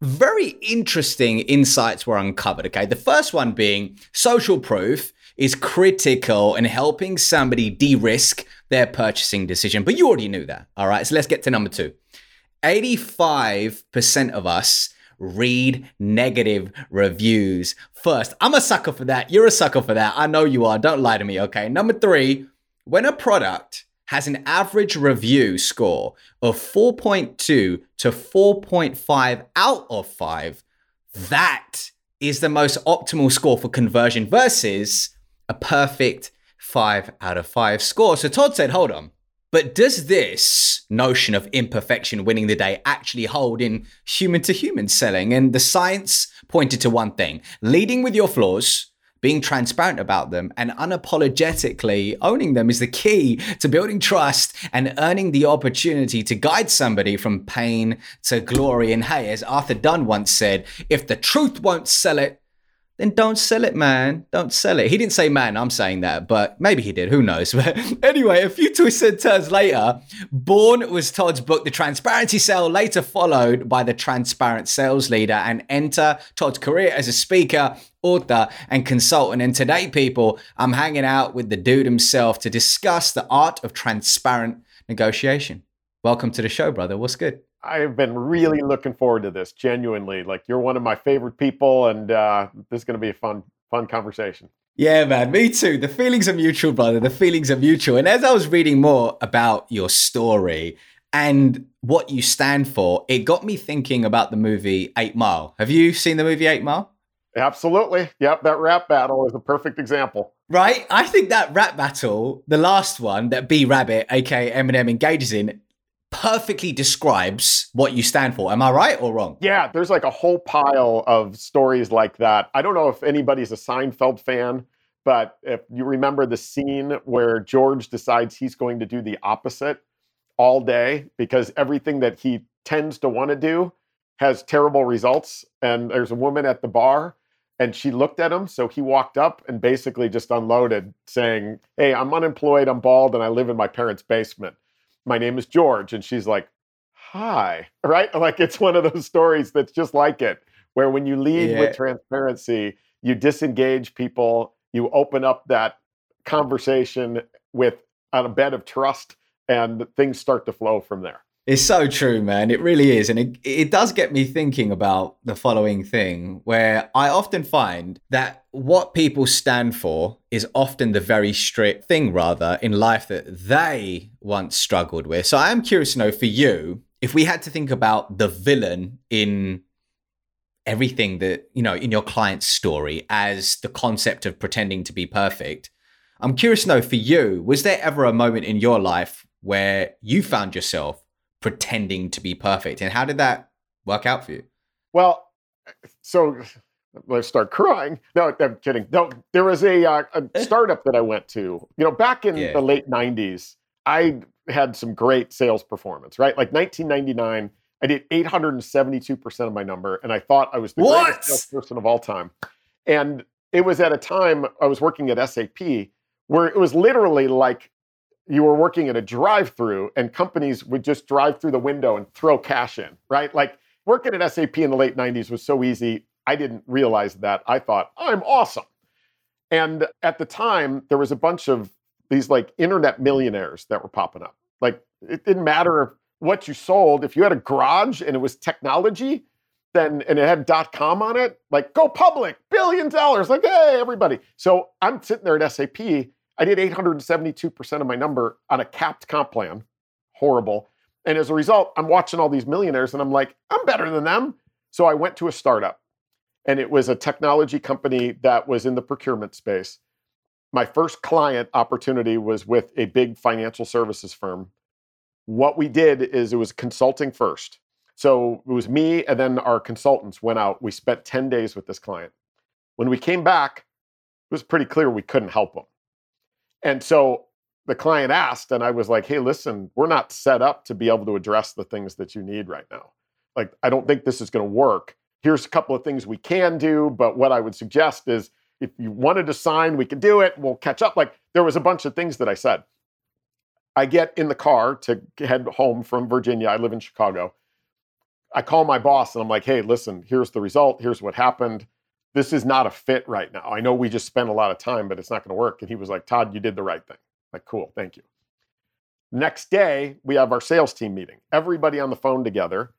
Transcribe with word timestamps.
very 0.00 0.50
interesting 0.60 1.40
insights 1.40 2.06
were 2.06 2.18
uncovered. 2.18 2.66
Okay. 2.66 2.86
The 2.86 2.96
first 2.96 3.32
one 3.32 3.52
being 3.52 3.98
social 4.12 4.58
proof 4.58 5.12
is 5.36 5.54
critical 5.54 6.54
in 6.54 6.64
helping 6.64 7.18
somebody 7.18 7.70
de 7.70 7.94
risk 7.94 8.46
their 8.68 8.86
purchasing 8.86 9.46
decision. 9.46 9.84
But 9.84 9.96
you 9.96 10.08
already 10.08 10.28
knew 10.28 10.46
that. 10.46 10.66
All 10.76 10.88
right. 10.88 11.06
So 11.06 11.14
let's 11.14 11.26
get 11.26 11.42
to 11.44 11.50
number 11.50 11.70
two 11.70 11.92
85% 12.62 14.30
of 14.30 14.46
us 14.46 14.90
read 15.18 15.88
negative 15.98 16.72
reviews 16.90 17.74
first. 17.94 18.34
I'm 18.40 18.54
a 18.54 18.60
sucker 18.60 18.92
for 18.92 19.06
that. 19.06 19.30
You're 19.30 19.46
a 19.46 19.50
sucker 19.50 19.82
for 19.82 19.94
that. 19.94 20.14
I 20.16 20.26
know 20.26 20.44
you 20.44 20.64
are. 20.66 20.78
Don't 20.78 21.00
lie 21.00 21.18
to 21.18 21.24
me. 21.24 21.40
Okay. 21.40 21.68
Number 21.68 21.92
three, 21.92 22.46
when 22.84 23.06
a 23.06 23.12
product 23.12 23.86
has 24.06 24.26
an 24.26 24.42
average 24.46 24.96
review 24.96 25.58
score 25.58 26.14
of 26.42 26.56
4.2 26.56 27.36
to 27.36 27.80
4.5 27.98 29.46
out 29.56 29.86
of 29.90 30.06
5, 30.06 30.64
that 31.28 31.90
is 32.20 32.40
the 32.40 32.48
most 32.48 32.82
optimal 32.84 33.30
score 33.30 33.58
for 33.58 33.68
conversion 33.68 34.26
versus 34.26 35.10
a 35.48 35.54
perfect 35.54 36.30
5 36.58 37.10
out 37.20 37.38
of 37.38 37.46
5 37.46 37.82
score. 37.82 38.16
So 38.16 38.28
Todd 38.28 38.56
said, 38.56 38.70
hold 38.70 38.90
on. 38.90 39.10
But 39.52 39.74
does 39.74 40.06
this 40.06 40.84
notion 40.90 41.34
of 41.34 41.48
imperfection 41.52 42.24
winning 42.24 42.46
the 42.46 42.56
day 42.56 42.82
actually 42.84 43.24
hold 43.24 43.62
in 43.62 43.86
human 44.04 44.42
to 44.42 44.52
human 44.52 44.88
selling? 44.88 45.32
And 45.32 45.52
the 45.52 45.60
science 45.60 46.28
pointed 46.48 46.80
to 46.82 46.90
one 46.90 47.12
thing 47.12 47.40
leading 47.62 48.02
with 48.02 48.14
your 48.14 48.28
flaws 48.28 48.90
being 49.26 49.40
transparent 49.40 49.98
about 49.98 50.30
them 50.30 50.52
and 50.56 50.70
unapologetically 50.78 52.16
owning 52.22 52.54
them 52.54 52.70
is 52.70 52.78
the 52.78 52.86
key 52.86 53.34
to 53.58 53.68
building 53.68 53.98
trust 53.98 54.54
and 54.72 54.94
earning 54.98 55.32
the 55.32 55.44
opportunity 55.44 56.22
to 56.22 56.32
guide 56.36 56.70
somebody 56.70 57.16
from 57.16 57.44
pain 57.44 57.98
to 58.22 58.38
glory. 58.38 58.92
And 58.92 59.02
hey, 59.02 59.28
as 59.30 59.42
Arthur 59.42 59.74
Dunn 59.74 60.06
once 60.06 60.30
said, 60.30 60.64
if 60.88 61.08
the 61.08 61.16
truth 61.16 61.58
won't 61.60 61.88
sell 61.88 62.20
it, 62.20 62.40
then 62.98 63.10
don't 63.10 63.36
sell 63.36 63.64
it, 63.64 63.76
man. 63.76 64.24
Don't 64.30 64.52
sell 64.52 64.78
it. 64.78 64.90
He 64.90 64.96
didn't 64.96 65.12
say 65.12 65.28
man, 65.28 65.56
I'm 65.56 65.70
saying 65.70 66.00
that, 66.00 66.26
but 66.26 66.58
maybe 66.60 66.82
he 66.82 66.92
did. 66.92 67.10
Who 67.10 67.22
knows? 67.22 67.54
But 67.66 68.04
anyway, 68.04 68.42
a 68.42 68.50
few 68.50 68.72
twists 68.72 69.02
and 69.02 69.18
turns 69.18 69.50
later, 69.50 70.00
Born 70.30 70.90
was 70.90 71.10
Todd's 71.10 71.40
book, 71.40 71.64
The 71.64 71.70
Transparency 71.70 72.38
Sale, 72.38 72.70
later 72.70 73.02
followed 73.02 73.68
by 73.68 73.82
The 73.82 73.94
Transparent 73.94 74.68
Sales 74.68 75.10
Leader, 75.10 75.34
and 75.34 75.64
enter 75.68 76.18
Todd's 76.36 76.58
career 76.58 76.92
as 76.94 77.08
a 77.08 77.12
speaker, 77.12 77.76
author, 78.02 78.48
and 78.68 78.86
consultant. 78.86 79.42
And 79.42 79.54
today, 79.54 79.88
people, 79.88 80.38
I'm 80.56 80.74
hanging 80.74 81.04
out 81.04 81.34
with 81.34 81.50
the 81.50 81.56
dude 81.56 81.86
himself 81.86 82.38
to 82.40 82.50
discuss 82.50 83.12
the 83.12 83.26
art 83.28 83.62
of 83.64 83.72
transparent 83.72 84.58
negotiation. 84.88 85.62
Welcome 86.04 86.30
to 86.32 86.42
the 86.42 86.48
show, 86.48 86.70
brother. 86.70 86.96
What's 86.96 87.16
good? 87.16 87.40
I've 87.66 87.96
been 87.96 88.14
really 88.14 88.60
looking 88.62 88.94
forward 88.94 89.24
to 89.24 89.30
this. 89.30 89.52
Genuinely, 89.52 90.22
like 90.22 90.44
you're 90.46 90.60
one 90.60 90.76
of 90.76 90.82
my 90.82 90.94
favorite 90.94 91.36
people, 91.36 91.88
and 91.88 92.10
uh, 92.10 92.48
this 92.70 92.80
is 92.80 92.84
going 92.84 92.94
to 92.94 93.00
be 93.00 93.10
a 93.10 93.14
fun, 93.14 93.42
fun 93.70 93.86
conversation. 93.86 94.48
Yeah, 94.76 95.06
man, 95.06 95.30
me 95.30 95.48
too. 95.48 95.78
The 95.78 95.88
feelings 95.88 96.28
are 96.28 96.34
mutual, 96.34 96.72
brother. 96.72 97.00
The 97.00 97.10
feelings 97.10 97.50
are 97.50 97.56
mutual. 97.56 97.96
And 97.96 98.06
as 98.06 98.22
I 98.22 98.32
was 98.32 98.46
reading 98.46 98.80
more 98.80 99.16
about 99.22 99.66
your 99.70 99.88
story 99.88 100.76
and 101.14 101.66
what 101.80 102.10
you 102.10 102.20
stand 102.20 102.68
for, 102.68 103.06
it 103.08 103.20
got 103.20 103.42
me 103.42 103.56
thinking 103.56 104.04
about 104.04 104.30
the 104.30 104.36
movie 104.36 104.92
Eight 104.98 105.16
Mile. 105.16 105.54
Have 105.58 105.70
you 105.70 105.94
seen 105.94 106.18
the 106.18 106.24
movie 106.24 106.46
Eight 106.46 106.62
Mile? 106.62 106.92
Absolutely. 107.36 108.10
Yep, 108.20 108.42
that 108.42 108.58
rap 108.58 108.88
battle 108.88 109.26
is 109.26 109.34
a 109.34 109.38
perfect 109.38 109.78
example. 109.78 110.32
Right? 110.48 110.86
I 110.90 111.06
think 111.06 111.30
that 111.30 111.54
rap 111.54 111.76
battle, 111.76 112.42
the 112.46 112.58
last 112.58 113.00
one 113.00 113.30
that 113.30 113.48
B 113.48 113.64
Rabbit, 113.64 114.06
aka 114.10 114.50
Eminem, 114.50 114.90
engages 114.90 115.32
in, 115.32 115.60
perfectly 116.10 116.72
describes 116.72 117.68
what 117.72 117.92
you 117.92 118.02
stand 118.02 118.34
for. 118.34 118.52
Am 118.52 118.62
I 118.62 118.70
right 118.70 119.00
or 119.00 119.12
wrong? 119.12 119.36
Yeah, 119.40 119.70
there's 119.72 119.90
like 119.90 120.04
a 120.04 120.10
whole 120.10 120.38
pile 120.38 121.04
of 121.06 121.36
stories 121.36 121.90
like 121.90 122.16
that. 122.18 122.50
I 122.54 122.62
don't 122.62 122.74
know 122.74 122.88
if 122.88 123.02
anybody's 123.02 123.52
a 123.52 123.56
Seinfeld 123.56 124.20
fan, 124.20 124.66
but 125.04 125.38
if 125.42 125.60
you 125.72 125.84
remember 125.84 126.26
the 126.26 126.36
scene 126.36 126.98
where 127.04 127.40
George 127.40 127.88
decides 127.88 128.36
he's 128.36 128.54
going 128.54 128.78
to 128.80 128.86
do 128.86 129.02
the 129.02 129.18
opposite 129.22 129.82
all 130.36 130.60
day 130.60 131.06
because 131.16 131.52
everything 131.56 132.00
that 132.00 132.18
he 132.20 132.44
tends 132.64 132.98
to 132.98 133.08
want 133.08 133.30
to 133.30 133.36
do 133.36 133.72
has 134.18 134.42
terrible 134.42 134.84
results. 134.84 135.44
And 135.62 135.90
there's 135.90 136.10
a 136.10 136.16
woman 136.16 136.46
at 136.46 136.62
the 136.62 136.68
bar 136.68 137.16
and 137.58 137.74
she 137.74 137.90
looked 137.90 138.20
at 138.20 138.32
him. 138.32 138.46
So 138.48 138.68
he 138.68 138.80
walked 138.80 139.18
up 139.18 139.42
and 139.48 139.60
basically 139.60 140.08
just 140.08 140.30
unloaded, 140.30 140.92
saying, 141.06 141.60
Hey, 141.76 141.94
I'm 141.94 142.12
unemployed, 142.12 142.68
I'm 142.68 142.80
bald, 142.80 143.14
and 143.14 143.22
I 143.22 143.28
live 143.28 143.48
in 143.48 143.56
my 143.56 143.68
parents' 143.68 144.02
basement 144.02 144.56
my 145.06 145.18
name 145.18 145.38
is 145.38 145.46
George. 145.46 145.92
And 145.92 146.04
she's 146.04 146.26
like, 146.26 146.48
hi, 146.92 147.68
right? 147.84 148.12
Like 148.14 148.40
it's 148.40 148.60
one 148.60 148.76
of 148.76 148.92
those 148.92 149.06
stories 149.06 149.52
that's 149.52 149.72
just 149.72 149.94
like 149.94 150.20
it, 150.20 150.40
where 150.74 150.90
when 150.90 151.06
you 151.06 151.16
lead 151.16 151.50
yeah. 151.50 151.60
with 151.60 151.76
transparency, 151.76 152.76
you 153.02 153.14
disengage 153.14 153.94
people, 153.94 154.54
you 154.72 154.90
open 154.90 155.24
up 155.24 155.44
that 155.46 155.78
conversation 156.24 157.22
with 157.52 157.76
on 158.12 158.26
a 158.26 158.28
bed 158.28 158.54
of 158.54 158.64
trust, 158.64 159.16
and 159.48 159.86
things 159.96 160.18
start 160.18 160.46
to 160.46 160.52
flow 160.52 160.80
from 160.80 161.02
there. 161.02 161.20
It's 161.46 161.62
so 161.62 161.86
true, 161.86 162.22
man. 162.22 162.50
It 162.50 162.60
really 162.60 162.96
is. 162.96 163.08
And 163.08 163.20
it, 163.20 163.38
it 163.44 163.70
does 163.70 163.92
get 163.92 164.12
me 164.12 164.24
thinking 164.24 164.72
about 164.72 165.18
the 165.24 165.36
following 165.36 165.84
thing 165.84 166.40
where 166.42 166.90
I 166.92 167.08
often 167.08 167.44
find 167.44 168.00
that 168.10 168.44
what 168.50 168.94
people 168.94 169.26
stand 169.26 169.76
for 169.76 170.18
is 170.32 170.48
often 170.56 170.90
the 170.90 170.98
very 170.98 171.32
strict 171.32 171.84
thing, 171.84 172.12
rather, 172.12 172.58
in 172.62 172.72
life 172.72 173.06
that 173.08 173.26
they 173.46 174.10
once 174.20 174.56
struggled 174.56 175.06
with. 175.06 175.24
So 175.24 175.38
I 175.38 175.52
am 175.52 175.62
curious 175.62 175.92
to 175.92 176.00
know 176.00 176.10
for 176.10 176.26
you, 176.26 176.82
if 177.00 177.14
we 177.14 177.26
had 177.26 177.42
to 177.42 177.50
think 177.50 177.70
about 177.70 178.18
the 178.18 178.26
villain 178.26 178.98
in 179.08 179.62
everything 180.64 181.20
that, 181.20 181.48
you 181.54 181.62
know, 181.62 181.74
in 181.74 181.92
your 181.92 182.02
client's 182.02 182.46
story 182.48 183.06
as 183.08 183.58
the 183.58 183.68
concept 183.68 184.26
of 184.26 184.40
pretending 184.40 184.82
to 184.82 184.92
be 184.92 185.06
perfect, 185.06 185.70
I'm 186.18 186.34
curious 186.34 186.62
to 186.62 186.68
know 186.68 186.82
for 186.82 186.96
you, 186.96 187.40
was 187.46 187.62
there 187.62 187.80
ever 187.80 188.04
a 188.04 188.12
moment 188.12 188.46
in 188.46 188.56
your 188.56 188.80
life 188.80 189.24
where 189.42 189.92
you 190.00 190.24
found 190.24 190.56
yourself 190.56 191.05
pretending 191.40 192.10
to 192.10 192.20
be 192.20 192.34
perfect. 192.34 192.80
And 192.80 192.92
how 192.92 193.04
did 193.04 193.18
that 193.18 193.50
work 193.84 194.06
out 194.06 194.24
for 194.24 194.32
you? 194.32 194.44
Well, 194.92 195.28
so 196.02 196.36
let's 197.06 197.28
start 197.28 197.50
crying. 197.50 198.00
No, 198.14 198.34
I'm 198.40 198.56
kidding. 198.56 198.86
No, 198.90 199.10
there 199.32 199.44
was 199.44 199.62
a, 199.64 199.84
uh, 199.84 200.02
a 200.34 200.40
startup 200.42 200.84
that 200.84 200.94
I 200.96 201.00
went 201.00 201.28
to. 201.28 201.40
You 201.76 201.84
know, 201.84 201.90
back 201.90 202.24
in 202.24 202.36
Yeah. 202.36 202.52
the 202.52 202.60
late 202.62 202.88
'90s, 202.88 203.56
I 203.84 204.20
had 204.48 204.76
some 204.76 204.94
great 204.94 205.32
sales 205.32 205.62
performance. 205.62 206.18
Right, 206.18 206.36
like 206.36 206.52
1999, 206.52 207.50
I 207.82 207.86
did 207.86 208.04
872 208.10 209.16
percent 209.16 209.48
of 209.48 209.52
my 209.54 209.62
number, 209.62 209.96
and 210.02 210.12
I 210.12 210.20
thought 210.20 210.50
I 210.52 210.58
was 210.58 210.72
the 210.74 210.82
What? 210.84 211.04
greatest 211.06 211.28
salesperson 211.28 211.76
of 211.76 211.86
all 211.86 211.98
time. 211.98 212.30
And 212.86 213.24
it 213.52 213.62
was 213.64 213.80
at 213.80 213.92
a 213.92 213.98
time 213.98 214.46
I 214.60 214.66
was 214.66 214.80
working 214.80 215.10
at 215.10 215.28
SAP 215.28 215.88
where 216.28 216.46
it 216.46 216.56
was 216.56 216.74
literally 216.74 217.28
like 217.28 217.70
you 218.28 218.42
were 218.42 218.54
working 218.54 218.88
at 218.88 218.96
a 218.96 219.02
drive-through, 219.02 219.90
and 219.96 220.12
companies 220.12 220.64
would 220.64 220.82
just 220.82 221.06
drive 221.06 221.40
through 221.40 221.52
the 221.52 221.58
window 221.58 221.96
and 221.96 222.12
throw 222.14 222.38
cash 222.38 222.78
in. 222.78 222.96
Right, 223.08 223.34
like 223.34 223.58
working 223.84 224.14
at 224.14 224.32
SAP 224.32 224.58
in 224.58 224.70
the 224.70 224.76
late 224.76 224.96
90s 224.96 225.30
was 225.30 225.42
so 225.42 225.62
easy. 225.62 226.06
I 226.26 226.36
didn't 226.36 226.64
realize 226.66 227.14
that. 227.16 227.42
I 227.46 227.60
thought, 227.60 227.92
I'm 227.96 228.22
awesome. 228.24 228.64
And 229.50 229.86
at 230.02 230.18
the 230.18 230.24
time, 230.24 230.82
there 230.88 230.98
was 230.98 231.12
a 231.12 231.16
bunch 231.16 231.48
of 231.48 231.70
these 232.10 232.28
like 232.28 232.52
internet 232.58 233.00
millionaires 233.00 233.66
that 233.70 233.82
were 233.82 233.88
popping 233.88 234.22
up. 234.22 234.36
Like 234.60 234.82
it 235.08 235.24
didn't 235.24 235.44
matter 235.44 235.96
what 236.18 236.48
you 236.48 236.54
sold. 236.54 237.04
If 237.04 237.16
you 237.16 237.22
had 237.22 237.32
a 237.32 237.36
garage 237.36 238.00
and 238.00 238.16
it 238.16 238.18
was 238.18 238.36
technology, 238.36 239.24
then 239.74 240.02
and 240.08 240.18
it 240.18 240.26
had 240.26 240.46
dot 240.46 240.72
com 240.72 241.02
on 241.02 241.16
it, 241.16 241.38
like 241.50 241.74
go 241.74 241.88
public, 241.88 242.38
billion 242.50 242.88
dollars, 242.88 243.28
like 243.28 243.42
hey, 243.44 243.76
everybody. 243.78 244.18
So 244.36 244.70
I'm 244.80 245.02
sitting 245.02 245.24
there 245.24 245.40
at 245.40 245.52
SAP. 245.52 245.78
I 246.38 246.44
did 246.44 246.58
872% 246.58 247.80
of 247.80 247.86
my 247.86 247.96
number 247.96 248.38
on 248.50 248.60
a 248.60 248.64
capped 248.64 249.08
comp 249.08 249.32
plan. 249.32 249.64
Horrible. 250.12 250.68
And 251.04 251.16
as 251.16 251.30
a 251.30 251.34
result, 251.34 251.72
I'm 251.76 251.88
watching 251.88 252.20
all 252.20 252.28
these 252.28 252.46
millionaires 252.46 252.92
and 252.92 253.00
I'm 253.00 253.12
like, 253.12 253.34
I'm 253.50 253.64
better 253.64 253.88
than 253.90 254.04
them. 254.04 254.34
So 254.70 254.84
I 254.84 254.94
went 254.94 255.16
to 255.16 255.28
a 255.28 255.32
startup 255.32 255.80
and 256.46 256.60
it 256.60 256.70
was 256.70 256.88
a 256.88 256.94
technology 256.94 257.58
company 257.58 258.12
that 258.22 258.46
was 258.46 258.66
in 258.66 258.74
the 258.74 258.82
procurement 258.82 259.34
space. 259.34 259.78
My 260.52 260.64
first 260.64 261.02
client 261.02 261.48
opportunity 261.54 262.18
was 262.18 262.46
with 262.46 262.72
a 262.76 262.86
big 262.86 263.18
financial 263.18 263.64
services 263.64 264.12
firm. 264.12 264.50
What 265.26 265.56
we 265.56 265.68
did 265.68 266.02
is 266.02 266.32
it 266.32 266.36
was 266.36 266.52
consulting 266.52 267.10
first. 267.12 267.58
So 267.94 268.42
it 268.46 268.52
was 268.52 268.68
me 268.68 269.04
and 269.06 269.18
then 269.18 269.38
our 269.38 269.58
consultants 269.58 270.22
went 270.22 270.38
out. 270.38 270.62
We 270.62 270.70
spent 270.70 271.04
10 271.04 271.30
days 271.30 271.56
with 271.56 271.66
this 271.66 271.78
client. 271.78 272.12
When 272.76 272.90
we 272.90 272.98
came 272.98 273.24
back, 273.24 273.64
it 274.30 274.34
was 274.34 274.42
pretty 274.42 274.66
clear 274.66 274.90
we 274.90 275.02
couldn't 275.02 275.30
help 275.30 275.54
them. 275.54 275.64
And 276.66 276.82
so 276.82 277.26
the 277.66 277.76
client 277.76 278.10
asked, 278.10 278.50
and 278.50 278.64
I 278.64 278.72
was 278.72 278.88
like, 278.88 279.06
hey, 279.06 279.20
listen, 279.20 279.70
we're 279.76 279.86
not 279.86 280.10
set 280.10 280.42
up 280.42 280.64
to 280.64 280.74
be 280.74 280.88
able 280.88 281.06
to 281.06 281.14
address 281.14 281.52
the 281.52 281.62
things 281.62 281.94
that 281.94 282.16
you 282.16 282.24
need 282.24 282.48
right 282.48 282.64
now. 282.72 282.90
Like, 283.36 283.52
I 283.62 283.70
don't 283.70 283.86
think 283.86 284.04
this 284.04 284.20
is 284.20 284.30
going 284.30 284.44
to 284.44 284.52
work. 284.52 284.96
Here's 285.22 285.46
a 285.46 285.48
couple 285.48 285.76
of 285.76 285.84
things 285.84 286.08
we 286.08 286.16
can 286.16 286.58
do, 286.58 286.90
but 286.90 287.16
what 287.16 287.30
I 287.30 287.38
would 287.38 287.54
suggest 287.54 288.08
is 288.08 288.32
if 288.60 288.70
you 288.78 288.90
wanted 288.90 289.26
to 289.26 289.34
sign, 289.34 289.76
we 289.76 289.84
can 289.84 290.00
do 290.00 290.22
it. 290.22 290.36
We'll 290.36 290.56
catch 290.56 290.82
up. 290.82 290.96
Like, 290.96 291.14
there 291.34 291.44
was 291.44 291.54
a 291.54 291.60
bunch 291.60 291.84
of 291.84 291.94
things 291.94 292.16
that 292.16 292.28
I 292.28 292.34
said. 292.34 292.64
I 293.76 293.86
get 293.86 294.12
in 294.16 294.26
the 294.26 294.34
car 294.34 294.74
to 294.74 295.02
head 295.18 295.46
home 295.46 295.84
from 295.84 296.08
Virginia. 296.08 296.48
I 296.48 296.56
live 296.56 296.72
in 296.72 296.80
Chicago. 296.80 297.32
I 298.34 298.42
call 298.42 298.64
my 298.64 298.80
boss 298.80 299.14
and 299.14 299.22
I'm 299.22 299.28
like, 299.28 299.44
hey, 299.44 299.62
listen, 299.62 300.02
here's 300.04 300.32
the 300.32 300.40
result. 300.40 300.82
Here's 300.82 301.00
what 301.00 301.14
happened. 301.14 301.68
This 302.16 302.32
is 302.32 302.46
not 302.46 302.66
a 302.66 302.70
fit 302.70 303.06
right 303.06 303.30
now. 303.30 303.42
I 303.42 303.60
know 303.60 303.74
we 303.74 303.90
just 303.90 304.06
spent 304.06 304.30
a 304.30 304.32
lot 304.32 304.50
of 304.50 304.56
time, 304.56 304.88
but 304.88 304.98
it's 304.98 305.10
not 305.10 305.22
going 305.22 305.36
to 305.36 305.38
work. 305.38 305.60
And 305.60 305.68
he 305.68 305.74
was 305.74 305.90
like, 305.90 306.06
Todd, 306.06 306.32
you 306.32 306.40
did 306.40 306.56
the 306.56 306.62
right 306.62 306.82
thing. 306.86 306.96
Like, 307.30 307.44
cool, 307.44 307.72
thank 307.76 307.98
you. 307.98 308.02
Next 309.12 309.50
day, 309.50 309.96
we 310.02 310.14
have 310.14 310.32
our 310.32 310.40
sales 310.40 310.72
team 310.72 310.94
meeting. 310.94 311.18
Everybody 311.30 311.78
on 311.78 311.90
the 311.90 311.96
phone 311.96 312.24
together. 312.24 312.72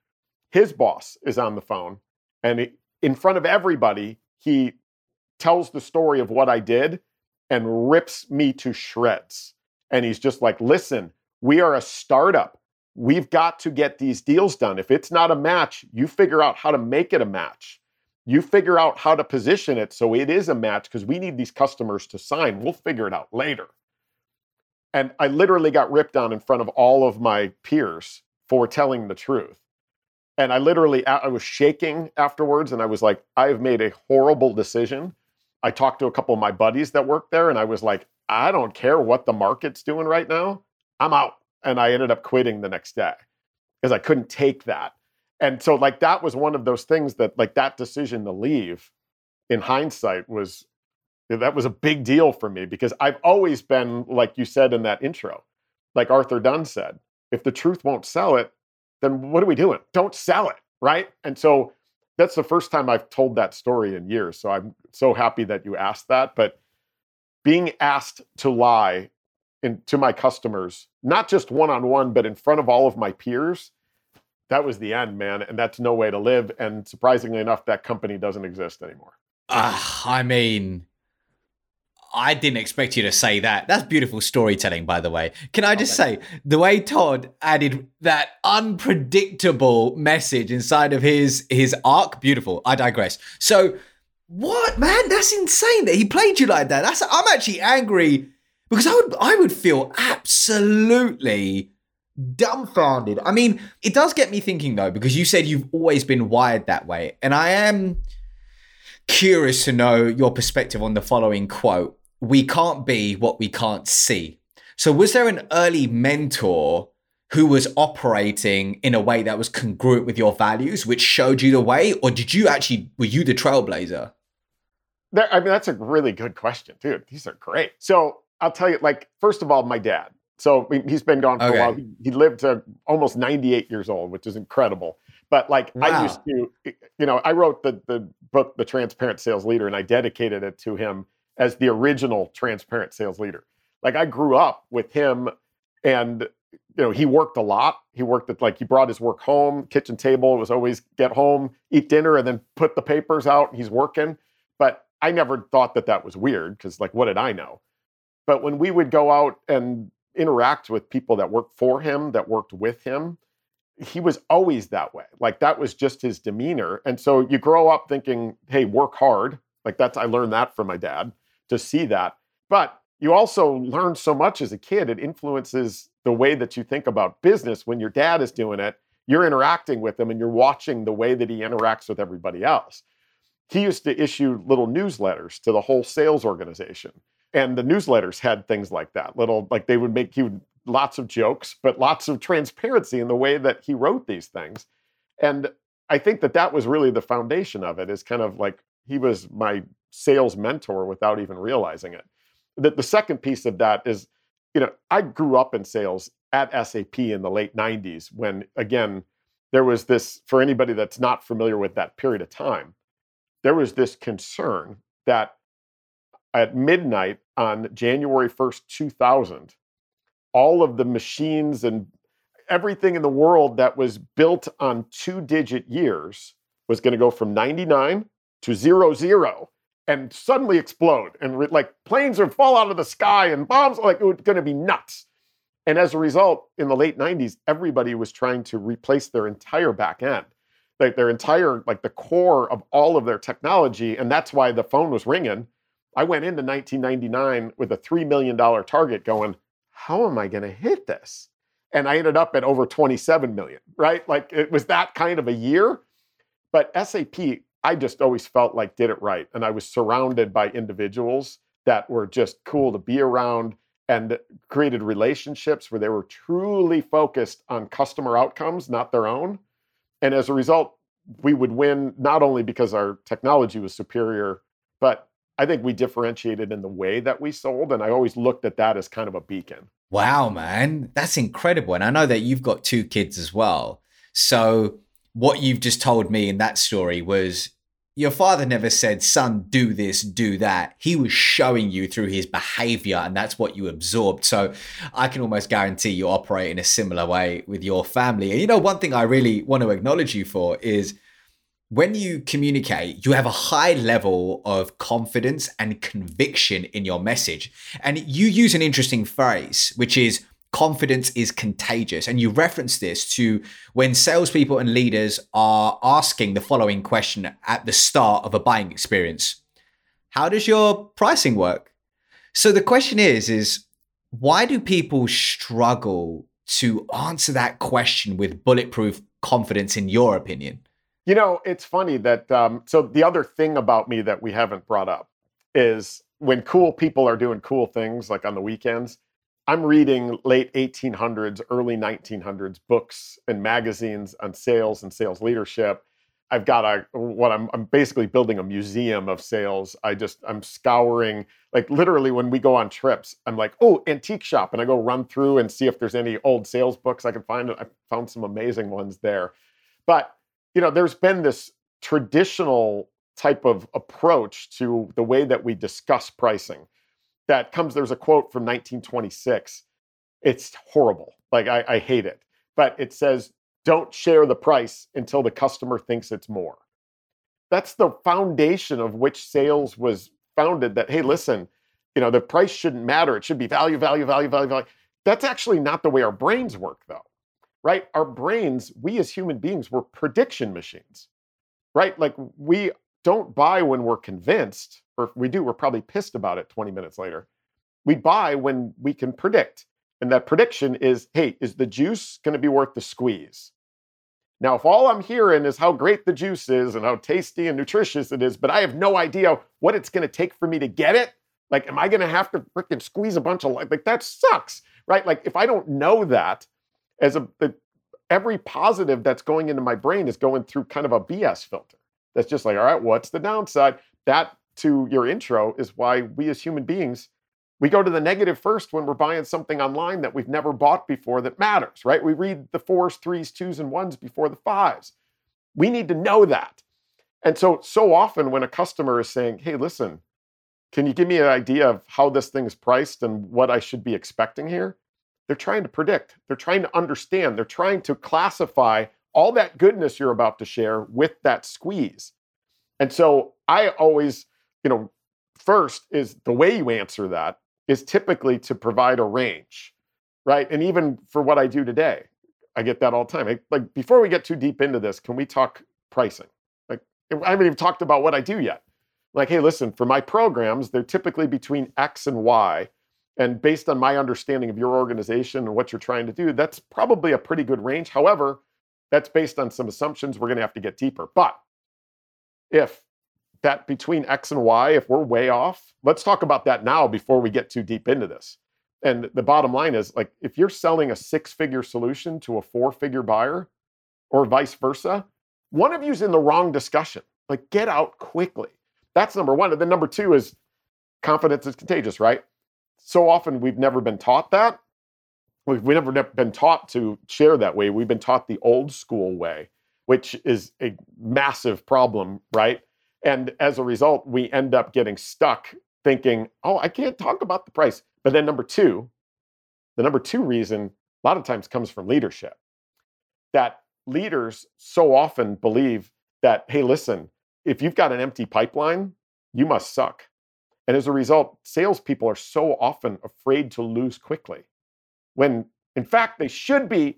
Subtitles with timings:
[0.52, 2.00] His boss is on the phone.
[2.42, 2.72] And
[3.04, 4.74] in front of everybody, he
[5.38, 7.00] tells the story of what I did
[7.52, 9.54] and rips me to shreds.
[9.92, 11.12] And he's just like, listen,
[11.42, 12.60] we are a startup.
[12.96, 14.80] We've got to get these deals done.
[14.80, 17.80] If it's not a match, you figure out how to make it a match.
[18.30, 21.38] You figure out how to position it so it is a match because we need
[21.38, 22.60] these customers to sign.
[22.60, 23.68] We'll figure it out later.
[24.94, 29.08] And I literally got ripped on in front of all of my peers for telling
[29.08, 29.60] the truth.
[30.38, 33.94] And I literally, I was shaking afterwards and I was like, I have made a
[34.10, 35.16] horrible decision.
[35.64, 38.08] I talked to a couple of my buddies that work there and I was like,
[38.28, 40.64] I don't care what the market's doing right now.
[41.00, 41.36] I'm out.
[41.64, 43.14] And I ended up quitting the next day
[43.82, 44.97] because I couldn't take that.
[45.40, 48.92] And so, like, that was one of those things that, like, that decision to leave
[49.50, 50.66] in hindsight was
[51.30, 54.84] that was a big deal for me because I've always been, like you said in
[54.84, 55.44] that intro,
[55.94, 57.00] like Arthur Dunn said,
[57.32, 58.52] if the truth won't sell it,
[59.02, 59.80] then what are we doing?
[59.94, 60.56] Don't sell it.
[60.82, 61.10] Right.
[61.24, 61.74] And so
[62.18, 64.40] that's the first time I've told that story in years.
[64.40, 66.36] So I'm so happy that you asked that.
[66.36, 66.60] But
[67.44, 69.10] being asked to lie
[69.64, 72.96] in, to my customers, not just one on one, but in front of all of
[72.96, 73.72] my peers,
[74.50, 75.42] that was the end, man.
[75.42, 76.52] And that's no way to live.
[76.60, 79.14] And surprisingly enough, that company doesn't exist anymore.
[79.50, 80.86] Ah, I mean,
[82.14, 83.68] I didn't expect you to say that.
[83.68, 85.32] That's beautiful storytelling, by the way.
[85.54, 91.76] Can I just say the way Todd added that unpredictable message inside of his his
[91.84, 92.22] arc?
[92.22, 92.62] Beautiful.
[92.66, 93.18] I digress.
[93.40, 93.78] So,
[94.28, 95.10] what man?
[95.10, 96.84] That's insane that he played you like that.
[96.84, 98.30] That's I'm actually angry
[98.70, 101.72] because I would I would feel absolutely
[102.36, 103.20] dumbfounded.
[103.26, 106.66] I mean, it does get me thinking though because you said you've always been wired
[106.68, 107.98] that way, and I am
[109.08, 113.88] curious to know your perspective on the following quote We can't be what we can't
[113.88, 114.40] see.
[114.76, 116.90] So, was there an early mentor
[117.34, 121.52] who was operating in a way that was congruent with your values, which showed you
[121.52, 124.14] the way, or did you actually, were you the trailblazer?
[125.16, 127.04] I mean, that's a really good question, dude.
[127.10, 127.72] These are great.
[127.80, 130.10] So I'll tell you, like, first of all, my dad.
[130.38, 131.58] So he's been gone for Okay.
[131.58, 131.78] a while.
[132.04, 135.00] He, lived to almost 98 years old, which is incredible.
[135.30, 136.52] But like, I used to,
[137.00, 140.58] you know, I wrote the the book, The Transparent Sales Leader, and I dedicated it
[140.60, 141.06] to him
[141.38, 143.46] as the original transparent sales leader.
[143.84, 145.30] Like, I grew up with him,
[145.84, 147.80] and you know, he worked a lot.
[147.94, 150.36] He worked at like he brought his work home, kitchen table.
[150.36, 153.56] It was always get home, eat dinner, and then put the papers out.
[153.56, 154.18] He's working.
[154.60, 157.62] But I never thought that that was weird because, like, what did I know?
[158.28, 162.28] But when we would go out and interact with people that worked for him, that
[162.28, 163.18] worked with him,
[163.78, 165.06] he was always that way.
[165.20, 166.82] Like, that was just his demeanor.
[166.86, 169.38] And so you grow up thinking, hey, work hard.
[169.64, 171.12] Like, that's, I learned that from my dad
[171.50, 172.18] to see that.
[172.50, 176.64] But you also learn so much as a kid, it influences the way that you
[176.64, 178.80] think about business when your dad is doing it.
[179.06, 182.84] You're interacting with him and you're watching the way that he interacts with everybody else.
[183.50, 186.92] He used to issue little newsletters to the whole sales organization.
[187.34, 189.18] And the newsletters had things like that.
[189.18, 193.16] Little, like they would make you lots of jokes, but lots of transparency in the
[193.16, 194.66] way that he wrote these things.
[195.22, 195.50] And
[195.90, 198.98] I think that that was really the foundation of it, is kind of like he
[198.98, 202.06] was my sales mentor without even realizing it.
[202.58, 204.08] The, the second piece of that is,
[204.54, 209.04] you know, I grew up in sales at SAP in the late 90s when, again,
[209.52, 212.74] there was this, for anybody that's not familiar with that period of time,
[213.44, 215.37] there was this concern that
[216.38, 219.56] at midnight on January 1st, 2000,
[220.34, 221.88] all of the machines and
[222.48, 226.36] everything in the world that was built on two digit years
[226.68, 228.06] was going to go from 99
[228.44, 229.50] to zero zero
[229.88, 233.80] and suddenly explode and re- like planes would fall out of the sky and bombs
[233.80, 235.08] like it was going to be nuts.
[235.66, 239.74] And as a result in the late 90s everybody was trying to replace their entire
[239.74, 240.26] back end
[240.80, 244.64] like their entire like the core of all of their technology and that's why the
[244.64, 245.48] phone was ringing
[245.98, 249.36] i went into 1999 with a $3 million target going
[249.72, 251.28] how am i going to hit this
[251.74, 255.28] and i ended up at over 27 million right like it was that kind of
[255.28, 255.82] a year
[256.54, 257.16] but sap
[257.64, 259.28] I just always felt like did it right.
[259.34, 263.56] And I was surrounded by individuals that were just cool to be around
[263.90, 269.40] and created relationships where they were truly focused on customer outcomes, not their own.
[270.02, 270.76] And as a result,
[271.22, 274.42] we would win not only because our technology was superior,
[274.80, 277.72] but I think we differentiated in the way that we sold.
[277.72, 279.68] And I always looked at that as kind of a beacon.
[279.90, 280.92] Wow, man.
[280.94, 281.76] That's incredible.
[281.76, 283.82] And I know that you've got two kids as well.
[284.14, 284.80] So,
[285.14, 287.50] what you've just told me in that story was
[287.98, 290.76] your father never said, son, do this, do that.
[290.78, 294.24] He was showing you through his behavior, and that's what you absorbed.
[294.24, 294.54] So
[294.94, 298.32] I can almost guarantee you operate in a similar way with your family.
[298.32, 300.94] And you know, one thing I really want to acknowledge you for is
[301.70, 307.52] when you communicate, you have a high level of confidence and conviction in your message.
[307.82, 312.08] And you use an interesting phrase, which is, confidence is contagious.
[312.08, 313.44] And you reference this to
[313.74, 318.72] when salespeople and leaders are asking the following question at the start of a buying
[318.72, 319.42] experience
[320.12, 321.74] How does your pricing work?
[322.34, 323.66] So the question is, is
[324.12, 330.67] why do people struggle to answer that question with bulletproof confidence, in your opinion?
[331.08, 334.68] You know, it's funny that, um, so the other thing about me that we haven't
[334.68, 335.10] brought up
[335.56, 338.98] is when cool people are doing cool things, like on the weekends,
[339.48, 345.82] I'm reading late 1800s, early 1900s books and magazines on sales and sales leadership.
[346.30, 349.78] I've got a what I'm I'm basically building a museum of sales.
[349.86, 354.24] I just I'm scouring like literally when we go on trips, I'm like, oh, antique
[354.24, 357.14] shop, and I go run through and see if there's any old sales books I
[357.14, 357.52] can find.
[357.52, 359.32] I found some amazing ones there,
[359.86, 360.17] but
[360.58, 361.52] you know, there's been this
[361.84, 366.66] traditional type of approach to the way that we discuss pricing.
[367.28, 369.64] That comes there's a quote from 1926
[370.24, 371.14] it's horrible.
[371.32, 372.20] Like I, I, hate it.
[372.56, 373.34] But it says
[373.66, 376.58] don't share the price until the customer thinks it's more.
[377.52, 381.48] That's the foundation of which sales was founded that hey listen
[381.96, 383.16] you know the price shouldn't matter.
[383.16, 384.66] It should be value value value value value.
[385.06, 387.06] That's actually not the way our brains work though
[387.68, 391.10] right our brains we as human beings were prediction machines
[391.76, 392.72] right like we
[393.08, 396.98] don't buy when we're convinced or we do, we're probably pissed about it 20 minutes
[396.98, 397.28] later.
[397.86, 399.66] We buy when we can predict.
[400.02, 403.54] And that prediction is hey, is the juice going to be worth the squeeze?
[404.40, 407.58] Now, if all I'm hearing is how great the juice is and how tasty and
[407.58, 410.60] nutritious it is, but I have no idea what it's going to take for me
[410.60, 411.14] to get it,
[411.50, 414.62] like, am I going to have to freaking squeeze a bunch of like that sucks,
[414.86, 415.08] right?
[415.08, 416.46] Like, if I don't know that,
[417.02, 417.28] as a
[418.10, 421.78] every positive that's going into my brain is going through kind of a BS filter.
[422.16, 423.80] That's just like, all right, what's the downside?
[424.06, 427.10] That to your intro is why we as human beings
[427.60, 430.88] we go to the negative first when we're buying something online that we've never bought
[430.88, 432.04] before that matters, right?
[432.04, 434.94] We read the fours, threes, twos, and ones before the fives.
[435.56, 436.62] We need to know that.
[437.24, 440.02] And so, so often when a customer is saying, hey, listen,
[440.72, 443.60] can you give me an idea of how this thing is priced and what I
[443.60, 444.78] should be expecting here?
[445.28, 450.00] They're trying to predict, they're trying to understand, they're trying to classify all that goodness
[450.00, 452.14] you're about to share with that squeeze.
[452.80, 454.26] And so I always,
[454.64, 454.92] you know,
[455.38, 459.74] first is the way you answer that is typically to provide a range,
[460.26, 460.50] right?
[460.50, 462.04] And even for what I do today,
[462.56, 463.40] I get that all the time.
[463.52, 466.28] like before we get too deep into this, can we talk pricing?
[466.70, 466.82] Like
[467.12, 468.64] I haven't even talked about what I do yet.
[469.14, 472.70] Like, hey, listen, for my programs, they're typically between X and Y.
[473.20, 476.60] And based on my understanding of your organization and what you're trying to do, that's
[476.60, 477.90] probably a pretty good range.
[477.90, 478.42] However,
[478.92, 480.18] That's based on some assumptions.
[480.18, 481.10] We're going to have to get deeper.
[481.14, 481.38] But
[482.52, 482.82] if
[483.44, 487.22] that between X and Y, if we're way off, let's talk about that now before
[487.22, 488.38] we get too deep into this.
[488.84, 492.42] And the bottom line is like if you're selling a six figure solution to a
[492.42, 493.50] four figure buyer
[494.10, 495.06] or vice versa,
[495.50, 497.02] one of you's in the wrong discussion.
[497.30, 498.50] Like get out quickly.
[498.96, 499.52] That's number one.
[499.52, 500.36] And then number two is
[501.04, 502.24] confidence is contagious, right?
[502.88, 504.62] So often we've never been taught that.
[505.46, 507.70] We've never been taught to share that way.
[507.70, 509.50] We've been taught the old school way,
[509.88, 512.62] which is a massive problem, right?
[513.04, 517.46] And as a result, we end up getting stuck thinking, oh, I can't talk about
[517.46, 517.84] the price.
[518.06, 518.90] But then number two,
[519.76, 520.72] the number two reason
[521.04, 522.38] a lot of times comes from leadership.
[523.34, 525.92] That leaders so often believe
[526.22, 527.10] that, hey, listen,
[527.44, 528.94] if you've got an empty pipeline,
[529.34, 530.04] you must suck.
[530.68, 534.44] And as a result, salespeople are so often afraid to lose quickly
[535.16, 535.46] when
[535.76, 536.98] in fact they should be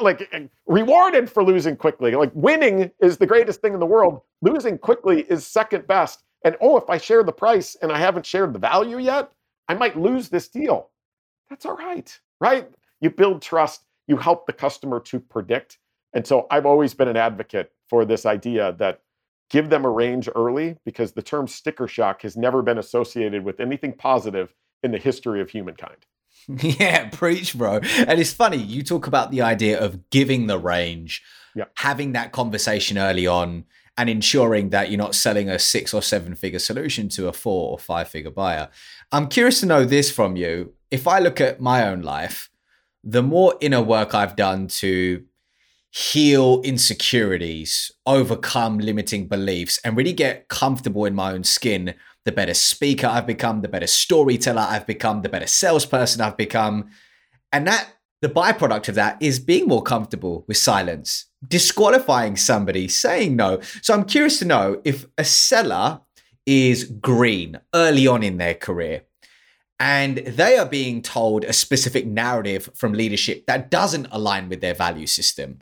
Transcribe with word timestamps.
like 0.00 0.28
eh, 0.32 0.46
rewarded 0.66 1.28
for 1.28 1.42
losing 1.42 1.76
quickly. 1.76 2.14
Like 2.14 2.30
winning 2.34 2.90
is 3.00 3.16
the 3.16 3.26
greatest 3.26 3.60
thing 3.60 3.74
in 3.74 3.80
the 3.80 3.86
world. 3.86 4.20
Losing 4.42 4.78
quickly 4.78 5.22
is 5.22 5.46
second 5.46 5.86
best. 5.86 6.22
And 6.44 6.56
oh, 6.60 6.76
if 6.76 6.88
I 6.88 6.98
share 6.98 7.22
the 7.22 7.32
price 7.32 7.76
and 7.82 7.90
I 7.90 7.98
haven't 7.98 8.24
shared 8.24 8.52
the 8.52 8.58
value 8.58 8.98
yet, 8.98 9.30
I 9.68 9.74
might 9.74 9.98
lose 9.98 10.28
this 10.28 10.48
deal. 10.48 10.90
That's 11.48 11.66
all 11.66 11.76
right, 11.76 12.18
right? 12.40 12.68
You 13.00 13.10
build 13.10 13.42
trust, 13.42 13.84
you 14.06 14.16
help 14.16 14.46
the 14.46 14.52
customer 14.52 15.00
to 15.00 15.18
predict. 15.18 15.78
And 16.12 16.26
so 16.26 16.46
I've 16.50 16.66
always 16.66 16.94
been 16.94 17.08
an 17.08 17.16
advocate 17.16 17.72
for 17.88 18.04
this 18.04 18.26
idea 18.26 18.72
that 18.78 19.00
give 19.50 19.68
them 19.68 19.84
a 19.84 19.90
range 19.90 20.28
early 20.34 20.76
because 20.84 21.12
the 21.12 21.22
term 21.22 21.46
sticker 21.46 21.86
shock 21.86 22.22
has 22.22 22.36
never 22.36 22.62
been 22.62 22.78
associated 22.78 23.44
with 23.44 23.60
anything 23.60 23.92
positive 23.92 24.54
in 24.82 24.92
the 24.92 24.98
history 24.98 25.40
of 25.40 25.50
humankind. 25.50 26.06
Yeah, 26.62 27.08
preach, 27.10 27.56
bro. 27.58 27.80
And 28.06 28.18
it's 28.18 28.32
funny, 28.32 28.56
you 28.56 28.82
talk 28.82 29.06
about 29.06 29.30
the 29.30 29.42
idea 29.42 29.78
of 29.78 30.08
giving 30.10 30.46
the 30.46 30.58
range, 30.58 31.22
yep. 31.54 31.70
having 31.76 32.12
that 32.12 32.32
conversation 32.32 32.96
early 32.96 33.26
on, 33.26 33.64
and 33.98 34.08
ensuring 34.08 34.70
that 34.70 34.90
you're 34.90 34.98
not 34.98 35.14
selling 35.14 35.50
a 35.50 35.58
six 35.58 35.92
or 35.92 36.00
seven 36.00 36.34
figure 36.34 36.58
solution 36.58 37.08
to 37.10 37.28
a 37.28 37.32
four 37.32 37.72
or 37.72 37.78
five 37.78 38.08
figure 38.08 38.30
buyer. 38.30 38.68
I'm 39.12 39.28
curious 39.28 39.60
to 39.60 39.66
know 39.66 39.84
this 39.84 40.10
from 40.10 40.36
you. 40.36 40.72
If 40.90 41.06
I 41.06 41.18
look 41.18 41.40
at 41.40 41.60
my 41.60 41.86
own 41.86 42.00
life, 42.00 42.48
the 43.04 43.22
more 43.22 43.54
inner 43.60 43.82
work 43.82 44.14
I've 44.14 44.36
done 44.36 44.68
to 44.68 45.24
heal 45.90 46.60
insecurities, 46.62 47.90
overcome 48.06 48.78
limiting 48.78 49.26
beliefs, 49.26 49.80
and 49.84 49.96
really 49.96 50.12
get 50.12 50.48
comfortable 50.48 51.04
in 51.04 51.14
my 51.14 51.32
own 51.32 51.44
skin, 51.44 51.94
the 52.24 52.32
better 52.32 52.54
speaker 52.54 53.06
I've 53.06 53.26
become, 53.26 53.62
the 53.62 53.68
better 53.68 53.86
storyteller 53.86 54.66
I've 54.68 54.86
become, 54.86 55.22
the 55.22 55.28
better 55.28 55.46
salesperson 55.46 56.20
I've 56.20 56.36
become. 56.36 56.90
And 57.52 57.66
that 57.66 57.88
the 58.22 58.28
byproduct 58.28 58.88
of 58.88 58.94
that 58.96 59.20
is 59.20 59.40
being 59.40 59.66
more 59.66 59.82
comfortable 59.82 60.44
with 60.46 60.58
silence, 60.58 61.26
disqualifying 61.46 62.36
somebody, 62.36 62.86
saying 62.86 63.34
no. 63.34 63.60
So 63.82 63.94
I'm 63.94 64.04
curious 64.04 64.38
to 64.40 64.44
know 64.44 64.80
if 64.84 65.06
a 65.18 65.24
seller 65.24 66.00
is 66.46 66.84
green 66.84 67.58
early 67.74 68.06
on 68.06 68.22
in 68.22 68.36
their 68.36 68.54
career 68.54 69.02
and 69.80 70.18
they 70.18 70.58
are 70.58 70.66
being 70.66 71.00
told 71.00 71.44
a 71.44 71.54
specific 71.54 72.06
narrative 72.06 72.68
from 72.74 72.92
leadership 72.92 73.46
that 73.46 73.70
doesn't 73.70 74.06
align 74.10 74.48
with 74.48 74.60
their 74.60 74.74
value 74.74 75.06
system 75.06 75.58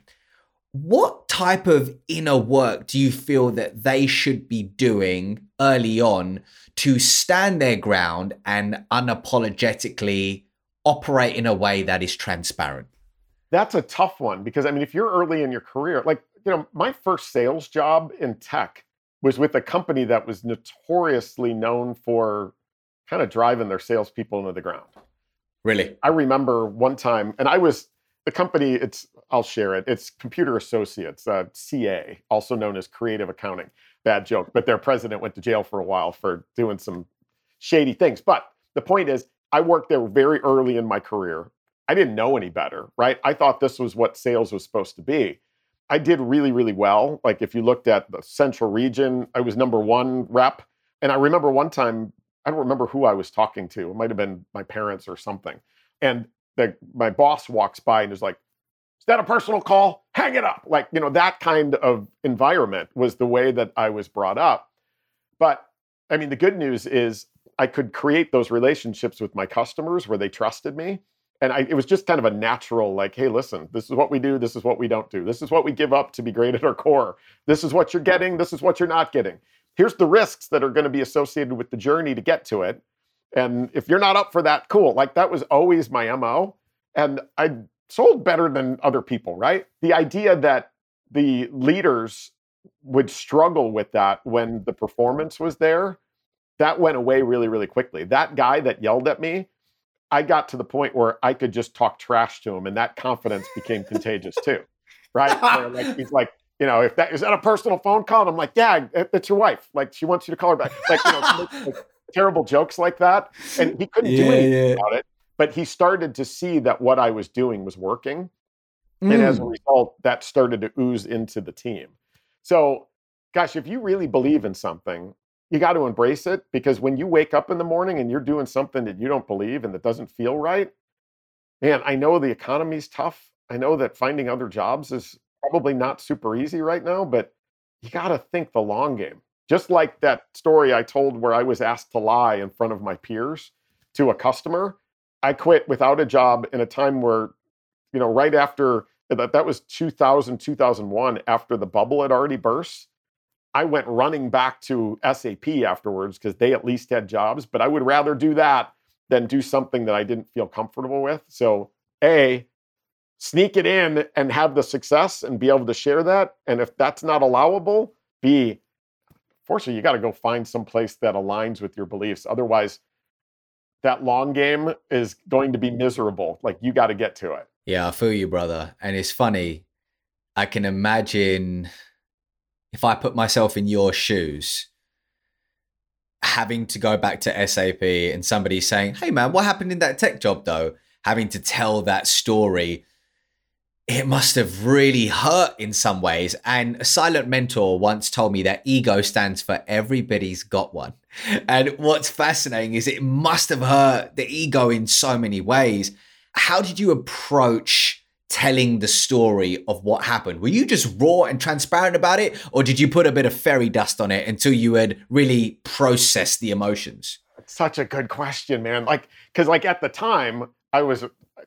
what 0.73 1.29
type 1.29 1.67
of 1.67 1.97
inner 2.09 2.37
work 2.37 2.87
do 2.87 2.99
you 2.99 3.11
feel 3.11 3.51
that 3.51 3.83
they 3.83 4.07
should 4.07 4.49
be 4.49 4.63
doing 4.63 5.47
early 5.61 6.01
on 6.01 6.41
to 6.77 6.99
stand 6.99 7.61
their 7.61 7.77
ground 7.77 8.35
and 8.45 8.85
unapologetically 8.91 10.45
operate 10.85 11.37
in 11.37 11.47
a 11.47 11.55
way 11.55 11.83
that 11.83 12.03
is 12.03 12.17
transparent? 12.17 12.87
That's 13.51 13.75
a 13.75 13.83
tough 13.83 14.21
one 14.21 14.43
because 14.43 14.67
I 14.67 14.71
mean, 14.71 14.83
if 14.83 14.95
you're 14.95 15.11
early 15.11 15.43
in 15.43 15.51
your 15.51 15.63
career, 15.63 16.03
like, 16.05 16.23
you 16.45 16.53
know, 16.53 16.67
my 16.73 16.93
first 16.93 17.33
sales 17.33 17.69
job 17.69 18.13
in 18.21 18.35
tech 18.35 18.85
was 19.23 19.39
with 19.39 19.55
a 19.55 19.61
company 19.61 20.05
that 20.05 20.27
was 20.27 20.45
notoriously 20.45 21.55
known 21.55 21.95
for 21.95 22.55
kind 23.09 23.23
of 23.23 23.31
driving 23.31 23.69
their 23.69 23.79
salespeople 23.79 24.41
into 24.41 24.53
the 24.53 24.61
ground. 24.61 24.87
Really? 25.65 25.97
I 26.03 26.09
remember 26.09 26.67
one 26.67 26.95
time, 26.95 27.35
and 27.39 27.49
I 27.49 27.59
was 27.59 27.89
the 28.27 28.33
company, 28.33 28.75
it's 28.75 29.07
I'll 29.31 29.43
share 29.43 29.75
it. 29.75 29.85
It's 29.87 30.11
Computer 30.11 30.57
Associates, 30.57 31.27
uh, 31.27 31.45
CA, 31.53 32.19
also 32.31 32.55
known 32.55 32.77
as 32.77 32.87
Creative 32.87 33.29
Accounting. 33.29 33.71
Bad 34.05 34.25
joke, 34.25 34.51
but 34.55 34.65
their 34.65 34.79
president 34.79 35.21
went 35.21 35.35
to 35.35 35.41
jail 35.41 35.63
for 35.63 35.81
a 35.81 35.85
while 35.85 36.13
for 36.13 36.47
doing 36.57 36.79
some 36.79 37.07
shady 37.59 37.93
things. 37.93 38.21
But 38.21 38.45
the 38.75 38.81
point 38.81 39.09
is, 39.09 39.27
I 39.53 39.61
worked 39.61 39.89
there 39.89 40.07
very 40.07 40.41
early 40.41 40.77
in 40.77 40.87
my 40.87 41.01
career. 41.01 41.51
I 41.89 41.95
didn't 41.95 42.15
know 42.15 42.37
any 42.37 42.51
better, 42.51 42.89
right? 42.97 43.19
I 43.25 43.35
thought 43.35 43.61
this 43.61 43.79
was 43.79 43.97
what 43.97 44.17
sales 44.17 44.53
was 44.53 44.63
supposed 44.63 44.97
to 44.97 45.03
be. 45.03 45.41
I 45.91 45.99
did 45.99 46.21
really, 46.21 46.53
really 46.53 46.73
well. 46.73 47.21
Like 47.25 47.41
if 47.41 47.55
you 47.55 47.63
looked 47.63 47.89
at 47.89 48.11
the 48.11 48.23
central 48.23 48.71
region, 48.71 49.27
I 49.35 49.41
was 49.41 49.57
number 49.57 49.81
one 49.81 50.27
rep. 50.29 50.63
And 51.01 51.11
I 51.11 51.15
remember 51.15 51.51
one 51.51 51.71
time, 51.71 52.13
I 52.45 52.51
don't 52.51 52.59
remember 52.59 52.87
who 52.87 53.05
I 53.05 53.15
was 53.15 53.31
talking 53.31 53.69
to. 53.71 53.91
It 53.91 53.97
might 53.97 54.11
have 54.11 54.17
been 54.17 54.45
my 54.53 54.63
parents 54.63 55.09
or 55.09 55.17
something. 55.17 55.59
And 56.03 56.27
the, 56.57 56.77
my 56.95 57.11
boss 57.11 57.49
walks 57.49 57.81
by 57.81 58.03
and 58.03 58.13
is 58.13 58.21
like, 58.21 58.37
that 59.07 59.21
a 59.21 59.25
personal 59.25 59.61
call? 59.61 60.05
Hang 60.13 60.35
it 60.35 60.45
up. 60.45 60.65
Like, 60.67 60.89
you 60.93 61.01
know, 61.01 61.11
that 61.11 61.41
kind 61.41 61.75
of 61.77 62.09
environment 62.25 62.91
was 62.95 63.17
the 63.17 63.27
way 63.27 63.53
that 63.53 63.73
I 63.77 63.91
was 63.91 64.09
brought 64.09 64.39
up. 64.39 64.71
But 65.39 65.65
I 66.11 66.17
mean, 66.17 66.31
the 66.31 66.37
good 66.37 66.57
news 66.57 66.87
is 66.87 67.27
I 67.59 67.67
could 67.67 67.93
create 67.93 68.33
those 68.33 68.51
relationships 68.51 69.21
with 69.21 69.35
my 69.35 69.47
customers 69.47 70.07
where 70.07 70.19
they 70.19 70.29
trusted 70.29 70.77
me. 70.77 71.01
And 71.41 71.53
I, 71.53 71.61
it 71.61 71.75
was 71.75 71.87
just 71.87 72.07
kind 72.07 72.19
of 72.19 72.25
a 72.25 72.31
natural, 72.33 72.95
like, 72.95 73.15
hey, 73.15 73.29
listen, 73.29 73.69
this 73.73 73.85
is 73.85 73.93
what 73.93 74.11
we 74.11 74.19
do. 74.19 74.39
This 74.39 74.57
is 74.57 74.65
what 74.65 74.79
we 74.79 74.89
don't 74.89 75.09
do. 75.09 75.25
This 75.25 75.41
is 75.41 75.51
what 75.51 75.65
we 75.65 75.71
give 75.71 75.93
up 75.93 76.13
to 76.15 76.23
be 76.23 76.33
great 76.33 76.57
at 76.57 76.65
our 76.65 76.75
core. 76.75 77.17
This 77.47 77.63
is 77.63 77.73
what 77.73 77.95
you're 77.95 78.03
getting. 78.03 78.37
This 78.37 78.53
is 78.53 78.61
what 78.61 78.81
you're 78.81 78.89
not 78.89 79.13
getting. 79.13 79.39
Here's 79.77 79.95
the 79.95 80.07
risks 80.07 80.49
that 80.49 80.65
are 80.65 80.71
going 80.71 80.85
to 80.85 80.91
be 80.91 81.01
associated 81.01 81.53
with 81.53 81.71
the 81.71 81.77
journey 81.77 82.15
to 82.17 82.21
get 82.21 82.45
to 82.47 82.63
it. 82.63 82.83
And 83.37 83.71
if 83.73 83.89
you're 83.89 84.01
not 84.01 84.17
up 84.17 84.33
for 84.33 84.43
that, 84.43 84.69
cool. 84.69 84.95
Like 84.95 85.15
that 85.15 85.31
was 85.31 85.43
always 85.45 85.91
my 85.91 86.15
MO. 86.17 86.57
And 86.97 87.21
I 87.37 87.53
sold 87.89 88.25
better 88.25 88.49
than 88.49 88.79
other 88.83 89.03
people, 89.03 89.37
right? 89.37 89.67
The 89.83 89.93
idea 89.93 90.37
that 90.37 90.73
the 91.11 91.49
leaders 91.53 92.33
would 92.83 93.11
struggle 93.11 93.73
with 93.73 93.93
that 93.93 94.21
when 94.25 94.65
the 94.65 94.73
performance 94.73 95.41
was 95.41 95.57
there, 95.57 95.99
that 96.59 96.81
went 96.81 96.97
away 96.97 97.23
really, 97.23 97.49
really 97.49 97.67
quickly. 97.67 98.05
That 98.05 98.35
guy 98.35 98.61
that 98.61 98.83
yelled 98.83 99.09
at 99.09 99.21
me, 99.21 99.49
I 100.11 100.23
got 100.23 100.49
to 100.51 100.57
the 100.57 100.65
point 100.65 100.95
where 100.95 101.19
I 101.23 101.35
could 101.35 101.53
just 101.53 101.75
talk 101.75 101.99
trash 101.99 102.43
to 102.43 102.55
him, 102.55 102.67
and 102.67 102.77
that 102.77 102.97
confidence 102.97 103.47
became 103.55 103.85
contagious 103.85 104.35
too, 104.43 104.63
right? 105.15 105.41
like 105.73 105.97
he's 105.99 106.13
like, 106.13 106.33
you 106.59 106.67
know, 106.67 106.81
if 106.81 106.97
that 106.97 107.13
is 107.13 107.21
that 107.21 107.33
a 107.33 107.39
personal 107.39 107.79
phone 107.79 108.05
call, 108.05 108.23
and 108.23 108.31
I'm 108.31 108.37
like, 108.37 108.53
yeah, 108.55 108.87
it's 108.93 109.29
your 109.29 109.39
wife. 109.39 109.69
Like 109.75 109.93
she 109.93 110.07
wants 110.07 110.27
you 110.27 110.33
to 110.33 110.37
call 110.37 110.51
her 110.51 110.57
back. 110.57 110.73
Like, 110.89 111.01
you 111.05 111.13
know, 111.13 111.49
like, 111.67 111.77
terrible 112.13 112.43
jokes 112.43 112.79
like 112.79 112.99
that, 112.99 113.31
and 113.59 113.79
he 113.79 113.87
couldn't 113.87 114.11
yeah, 114.11 114.25
do 114.25 114.33
anything 114.33 114.53
yeah. 114.53 114.75
about 114.75 114.95
it 114.95 115.07
but 115.39 115.53
he 115.53 115.65
started 115.65 116.15
to 116.17 116.25
see 116.25 116.59
that 116.59 116.81
what 116.81 116.99
I 116.99 117.11
was 117.11 117.29
doing 117.29 117.65
was 117.65 117.79
working. 117.79 118.29
Mm. 119.03 119.15
And 119.15 119.23
as 119.23 119.39
a 119.39 119.43
mm. 119.43 119.53
result, 119.53 119.95
that 120.03 120.25
started 120.25 120.61
to 120.61 120.73
ooze 120.79 121.07
into 121.07 121.41
the 121.41 121.53
team. 121.53 121.87
So, 122.43 122.89
gosh, 123.33 123.55
if 123.55 123.67
you 123.67 123.81
really 123.81 124.09
believe 124.09 124.45
in 124.45 124.53
something, 124.53 125.15
you 125.51 125.59
got 125.59 125.75
to 125.75 125.87
embrace 125.87 126.27
it 126.27 126.45
because 126.53 126.81
when 126.81 126.97
you 126.97 127.07
wake 127.07 127.33
up 127.33 127.51
in 127.51 127.57
the 127.57 127.65
morning 127.65 128.01
and 128.01 128.11
you're 128.11 128.21
doing 128.21 128.47
something 128.47 128.85
that 128.85 129.01
you 129.01 129.09
don't 129.09 129.27
believe 129.27 129.65
and 129.65 129.73
that 129.73 129.83
doesn't 129.83 130.11
feel 130.11 130.37
right, 130.37 130.71
man, 131.63 131.81
I 131.85 131.95
know 131.95 132.19
the 132.19 132.31
economy's 132.31 132.89
tough. 132.89 133.31
I 133.49 133.57
know 133.57 133.77
that 133.77 133.97
finding 133.97 134.29
other 134.29 134.49
jobs 134.49 134.93
is 134.93 135.19
probably 135.49 135.73
not 135.73 136.01
super 136.01 136.37
easy 136.37 136.61
right 136.61 136.85
now, 136.85 137.05
but 137.05 137.33
you 137.81 137.91
got 137.91 138.09
to 138.09 138.19
think 138.19 138.53
the 138.53 138.61
long 138.61 138.97
game. 138.97 139.23
Just 139.49 139.71
like 139.71 140.01
that 140.01 140.25
story 140.35 140.75
I 140.75 140.83
told 140.83 141.17
where 141.17 141.33
I 141.33 141.45
was 141.45 141.63
asked 141.63 141.93
to 141.93 141.99
lie 141.99 142.35
in 142.35 142.51
front 142.51 142.73
of 142.73 142.83
my 142.83 142.97
peers 142.97 143.53
to 143.95 144.11
a 144.11 144.15
customer 144.15 144.77
I 145.23 145.33
quit 145.33 145.69
without 145.69 146.01
a 146.01 146.07
job 146.07 146.47
in 146.53 146.61
a 146.61 146.67
time 146.67 147.03
where, 147.03 147.31
you 147.93 148.01
know, 148.01 148.11
right 148.11 148.35
after 148.35 148.87
that, 149.11 149.33
that 149.33 149.47
was 149.47 149.61
2000, 149.61 150.39
2001, 150.39 151.21
after 151.27 151.57
the 151.57 151.67
bubble 151.67 152.03
had 152.03 152.13
already 152.13 152.37
burst. 152.37 152.89
I 153.55 153.65
went 153.65 153.87
running 153.87 154.31
back 154.31 154.61
to 154.63 155.01
SAP 155.03 155.49
afterwards 155.67 156.19
because 156.19 156.37
they 156.37 156.53
at 156.53 156.65
least 156.65 156.91
had 156.91 157.09
jobs, 157.09 157.47
but 157.47 157.63
I 157.63 157.69
would 157.69 157.83
rather 157.83 158.15
do 158.15 158.35
that 158.35 158.75
than 159.09 159.27
do 159.27 159.41
something 159.41 159.87
that 159.87 159.95
I 159.95 160.05
didn't 160.05 160.29
feel 160.29 160.47
comfortable 160.47 161.03
with. 161.03 161.23
So, 161.29 161.71
A, 162.05 162.47
sneak 163.17 163.57
it 163.57 163.67
in 163.67 164.05
and 164.15 164.31
have 164.31 164.55
the 164.55 164.63
success 164.63 165.23
and 165.23 165.41
be 165.41 165.49
able 165.49 165.67
to 165.67 165.75
share 165.75 166.03
that. 166.03 166.37
And 166.47 166.61
if 166.61 166.77
that's 166.77 167.03
not 167.03 167.23
allowable, 167.23 167.95
B, 168.21 168.61
fortunately, 169.43 169.77
you 169.77 169.83
got 169.83 169.93
to 169.93 169.99
go 169.99 170.13
find 170.13 170.47
some 170.47 170.65
place 170.65 170.97
that 170.97 171.15
aligns 171.15 171.61
with 171.61 171.77
your 171.77 171.87
beliefs. 171.87 172.27
Otherwise, 172.29 172.81
that 173.83 174.05
long 174.05 174.33
game 174.33 174.75
is 174.91 175.15
going 175.29 175.53
to 175.53 175.59
be 175.59 175.71
miserable. 175.71 176.39
Like 176.43 176.59
you 176.61 176.73
got 176.73 176.89
to 176.89 176.95
get 176.95 177.17
to 177.17 177.35
it. 177.35 177.49
Yeah, 177.67 177.89
I 177.89 177.91
feel 177.91 178.13
you, 178.13 178.29
brother. 178.29 178.75
And 178.81 178.97
it's 178.97 179.11
funny. 179.11 179.65
I 180.37 180.47
can 180.47 180.65
imagine 180.65 181.69
if 182.73 182.85
I 182.85 182.95
put 182.95 183.15
myself 183.15 183.57
in 183.57 183.67
your 183.67 183.93
shoes, 183.93 184.69
having 186.23 186.67
to 186.67 186.79
go 186.79 186.97
back 186.97 187.21
to 187.23 187.47
SAP 187.47 187.83
and 187.83 188.25
somebody 188.25 188.61
saying, 188.61 188.97
Hey, 188.97 189.11
man, 189.11 189.33
what 189.33 189.45
happened 189.45 189.73
in 189.73 189.79
that 189.81 189.99
tech 189.99 190.21
job 190.21 190.45
though? 190.45 190.75
Having 191.05 191.29
to 191.31 191.39
tell 191.39 191.83
that 191.83 192.07
story 192.07 192.85
it 193.89 194.07
must 194.07 194.35
have 194.35 194.67
really 194.67 195.07
hurt 195.07 195.55
in 195.59 195.73
some 195.73 196.03
ways. 196.03 196.37
And 196.45 196.77
a 196.77 196.85
silent 196.85 197.27
mentor 197.27 197.79
once 197.79 198.11
told 198.11 198.33
me 198.33 198.43
that 198.43 198.61
ego 198.65 199.01
stands 199.01 199.41
for 199.41 199.65
everybody's 199.67 200.43
got 200.43 200.75
one. 200.75 200.93
And 201.49 201.71
what's 201.79 202.11
fascinating 202.11 202.75
is 202.75 202.87
it 202.87 203.03
must 203.03 203.49
have 203.49 203.61
hurt 203.61 204.17
the 204.17 204.27
ego 204.27 204.71
in 204.71 204.87
so 204.87 205.19
many 205.19 205.41
ways. 205.41 205.93
How 206.33 206.61
did 206.61 206.79
you 206.79 206.91
approach 206.91 208.05
telling 208.29 208.79
the 208.79 208.89
story 208.89 209.65
of 209.69 209.83
what 209.85 210.05
happened? 210.05 210.41
Were 210.41 210.49
you 210.49 210.67
just 210.67 210.95
raw 211.01 211.23
and 211.25 211.41
transparent 211.41 211.97
about 211.97 212.21
it? 212.21 212.39
Or 212.53 212.63
did 212.63 212.79
you 212.79 212.89
put 212.89 213.07
a 213.07 213.13
bit 213.13 213.27
of 213.27 213.33
fairy 213.33 213.69
dust 213.69 214.01
on 214.01 214.11
it 214.11 214.29
until 214.29 214.53
you 214.53 214.75
had 214.75 214.99
really 215.09 215.61
processed 215.65 216.41
the 216.41 216.51
emotions? 216.51 217.19
Such 217.47 217.79
a 217.79 217.85
good 217.85 218.09
question, 218.09 218.63
man. 218.63 218.85
Like, 218.85 219.09
because 219.33 219.49
like 219.49 219.65
at 219.65 219.81
the 219.81 219.89
time, 219.89 220.51
I 220.73 220.83
was 220.83 221.05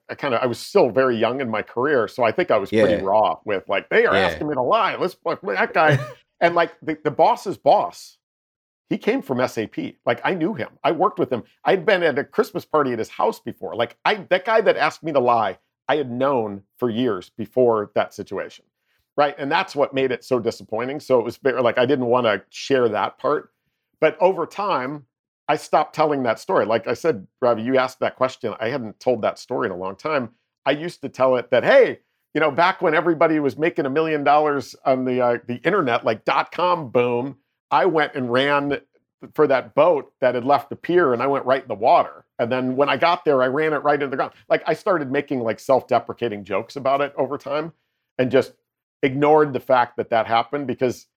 I 0.10 0.16
kind 0.16 0.34
of 0.34 0.42
I 0.42 0.46
was 0.46 0.60
still 0.60 0.90
very 0.90 1.16
young 1.16 1.42
in 1.42 1.50
my 1.50 1.62
career, 1.62 2.08
so 2.08 2.24
I 2.24 2.32
think 2.32 2.52
I 2.52 2.58
was 2.58 2.72
yeah. 2.72 2.86
pretty 2.86 3.04
raw 3.04 3.38
with 3.46 3.68
like 3.68 3.90
they 3.90 4.06
are 4.06 4.14
yeah. 4.14 4.28
asking 4.28 4.48
me 4.48 4.56
to 4.56 4.62
lie. 4.62 4.96
Let's 4.96 5.16
that 5.24 5.74
guy, 5.74 6.00
and 6.42 6.56
like 6.56 6.74
the, 6.82 6.98
the 7.04 7.12
boss's 7.12 7.58
boss, 7.58 8.18
he 8.92 8.98
came 8.98 9.22
from 9.22 9.48
SAP. 9.48 9.78
Like 10.06 10.20
I 10.26 10.34
knew 10.34 10.54
him. 10.54 10.68
I 10.84 10.92
worked 10.92 11.18
with 11.18 11.32
him. 11.32 11.44
I'd 11.64 11.86
been 11.86 12.04
at 12.04 12.20
a 12.20 12.26
Christmas 12.26 12.66
party 12.66 12.92
at 12.92 13.00
his 13.00 13.08
house 13.08 13.40
before. 13.40 13.74
Like 13.74 13.96
I 14.04 14.16
that 14.30 14.44
guy 14.44 14.60
that 14.60 14.76
asked 14.76 15.02
me 15.02 15.14
to 15.14 15.20
lie, 15.20 15.58
I 15.88 15.96
had 15.96 16.12
known 16.12 16.64
for 16.78 16.90
years 16.90 17.30
before 17.30 17.92
that 17.96 18.14
situation, 18.14 18.66
right? 19.16 19.34
And 19.38 19.50
that's 19.50 19.78
what 19.78 19.94
made 19.94 20.12
it 20.12 20.26
so 20.26 20.40
disappointing. 20.40 21.00
So 21.00 21.20
it 21.20 21.24
was 21.24 21.40
like 21.42 21.78
I 21.78 21.86
didn't 21.86 22.08
want 22.08 22.26
to 22.26 22.44
share 22.50 22.90
that 22.90 23.18
part, 23.18 23.54
but 24.02 24.18
over 24.20 24.46
time 24.46 25.06
I 25.48 25.56
stopped 25.56 25.96
telling 25.96 26.24
that 26.24 26.40
story. 26.40 26.66
Like 26.66 26.86
I 26.86 26.94
said, 26.94 27.26
Ravi, 27.42 27.62
you 27.62 27.78
asked 27.78 28.02
that 28.02 28.18
question. 28.18 28.54
I 28.60 28.68
hadn't 28.68 29.00
told 29.00 29.22
that 29.22 29.40
story 29.40 29.68
in 29.68 29.72
a 29.72 29.78
long 29.78 29.96
time. 29.96 30.32
I 30.66 30.72
used 30.72 31.02
to 31.04 31.10
tell 31.10 31.38
it 31.38 31.50
that, 31.52 31.64
hey, 31.64 32.00
you 32.34 32.42
know, 32.42 32.52
back 32.52 32.82
when 32.82 32.94
everybody 32.94 33.40
was 33.40 33.58
making 33.58 33.86
a 33.86 33.90
million 33.90 34.26
dollars 34.26 34.76
on 34.86 35.06
the 35.06 35.22
uh, 35.22 35.38
the 35.48 35.62
internet, 35.64 36.04
like 36.04 36.26
dot 36.26 36.52
com 36.52 36.90
boom, 36.90 37.38
I 37.72 37.86
went 37.86 38.16
and 38.16 38.32
ran 38.32 38.82
for 39.34 39.48
that 39.48 39.74
boat 39.76 40.14
that 40.20 40.36
had 40.36 40.46
left 40.46 40.70
the 40.70 40.76
pier, 40.76 41.14
and 41.14 41.22
I 41.22 41.28
went 41.28 41.46
right 41.46 41.62
in 41.62 41.68
the 41.68 41.76
water. 41.76 42.26
And 42.38 42.52
then 42.52 42.76
when 42.76 42.90
I 42.90 42.98
got 42.98 43.24
there, 43.24 43.42
I 43.42 43.48
ran 43.48 43.74
it 43.74 43.78
right 43.78 43.96
into 43.96 44.08
the 44.08 44.16
ground. 44.18 44.34
Like 44.50 44.64
I 44.68 44.74
started 44.74 45.12
making 45.12 45.42
like 45.42 45.60
self-deprecating 45.60 46.44
jokes 46.44 46.76
about 46.76 47.02
it 47.02 47.14
over 47.16 47.38
time, 47.38 47.74
and 48.18 48.32
just 48.32 48.54
ignored 49.04 49.54
the 49.54 49.60
fact 49.60 49.98
that 49.98 50.10
that 50.10 50.28
happened 50.28 50.68
because 50.68 51.08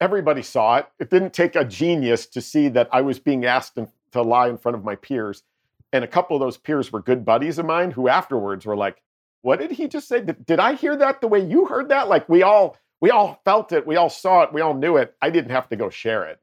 everybody 0.00 0.42
saw 0.42 0.76
it. 0.76 0.86
It 0.98 1.10
didn't 1.10 1.32
take 1.32 1.56
a 1.56 1.64
genius 1.64 2.26
to 2.26 2.40
see 2.40 2.68
that 2.68 2.88
I 2.92 3.02
was 3.02 3.18
being 3.18 3.44
asked 3.44 3.78
to 4.12 4.22
lie 4.22 4.48
in 4.48 4.58
front 4.58 4.76
of 4.76 4.84
my 4.84 4.96
peers. 4.96 5.42
And 5.92 6.04
a 6.04 6.08
couple 6.08 6.36
of 6.36 6.40
those 6.40 6.56
peers 6.56 6.90
were 6.90 7.02
good 7.02 7.24
buddies 7.24 7.58
of 7.58 7.66
mine 7.66 7.90
who 7.90 8.08
afterwards 8.08 8.64
were 8.64 8.76
like, 8.76 9.02
what 9.42 9.58
did 9.58 9.72
he 9.72 9.88
just 9.88 10.08
say? 10.08 10.20
Did, 10.20 10.44
did 10.46 10.58
I 10.58 10.74
hear 10.74 10.96
that 10.96 11.20
the 11.20 11.28
way 11.28 11.44
you 11.44 11.66
heard 11.66 11.90
that? 11.90 12.08
Like 12.08 12.28
we 12.28 12.42
all 12.42 12.76
we 13.02 13.10
all 13.10 13.40
felt 13.44 13.72
it, 13.72 13.86
we 13.86 13.96
all 13.96 14.08
saw 14.08 14.42
it, 14.44 14.52
we 14.54 14.62
all 14.62 14.72
knew 14.72 14.96
it. 14.96 15.14
I 15.20 15.28
didn't 15.28 15.50
have 15.50 15.68
to 15.68 15.76
go 15.76 15.90
share 15.90 16.24
it. 16.24 16.38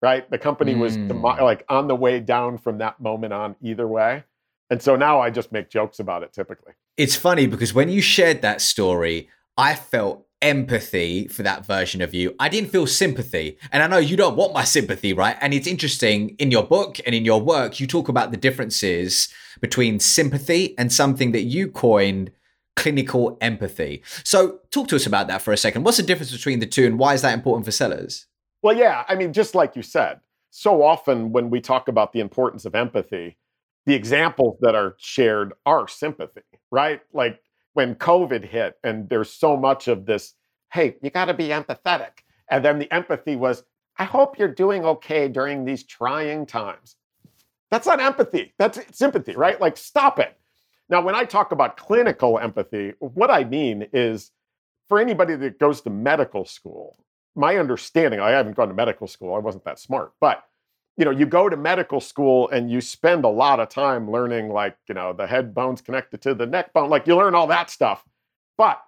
Right? 0.00 0.28
The 0.30 0.38
company 0.38 0.74
was 0.74 0.96
mm. 0.96 1.22
like 1.22 1.64
on 1.68 1.88
the 1.88 1.94
way 1.94 2.20
down 2.20 2.58
from 2.58 2.78
that 2.78 3.00
moment 3.00 3.32
on 3.32 3.56
either 3.60 3.86
way. 3.86 4.24
And 4.70 4.80
so 4.80 4.96
now 4.96 5.20
I 5.20 5.30
just 5.30 5.50
make 5.52 5.70
jokes 5.70 5.98
about 5.98 6.22
it 6.22 6.32
typically. 6.32 6.72
It's 6.96 7.16
funny 7.16 7.46
because 7.46 7.74
when 7.74 7.88
you 7.88 8.00
shared 8.00 8.42
that 8.42 8.60
story, 8.60 9.28
I 9.56 9.74
felt 9.74 10.24
empathy 10.40 11.26
for 11.26 11.42
that 11.42 11.66
version 11.66 12.00
of 12.00 12.14
you. 12.14 12.34
I 12.38 12.48
didn't 12.48 12.70
feel 12.70 12.86
sympathy. 12.86 13.58
And 13.72 13.82
I 13.82 13.88
know 13.88 13.98
you 13.98 14.16
don't 14.16 14.36
want 14.36 14.54
my 14.54 14.62
sympathy, 14.64 15.12
right? 15.12 15.36
And 15.40 15.52
it's 15.52 15.66
interesting 15.66 16.36
in 16.38 16.52
your 16.52 16.62
book 16.62 17.00
and 17.04 17.14
in 17.14 17.24
your 17.24 17.40
work, 17.40 17.80
you 17.80 17.88
talk 17.88 18.08
about 18.08 18.30
the 18.30 18.36
differences 18.36 19.28
between 19.60 19.98
sympathy 19.98 20.78
and 20.78 20.92
something 20.92 21.32
that 21.32 21.42
you 21.42 21.68
coined 21.68 22.30
clinical 22.78 23.36
empathy. 23.40 24.02
So, 24.22 24.60
talk 24.70 24.86
to 24.88 24.96
us 24.96 25.04
about 25.04 25.26
that 25.26 25.42
for 25.42 25.52
a 25.52 25.56
second. 25.56 25.82
What's 25.82 25.96
the 25.96 26.04
difference 26.04 26.30
between 26.30 26.60
the 26.60 26.66
two 26.66 26.86
and 26.86 26.98
why 26.98 27.14
is 27.14 27.22
that 27.22 27.34
important 27.34 27.64
for 27.64 27.72
sellers? 27.72 28.26
Well, 28.62 28.76
yeah, 28.76 29.04
I 29.08 29.16
mean, 29.16 29.32
just 29.32 29.56
like 29.56 29.74
you 29.74 29.82
said, 29.82 30.20
so 30.50 30.82
often 30.82 31.32
when 31.32 31.50
we 31.50 31.60
talk 31.60 31.88
about 31.88 32.12
the 32.12 32.20
importance 32.20 32.64
of 32.64 32.76
empathy, 32.76 33.36
the 33.84 33.94
examples 33.94 34.56
that 34.60 34.76
are 34.76 34.94
shared 34.98 35.54
are 35.66 35.88
sympathy, 35.88 36.42
right? 36.70 37.00
Like 37.12 37.40
when 37.74 37.96
COVID 37.96 38.44
hit 38.44 38.74
and 38.84 39.08
there's 39.08 39.30
so 39.30 39.56
much 39.56 39.88
of 39.88 40.06
this, 40.06 40.34
hey, 40.72 40.96
you 41.02 41.10
got 41.10 41.26
to 41.26 41.34
be 41.34 41.48
empathetic. 41.48 42.22
And 42.50 42.64
then 42.64 42.78
the 42.78 42.92
empathy 42.92 43.34
was, 43.34 43.64
I 43.98 44.04
hope 44.04 44.38
you're 44.38 44.54
doing 44.54 44.84
okay 44.84 45.28
during 45.28 45.64
these 45.64 45.84
trying 45.84 46.46
times. 46.46 46.96
That's 47.70 47.86
not 47.86 48.00
empathy. 48.00 48.54
That's 48.58 48.78
sympathy, 48.92 49.34
right? 49.34 49.60
Like, 49.60 49.76
stop 49.76 50.18
it. 50.18 50.38
Now, 50.88 51.02
when 51.02 51.14
I 51.14 51.24
talk 51.24 51.52
about 51.52 51.76
clinical 51.76 52.38
empathy, 52.38 52.94
what 52.98 53.30
I 53.30 53.44
mean 53.44 53.88
is 53.92 54.30
for 54.88 54.98
anybody 54.98 55.36
that 55.36 55.58
goes 55.58 55.82
to 55.82 55.90
medical 55.90 56.44
school, 56.44 56.96
my 57.36 57.56
understanding, 57.56 58.20
I 58.20 58.30
haven't 58.30 58.56
gone 58.56 58.68
to 58.68 58.74
medical 58.74 59.06
school, 59.06 59.34
I 59.34 59.38
wasn't 59.38 59.64
that 59.64 59.78
smart, 59.78 60.12
but 60.20 60.44
you 60.96 61.04
know, 61.04 61.12
you 61.12 61.26
go 61.26 61.48
to 61.48 61.56
medical 61.56 62.00
school 62.00 62.48
and 62.48 62.68
you 62.68 62.80
spend 62.80 63.24
a 63.24 63.28
lot 63.28 63.60
of 63.60 63.68
time 63.68 64.10
learning, 64.10 64.48
like, 64.48 64.76
you 64.88 64.94
know, 64.96 65.12
the 65.12 65.28
head 65.28 65.54
bone's 65.54 65.80
connected 65.80 66.20
to 66.22 66.34
the 66.34 66.46
neck 66.46 66.72
bone, 66.72 66.90
like 66.90 67.06
you 67.06 67.16
learn 67.16 67.36
all 67.36 67.46
that 67.46 67.70
stuff. 67.70 68.04
But 68.56 68.82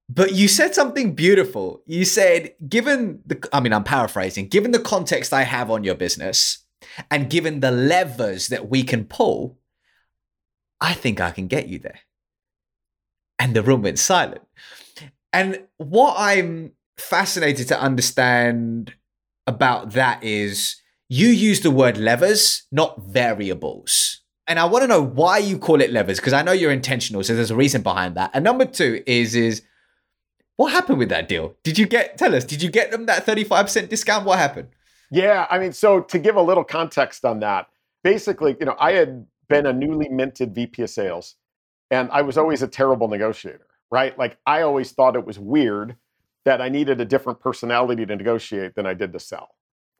But 0.09 0.35
you 0.35 0.49
said 0.49 0.75
something 0.75 1.14
beautiful. 1.14 1.85
You 1.87 2.05
said, 2.05 2.55
given 2.68 3.20
the, 3.25 3.49
I 3.53 3.61
mean, 3.61 3.72
I'm 3.72 3.85
paraphrasing, 3.85 4.49
given 4.49 4.72
the 4.72 4.81
context 4.81 5.33
I 5.33 5.44
have 5.44 5.70
on 5.70 5.85
your 5.85 5.94
business 5.94 6.65
and 7.11 7.31
given 7.31 7.61
the 7.61 7.70
levers 7.70 8.49
that 8.49 8.68
we 8.68 8.83
can 8.83 9.05
pull, 9.05 9.59
I 10.81 10.92
think 10.94 11.20
I 11.20 11.31
can 11.31 11.46
get 11.46 11.68
you 11.68 11.79
there. 11.79 12.01
And 13.38 13.55
the 13.55 13.62
room 13.62 13.83
went 13.83 13.99
silent. 13.99 14.42
And 15.33 15.64
what 15.77 16.14
I'm 16.18 16.72
fascinated 16.96 17.68
to 17.68 17.81
understand 17.81 18.94
about 19.46 19.92
that 19.92 20.22
is 20.25 20.77
you 21.09 21.29
use 21.29 21.61
the 21.61 21.70
word 21.70 21.99
levers, 21.99 22.62
not 22.72 23.03
variables. 23.03 24.22
And 24.49 24.59
I 24.59 24.64
want 24.64 24.83
to 24.83 24.88
know 24.88 25.03
why 25.03 25.38
you 25.38 25.59
call 25.59 25.81
it 25.81 25.92
levers 25.92 26.18
because 26.18 26.33
I 26.33 26.42
know 26.42 26.53
you're 26.53 26.72
intentional, 26.72 27.22
so 27.22 27.35
there's 27.35 27.51
a 27.51 27.57
reason 27.57 27.83
behind 27.83 28.14
that. 28.16 28.31
And 28.33 28.44
number 28.44 28.64
two 28.64 29.03
is 29.07 29.35
is 29.35 29.62
what 30.57 30.72
happened 30.72 30.99
with 30.99 31.09
that 31.11 31.29
deal? 31.29 31.57
Did 31.62 31.79
you 31.79 31.87
get 31.87 32.16
tell 32.16 32.35
us? 32.35 32.44
Did 32.44 32.62
you 32.62 32.70
get 32.70 32.90
them 32.90 33.07
that 33.07 33.27
35% 33.27 33.88
discount? 33.88 34.25
What 34.25 34.38
happened? 34.38 34.68
Yeah, 35.11 35.47
I 35.51 35.59
mean, 35.59 35.73
so 35.73 36.01
to 36.01 36.19
give 36.19 36.37
a 36.37 36.42
little 36.42 36.64
context 36.64 37.25
on 37.25 37.40
that, 37.40 37.69
basically, 38.03 38.57
you 38.59 38.66
know, 38.66 38.77
I 38.79 38.92
had 38.92 39.27
been 39.49 39.66
a 39.66 39.73
newly 39.73 40.09
minted 40.09 40.55
VP 40.55 40.83
of 40.83 40.90
sales 40.90 41.37
and 41.90 42.11
I 42.11 42.23
was 42.23 42.37
always 42.37 42.62
a 42.62 42.69
terrible 42.69 43.09
negotiator, 43.09 43.66
right? 43.90 44.19
Like 44.19 44.38
I 44.47 44.62
always 44.62 44.92
thought 44.92 45.16
it 45.16 45.25
was 45.25 45.38
weird 45.38 45.97
that 46.45 46.61
I 46.61 46.69
needed 46.69 47.01
a 47.01 47.05
different 47.05 47.40
personality 47.40 48.07
to 48.07 48.16
negotiate 48.16 48.75
than 48.75 48.87
I 48.87 48.95
did 48.95 49.12
to 49.12 49.21
sell 49.21 49.51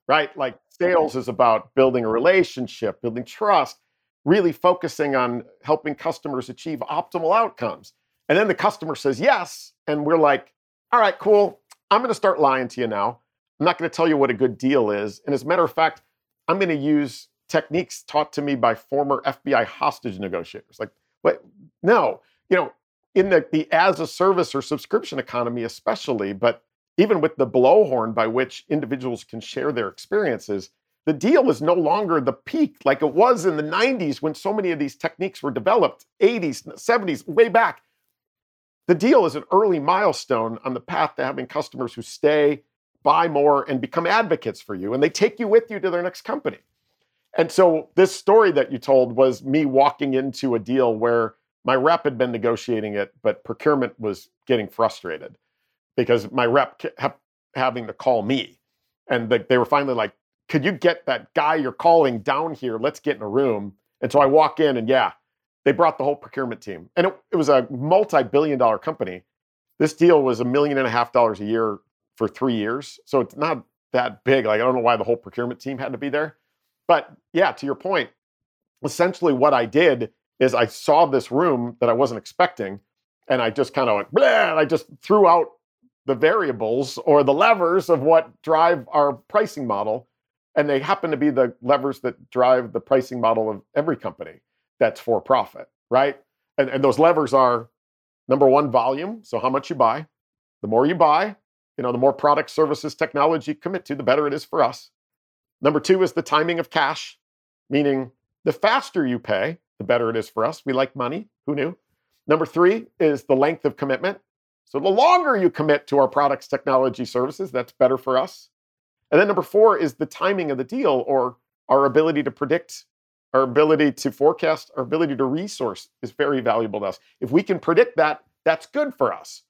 right? 0.09 0.37
Like 0.37 0.59
sales 0.69 1.17
is 1.17 1.29
about 1.29 1.75
building 1.75 2.05
a 2.05 2.09
relationship, 2.09 3.01
building 3.03 3.25
trust, 3.25 3.79
really 4.25 4.53
focusing 4.53 5.15
on 5.15 5.45
helping 5.63 5.95
customers 5.95 6.49
achieve 6.49 6.81
optimal 6.81 7.37
outcomes. 7.37 7.93
And 8.29 8.37
then 8.37 8.49
the 8.49 8.55
customer 8.55 8.95
says 8.95 9.21
yes. 9.21 9.73
And 9.87 10.05
we're 10.05 10.19
like, 10.19 10.53
all 10.93 11.01
right, 11.01 11.19
cool. 11.19 11.61
I'm 11.91 12.01
going 12.01 12.11
to 12.11 12.15
start 12.15 12.41
lying 12.41 12.69
to 12.69 12.81
you 12.81 12.87
now. 12.87 13.21
I'm 13.59 13.65
not 13.65 13.79
going 13.79 13.91
to 13.91 13.95
tell 13.95 14.09
you 14.09 14.17
what 14.17 14.31
a 14.31 14.35
good 14.35 14.59
deal 14.59 14.91
is. 14.91 15.21
And 15.25 15.35
as 15.35 15.43
a 15.43 15.47
matter 15.47 15.65
of 15.65 15.73
fact, 15.73 16.03
I'm 16.49 16.59
going 16.59 16.69
to 16.69 16.75
use 16.75 17.29
techniques 17.49 18.03
taught 18.03 18.33
to 18.35 18.43
me 18.43 18.55
by 18.55 18.75
former 18.75 19.23
FBI 19.25 19.65
hostage 19.67 20.19
negotiators. 20.19 20.79
Like, 20.79 20.91
what? 21.23 21.45
No, 21.83 22.21
you 22.51 22.57
know, 22.57 22.73
in 23.15 23.31
the, 23.31 23.47
the 23.51 23.71
as 23.73 23.99
a 23.99 24.07
service 24.07 24.55
or 24.55 24.63
subscription 24.63 25.19
economy, 25.19 25.63
especially, 25.63 26.33
but 26.33 26.63
even 26.99 27.21
with 27.21 27.37
the 27.37 27.47
blowhorn 27.47 28.15
by 28.15 28.27
which 28.27 28.65
individuals 28.69 29.25
can 29.25 29.41
share 29.41 29.73
their 29.73 29.89
experiences, 29.89 30.71
the 31.07 31.13
deal 31.13 31.49
is 31.51 31.63
no 31.63 31.75
longer 31.75 32.21
the 32.21 32.33
peak 32.33 32.79
like 32.85 33.01
it 33.01 33.15
was 33.15 33.47
in 33.47 33.57
the 33.57 33.63
90s 33.63 34.21
when 34.21 34.35
so 34.35 34.53
many 34.53 34.71
of 34.73 34.79
these 34.79 34.97
techniques 34.97 35.43
were 35.43 35.51
developed, 35.51 36.05
80s, 36.21 36.67
70s, 36.75 37.27
way 37.29 37.49
back. 37.49 37.83
The 38.89 38.95
deal 38.95 39.25
is 39.25 39.37
an 39.37 39.45
early 39.53 39.79
milestone 39.79 40.59
on 40.65 40.75
the 40.75 40.81
path 40.81 41.17
to 41.17 41.25
having 41.25 41.47
customers 41.47 41.95
who 41.95 42.03
stay, 42.03 42.63
buy 43.07 43.29
more, 43.29 43.63
and 43.71 43.81
become 43.81 44.05
advocates 44.05 44.61
for 44.61 44.75
you, 44.75 44.93
and 44.93 45.01
they 45.01 45.09
take 45.09 45.39
you 45.39 45.47
with 45.47 45.71
you 45.71 45.79
to 45.79 45.91
their 45.91 46.03
next 46.03 46.23
company. 46.23 46.59
And 47.39 47.53
so, 47.53 47.91
this 47.95 48.13
story 48.13 48.51
that 48.51 48.73
you 48.73 48.79
told 48.79 49.13
was 49.13 49.45
me 49.45 49.65
walking 49.65 50.15
into 50.15 50.57
a 50.57 50.59
deal 50.59 50.93
where 50.93 51.37
my 51.65 51.77
rep 51.77 52.03
had 52.03 52.19
been 52.19 52.33
negotiating 52.33 52.95
it, 52.95 53.15
but 53.23 53.45
procurement 53.45 53.93
was 54.01 54.31
getting 54.49 54.67
frustrated 54.67 55.39
because 55.97 56.33
my 56.33 56.47
rep 56.47 56.81
kept 56.81 57.21
having 57.55 57.87
to 57.87 57.93
call 57.93 58.23
me. 58.23 58.59
And 59.09 59.31
they 59.31 59.57
were 59.57 59.65
finally 59.65 59.95
like, 59.95 60.13
could 60.49 60.65
you 60.65 60.73
get 60.73 61.07
that 61.07 61.33
guy 61.35 61.55
you're 61.55 61.71
calling 61.71 62.23
down 62.23 62.55
here? 62.55 62.77
Let's 62.77 62.99
get 62.99 63.17
in 63.17 63.23
a 63.23 63.29
room. 63.29 63.75
And 64.01 64.11
so 64.11 64.19
I 64.19 64.27
walk 64.27 64.59
in 64.59 64.77
and 64.77 64.89
yeah, 64.89 65.13
they 65.65 65.71
brought 65.71 65.97
the 65.97 66.05
whole 66.05 66.17
procurement 66.17 66.61
team. 66.61 66.91
And 66.97 67.07
it, 67.07 67.17
it 67.31 67.37
was 67.37 67.49
a 67.49 67.69
multi-billion 67.71 68.59
dollar 68.59 68.79
company. 68.79 69.23
This 69.79 69.95
deal 69.95 70.23
was 70.23 70.41
a 70.41 70.45
million 70.45 70.79
and 70.79 70.87
a 70.87 70.91
half 70.91 71.13
dollars 71.13 71.41
a 71.41 71.45
year 71.45 71.79
for 72.17 72.29
three 72.29 72.55
years. 72.55 72.99
So 73.05 73.21
it's 73.21 73.37
not 73.37 73.65
that 73.93 74.25
big. 74.25 74.47
Like 74.47 74.61
I 74.61 74.65
don't 74.65 74.75
know 74.75 74.81
why 74.81 74.97
the 74.97 75.05
whole 75.05 75.17
procurement 75.17 75.61
team 75.61 75.79
had 75.79 75.93
to 75.93 75.99
be 75.99 76.09
there. 76.09 76.37
But 76.89 77.11
yeah, 77.33 77.53
to 77.53 77.67
your 77.67 77.75
point, 77.75 78.11
essentially 78.85 79.33
what 79.33 79.55
I 79.55 79.67
did 79.67 80.11
is 80.39 80.55
I 80.55 80.67
saw 80.67 81.07
this 81.07 81.31
room 81.31 81.77
that 81.81 81.89
I 81.89 81.93
wasn't 81.93 82.19
expecting. 82.19 82.81
And 83.29 83.43
I 83.43 83.51
just 83.51 83.75
kind 83.75 83.89
of 83.89 83.97
went, 83.97 84.13
blah, 84.13 84.51
and 84.51 84.59
I 84.59 84.65
just 84.65 84.87
threw 85.03 85.27
out 85.27 85.49
the 86.07 86.15
variables 86.15 86.97
or 86.99 87.25
the 87.25 87.35
levers 87.35 87.91
of 87.91 88.01
what 88.01 88.31
drive 88.43 88.87
our 88.93 89.15
pricing 89.15 89.67
model. 89.67 90.09
And 90.55 90.69
they 90.69 90.79
happen 90.79 91.11
to 91.11 91.17
be 91.17 91.31
the 91.31 91.55
levers 91.61 92.01
that 92.01 92.31
drive 92.31 92.73
the 92.73 92.81
pricing 92.81 93.21
model 93.21 93.51
of 93.51 93.63
every 93.75 93.97
company 93.97 94.41
that's 94.79 95.01
for 95.01 95.21
profit, 95.21 95.69
right? 95.91 96.17
And, 96.57 96.71
and 96.71 96.85
those 96.85 96.99
levers 96.99 97.35
are 97.35 97.69
number 98.29 98.49
one, 98.49 98.71
volume. 98.71 99.21
So 99.23 99.41
how 99.41 99.51
much 99.51 99.71
you 99.71 99.77
buy. 99.77 100.07
The 100.63 100.69
more 100.69 100.87
you 100.87 100.95
buy, 100.95 101.37
you 101.77 101.83
know, 101.83 101.93
the 101.93 101.99
more 101.99 102.13
product, 102.13 102.51
services, 102.51 102.95
technology 102.95 103.55
commit 103.55 103.85
to, 103.87 103.95
the 103.95 104.03
better 104.03 104.27
it 104.27 104.35
is 104.35 104.45
for 104.45 104.63
us. 104.63 104.91
Number 105.61 105.81
two 105.81 106.03
is 106.03 106.13
the 106.13 106.23
timing 106.23 106.59
of 106.59 106.71
cash, 106.71 107.19
meaning 107.69 108.11
the 108.45 108.53
faster 108.53 109.07
you 109.07 109.19
pay, 109.19 109.59
the 109.79 109.85
better 109.85 110.11
it 110.11 110.17
is 110.17 110.29
for 110.29 110.45
us. 110.45 110.65
We 110.65 110.73
like 110.73 110.97
money. 110.97 111.29
Who 111.47 111.55
knew? 111.55 111.77
Number 112.27 112.47
three 112.47 112.87
is 112.99 113.25
the 113.25 113.37
length 113.37 113.65
of 113.65 113.77
commitment. 113.77 114.19
So 114.65 114.81
the 114.81 114.89
longer 114.89 115.37
you 115.37 115.49
commit 115.51 115.87
to 115.89 115.99
our 115.99 116.09
products, 116.09 116.49
technology, 116.49 117.05
services, 117.05 117.53
that's 117.53 117.73
better 117.73 117.97
for 117.97 118.19
us. 118.19 118.51
And 119.11 119.21
then 119.21 119.29
number 119.29 119.43
four 119.43 119.79
is 119.79 119.95
the 119.95 120.07
timing 120.07 120.51
of 120.51 120.59
the 120.59 120.65
deal 120.65 121.05
or 121.07 121.37
our 121.69 121.85
ability 121.85 122.23
to 122.25 122.31
predict, 122.31 122.85
our 123.33 123.43
ability 123.43 123.93
to 123.93 124.11
forecast, 124.11 124.71
our 124.77 124.83
ability 124.83 125.17
to 125.17 125.25
resource 125.25 125.89
is 126.03 126.11
very 126.11 126.41
valuable 126.41 126.81
to 126.81 126.87
us. 126.87 126.99
If 127.21 127.31
we 127.31 127.43
can 127.43 127.61
predict 127.61 127.97
that, 127.97 128.25
that's 128.45 128.67
good 128.67 128.95
for 128.95 129.13
us. 129.13 129.43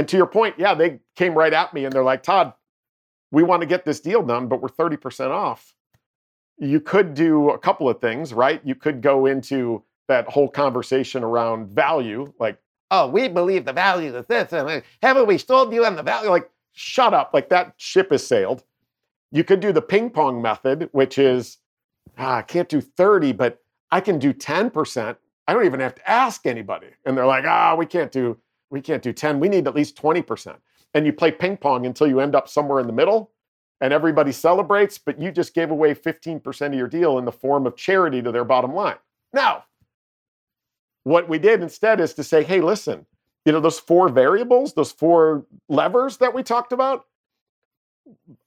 And 0.00 0.08
to 0.08 0.16
your 0.16 0.24
point, 0.26 0.54
yeah, 0.56 0.72
they 0.72 1.00
came 1.14 1.34
right 1.34 1.52
at 1.52 1.74
me 1.74 1.84
and 1.84 1.92
they're 1.92 2.02
like, 2.02 2.22
Todd, 2.22 2.54
we 3.30 3.42
want 3.42 3.60
to 3.60 3.66
get 3.66 3.84
this 3.84 4.00
deal 4.00 4.22
done, 4.22 4.48
but 4.48 4.62
we're 4.62 4.70
30% 4.70 5.28
off. 5.28 5.74
You 6.56 6.80
could 6.80 7.12
do 7.12 7.50
a 7.50 7.58
couple 7.58 7.86
of 7.86 8.00
things, 8.00 8.32
right? 8.32 8.62
You 8.64 8.74
could 8.74 9.02
go 9.02 9.26
into 9.26 9.82
that 10.08 10.26
whole 10.26 10.48
conversation 10.48 11.22
around 11.22 11.68
value, 11.68 12.32
like 12.40 12.56
oh, 12.90 13.08
we 13.08 13.28
believe 13.28 13.66
the 13.66 13.74
value 13.74 14.16
of 14.16 14.26
this. 14.26 14.54
And 14.54 14.82
haven't 15.02 15.26
we 15.26 15.36
sold 15.36 15.70
you 15.74 15.84
on 15.84 15.96
the 15.96 16.02
value? 16.02 16.30
Like, 16.30 16.50
shut 16.72 17.12
up. 17.12 17.32
Like 17.34 17.50
that 17.50 17.74
ship 17.76 18.10
has 18.10 18.26
sailed. 18.26 18.64
You 19.30 19.44
could 19.44 19.60
do 19.60 19.70
the 19.70 19.82
ping 19.82 20.08
pong 20.08 20.40
method, 20.40 20.88
which 20.92 21.18
is, 21.18 21.58
ah, 22.16 22.36
I 22.36 22.42
can't 22.42 22.70
do 22.70 22.80
30, 22.80 23.32
but 23.32 23.58
I 23.90 24.00
can 24.00 24.18
do 24.18 24.32
10%. 24.32 25.16
I 25.46 25.52
don't 25.52 25.66
even 25.66 25.80
have 25.80 25.94
to 25.96 26.10
ask 26.10 26.46
anybody. 26.46 26.88
And 27.04 27.18
they're 27.18 27.26
like, 27.26 27.44
ah, 27.44 27.74
we 27.76 27.84
can't 27.84 28.10
do, 28.10 28.38
we 28.70 28.80
can't 28.80 29.02
do 29.02 29.12
10. 29.12 29.40
We 29.40 29.48
need 29.48 29.66
at 29.66 29.74
least 29.74 30.00
20%. 30.00 30.56
And 30.94 31.06
you 31.06 31.12
play 31.12 31.30
ping 31.30 31.56
pong 31.56 31.86
until 31.86 32.06
you 32.06 32.20
end 32.20 32.34
up 32.34 32.48
somewhere 32.48 32.80
in 32.80 32.86
the 32.86 32.92
middle 32.92 33.30
and 33.80 33.92
everybody 33.92 34.32
celebrates, 34.32 34.98
but 34.98 35.20
you 35.20 35.32
just 35.32 35.54
gave 35.54 35.70
away 35.70 35.94
15% 35.94 36.66
of 36.66 36.74
your 36.74 36.88
deal 36.88 37.18
in 37.18 37.24
the 37.24 37.32
form 37.32 37.66
of 37.66 37.76
charity 37.76 38.20
to 38.22 38.32
their 38.32 38.44
bottom 38.44 38.74
line. 38.74 38.96
Now, 39.32 39.64
what 41.04 41.28
we 41.28 41.38
did 41.38 41.62
instead 41.62 42.00
is 42.00 42.14
to 42.14 42.24
say, 42.24 42.42
hey, 42.42 42.60
listen, 42.60 43.06
you 43.44 43.52
know, 43.52 43.60
those 43.60 43.78
four 43.78 44.08
variables, 44.08 44.74
those 44.74 44.92
four 44.92 45.46
levers 45.68 46.18
that 46.18 46.34
we 46.34 46.42
talked 46.42 46.72
about, 46.72 47.06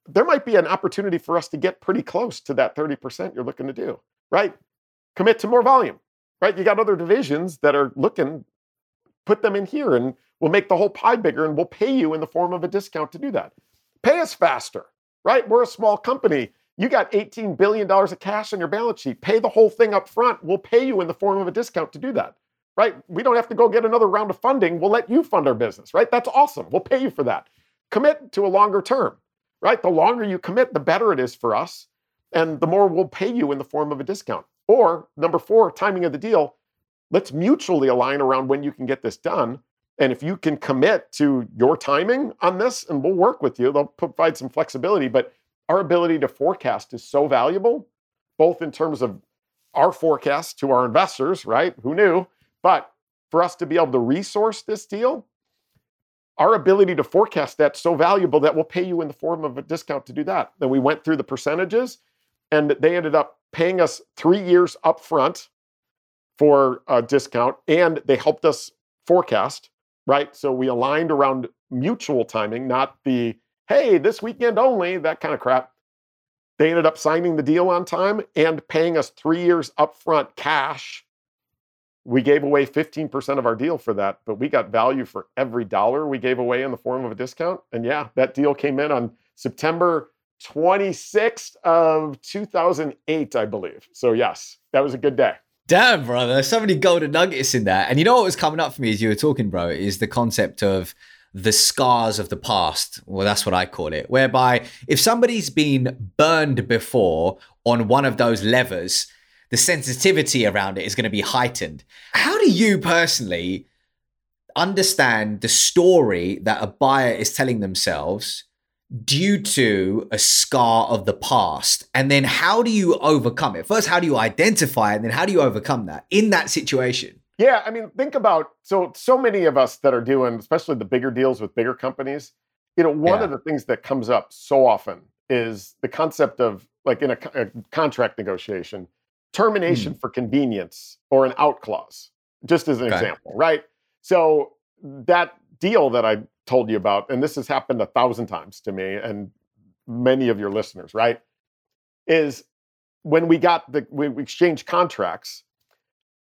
there 0.08 0.26
might 0.26 0.46
be 0.46 0.56
an 0.56 0.68
opportunity 0.68 1.18
for 1.18 1.38
us 1.38 1.48
to 1.48 1.58
get 1.58 1.82
pretty 1.82 2.04
close 2.04 2.40
to 2.42 2.54
that 2.54 2.76
30% 2.76 3.34
you're 3.34 3.44
looking 3.44 3.68
to 3.68 3.74
do, 3.74 4.00
right? 4.32 4.54
Commit 5.16 5.40
to 5.40 5.48
more 5.48 5.64
volume, 5.64 6.00
right? 6.42 6.58
You 6.58 6.64
got 6.64 6.80
other 6.80 6.96
divisions 6.96 7.58
that 7.60 7.76
are 7.76 7.92
looking, 7.96 8.46
put 9.26 9.42
them 9.42 9.56
in 9.56 9.66
here 9.66 9.96
and 9.96 10.16
we'll 10.40 10.52
make 10.52 10.70
the 10.70 10.78
whole 10.78 10.90
pie 10.90 11.16
bigger 11.16 11.46
and 11.46 11.56
we'll 11.56 11.66
pay 11.66 11.96
you 11.96 12.14
in 12.14 12.20
the 12.20 12.28
form 12.28 12.54
of 12.54 12.64
a 12.64 12.68
discount 12.68 13.12
to 13.12 13.20
do 13.20 13.32
that. 13.32 13.54
Pay 14.02 14.20
us 14.20 14.34
faster, 14.34 14.86
right? 15.24 15.48
We're 15.48 15.64
a 15.64 15.68
small 15.68 15.98
company. 15.98 16.50
You 16.78 16.90
got 16.90 17.12
$18 17.12 17.58
billion 17.58 17.90
of 17.90 18.20
cash 18.20 18.54
on 18.54 18.60
your 18.60 18.68
balance 18.68 19.02
sheet. 19.02 19.22
Pay 19.22 19.40
the 19.40 19.50
whole 19.50 19.70
thing 19.70 19.94
up 19.94 20.10
front. 20.10 20.44
We'll 20.44 20.58
pay 20.58 20.86
you 20.86 21.02
in 21.02 21.08
the 21.08 21.14
form 21.14 21.40
of 21.40 21.48
a 21.48 21.52
discount 21.52 21.94
to 21.94 22.00
do 22.00 22.12
that 22.14 22.36
right? 22.78 22.96
We 23.08 23.24
don't 23.24 23.36
have 23.36 23.50
to 23.50 23.56
go 23.56 23.70
get 23.70 23.86
another 23.86 24.08
round 24.08 24.30
of 24.30 24.40
funding. 24.40 24.80
We'll 24.80 24.92
let 24.92 25.10
you 25.10 25.24
fund 25.24 25.48
our 25.48 25.54
business, 25.54 25.94
right? 25.94 26.10
That's 26.10 26.30
awesome. 26.30 26.68
We'll 26.72 26.82
pay 26.82 27.02
you 27.02 27.10
for 27.10 27.24
that. 27.24 27.48
Commit 27.92 28.32
to 28.32 28.46
a 28.46 28.48
longer 28.48 28.82
term, 28.82 29.18
right? 29.62 29.82
The 29.82 29.90
longer 29.90 30.24
you 30.24 30.40
commit, 30.40 30.74
the 30.74 30.80
better 30.80 31.14
it 31.14 31.20
is 31.20 31.36
for 31.36 31.56
us. 31.56 31.88
And 32.32 32.60
the 32.60 32.68
more 32.68 32.88
we'll 32.88 33.08
pay 33.08 33.32
you 33.32 33.52
in 33.52 33.60
the 33.60 33.64
form 33.64 33.92
of 33.92 34.00
a 34.00 34.04
discount. 34.04 34.46
Or 34.68 35.08
number 35.18 35.38
four, 35.38 35.72
timing 35.72 36.06
of 36.06 36.12
the 36.12 36.18
deal. 36.18 36.56
Let's 37.14 37.32
mutually 37.32 37.90
align 37.90 38.22
around 38.22 38.48
when 38.48 38.64
you 38.64 38.72
can 38.72 38.88
get 38.88 39.04
this 39.04 39.18
done. 39.18 39.60
And 40.00 40.12
if 40.12 40.24
you 40.24 40.36
can 40.36 40.58
commit 40.58 41.12
to 41.14 41.48
your 41.56 41.78
timing 41.78 42.34
on 42.42 42.58
this, 42.58 42.90
and 42.90 43.04
we'll 43.04 43.14
work 43.14 43.44
with 43.44 43.60
you, 43.60 43.72
they'll 43.72 43.86
provide 43.86 44.36
some 44.36 44.50
flexibility. 44.50 45.08
But 45.08 45.32
our 45.70 45.80
ability 45.80 46.18
to 46.20 46.28
forecast 46.28 46.92
is 46.92 47.04
so 47.04 47.28
valuable, 47.28 47.88
both 48.40 48.64
in 48.64 48.72
terms 48.72 49.04
of 49.04 49.22
our 49.76 49.92
forecast 49.92 50.58
to 50.60 50.72
our 50.72 50.86
investors, 50.86 51.46
right? 51.46 51.76
Who 51.84 51.94
knew? 51.94 52.26
But 52.64 52.92
for 53.30 53.44
us 53.44 53.56
to 53.58 53.68
be 53.68 53.76
able 53.76 53.92
to 53.92 54.00
resource 54.00 54.64
this 54.64 54.88
deal, 54.88 55.28
our 56.40 56.56
ability 56.56 56.96
to 56.96 57.04
forecast 57.04 57.60
that's 57.60 57.80
so 57.80 57.94
valuable 57.94 58.40
that 58.40 58.56
we'll 58.56 58.64
pay 58.64 58.84
you 58.84 59.02
in 59.02 59.08
the 59.08 59.14
form 59.14 59.44
of 59.44 59.60
a 59.60 59.62
discount 59.62 60.08
to 60.08 60.14
do 60.14 60.24
that. 60.24 60.54
Then 60.58 60.70
we 60.70 60.80
went 60.80 61.04
through 61.04 61.18
the 61.18 61.24
percentages 61.24 62.00
and 62.52 62.72
they 62.80 62.98
ended 62.98 63.14
up 63.14 63.40
paying 63.52 63.80
us 63.80 64.02
three 64.16 64.42
years 64.42 64.76
upfront 64.84 65.50
for 66.38 66.82
a 66.88 67.02
discount 67.02 67.56
and 67.68 68.02
they 68.06 68.16
helped 68.16 68.46
us 68.46 68.72
forecast, 69.06 69.70
right? 70.08 70.36
So 70.36 70.52
we 70.52 70.68
aligned 70.68 71.12
around 71.12 71.48
mutual 71.70 72.26
timing, 72.26 72.68
not 72.68 72.98
the, 73.04 73.36
hey, 73.68 73.98
this 73.98 74.22
weekend 74.22 74.60
only, 74.60 74.98
that 74.98 75.20
kind 75.20 75.34
of 75.34 75.40
crap. 75.40 75.72
They 76.60 76.70
ended 76.70 76.86
up 76.86 76.98
signing 76.98 77.36
the 77.36 77.44
deal 77.44 77.70
on 77.70 77.86
time 77.86 78.22
and 78.36 78.66
paying 78.68 78.98
us 78.98 79.10
three 79.10 79.44
years 79.44 79.72
upfront 79.78 80.36
cash 80.36 81.06
we 82.06 82.22
gave 82.22 82.44
away 82.44 82.66
15% 82.66 83.38
of 83.38 83.46
our 83.46 83.56
deal 83.56 83.78
for 83.78 83.94
that, 83.94 84.20
but 84.26 84.36
we 84.36 84.50
got 84.50 84.70
value 84.70 85.06
for 85.06 85.28
every 85.38 85.64
dollar 85.64 86.08
we 86.08 86.18
gave 86.18 86.40
away 86.40 86.64
in 86.64 86.72
the 86.72 86.78
form 86.78 87.06
of 87.06 87.12
a 87.12 87.16
discount. 87.16 87.62
And 87.72 87.86
yeah, 87.86 88.10
that 88.16 88.34
deal 88.34 88.54
came 88.54 88.80
in 88.80 88.92
on 88.92 89.12
September 89.36 90.12
26th 90.44 91.56
of 91.64 92.20
2008, 92.22 93.36
I 93.36 93.46
believe. 93.46 93.88
So 93.94 94.12
yes, 94.12 94.58
that 94.74 94.82
was 94.82 94.94
a 94.94 94.98
good 94.98 95.16
day. 95.16 95.36
Damn, 95.68 96.06
brother. 96.06 96.34
There's 96.34 96.48
so 96.48 96.60
many 96.60 96.76
golden 96.76 97.12
nuggets 97.12 97.56
in 97.56 97.64
there. 97.64 97.86
And 97.88 97.98
you 97.98 98.06
know 98.06 98.16
what 98.16 98.26
was 98.26 98.36
coming 98.36 98.60
up 98.60 98.74
for 98.74 98.82
me 98.82 98.92
as 98.92 99.02
you 99.02 99.10
were 99.10 99.16
talking, 99.16 99.50
bro, 99.50 99.70
is 99.70 100.00
the 100.00 100.08
concept 100.08 100.62
of 100.62 100.94
the 101.34 101.54
scars 101.54 102.20
of 102.20 102.30
the 102.30 102.38
past. 102.38 103.00
Well, 103.06 103.26
that's 103.26 103.46
what 103.46 103.56
I 103.56 103.66
call 103.66 103.94
it. 103.94 104.10
Whereby 104.10 104.66
if 104.88 105.00
somebody's 105.00 105.50
been 105.50 106.12
burned 106.18 106.68
before 106.68 107.38
on 107.64 107.88
one 107.88 108.04
of 108.04 108.18
those 108.18 108.44
levers, 108.44 109.08
the 109.50 109.58
sensitivity 109.58 110.46
around 110.46 110.78
it 110.78 110.86
is 110.86 110.96
going 110.96 111.06
to 111.06 111.10
be 111.10 111.22
heightened. 111.22 111.84
How 112.12 112.38
do 112.38 112.52
you 112.52 112.78
personally 112.78 113.68
understand 114.56 115.42
the 115.42 115.48
story 115.48 116.40
that 116.44 116.62
a 116.62 116.68
buyer 116.68 117.14
is 117.14 117.34
telling 117.34 117.62
themselves 117.62 118.44
due 119.04 119.42
to 119.42 120.08
a 120.12 120.20
scar 120.20 120.88
of 120.88 121.06
the 121.06 121.14
past? 121.14 121.88
And 121.94 122.12
then 122.12 122.24
how 122.24 122.62
do 122.64 122.72
you 122.72 122.96
overcome 122.96 123.56
it? 123.56 123.66
First, 123.66 123.88
how 123.88 124.00
do 124.00 124.08
you 124.08 124.18
identify 124.18 124.94
it? 124.94 124.98
And 124.98 125.06
then 125.06 125.12
how 125.12 125.26
do 125.26 125.32
you 125.32 125.42
overcome 125.42 125.86
that 125.88 126.06
in 126.10 126.30
that 126.30 126.50
situation? 126.50 127.20
Yeah, 127.38 127.64
I 127.66 127.72
mean, 127.72 127.90
think 127.98 128.16
about 128.16 128.52
so 128.62 128.94
so 128.96 129.18
many 129.18 129.46
of 129.46 129.58
us 129.58 129.78
that 129.78 129.94
are 129.94 130.02
doing, 130.02 130.36
especially 130.36 130.76
the 130.76 130.86
bigger 130.86 131.10
deals 131.10 131.42
with 131.42 131.56
bigger 131.56 131.74
companies. 131.74 132.34
You 132.78 132.84
know, 132.84 132.92
one 132.92 133.20
yeah. 133.20 133.26
of 133.26 133.32
the 133.32 133.40
things 133.40 133.66
that 133.66 133.84
comes 133.84 134.10
up 134.10 134.32
so 134.32 134.66
often 134.66 135.02
is 135.30 135.76
the 135.82 135.88
concept 135.88 136.40
of 136.40 136.68
like 136.86 137.02
in 137.02 137.12
a, 137.12 137.18
a 137.34 137.48
contract 137.72 138.18
negotiation 138.18 138.88
termination 139.32 139.96
mm. 139.96 140.00
for 140.00 140.10
convenience 140.10 141.00
or 141.10 141.26
an 141.26 141.34
out 141.38 141.62
clause, 141.62 142.12
just 142.46 142.68
as 142.68 142.80
an 142.80 142.88
okay. 142.88 142.96
example, 142.96 143.32
right? 143.36 143.64
So 144.02 144.54
that 144.84 145.34
deal 145.60 145.90
that 145.90 146.06
I 146.06 146.20
told 146.46 146.70
you 146.70 146.78
about, 146.78 147.10
and 147.10 147.22
this 147.22 147.36
has 147.36 147.48
happened 147.48 147.82
a 147.82 147.86
thousand 147.86 148.28
times 148.28 148.60
to 148.62 148.72
me 148.72 148.96
and 148.96 149.32
many 149.88 150.30
of 150.30 150.40
your 150.40 150.52
listeners, 150.52 150.94
right? 150.94 151.20
Is 152.08 152.44
when 153.04 153.28
we 153.28 153.38
got 153.38 153.72
the 153.72 153.86
we 153.90 154.08
exchanged 154.22 154.66
contracts, 154.66 155.44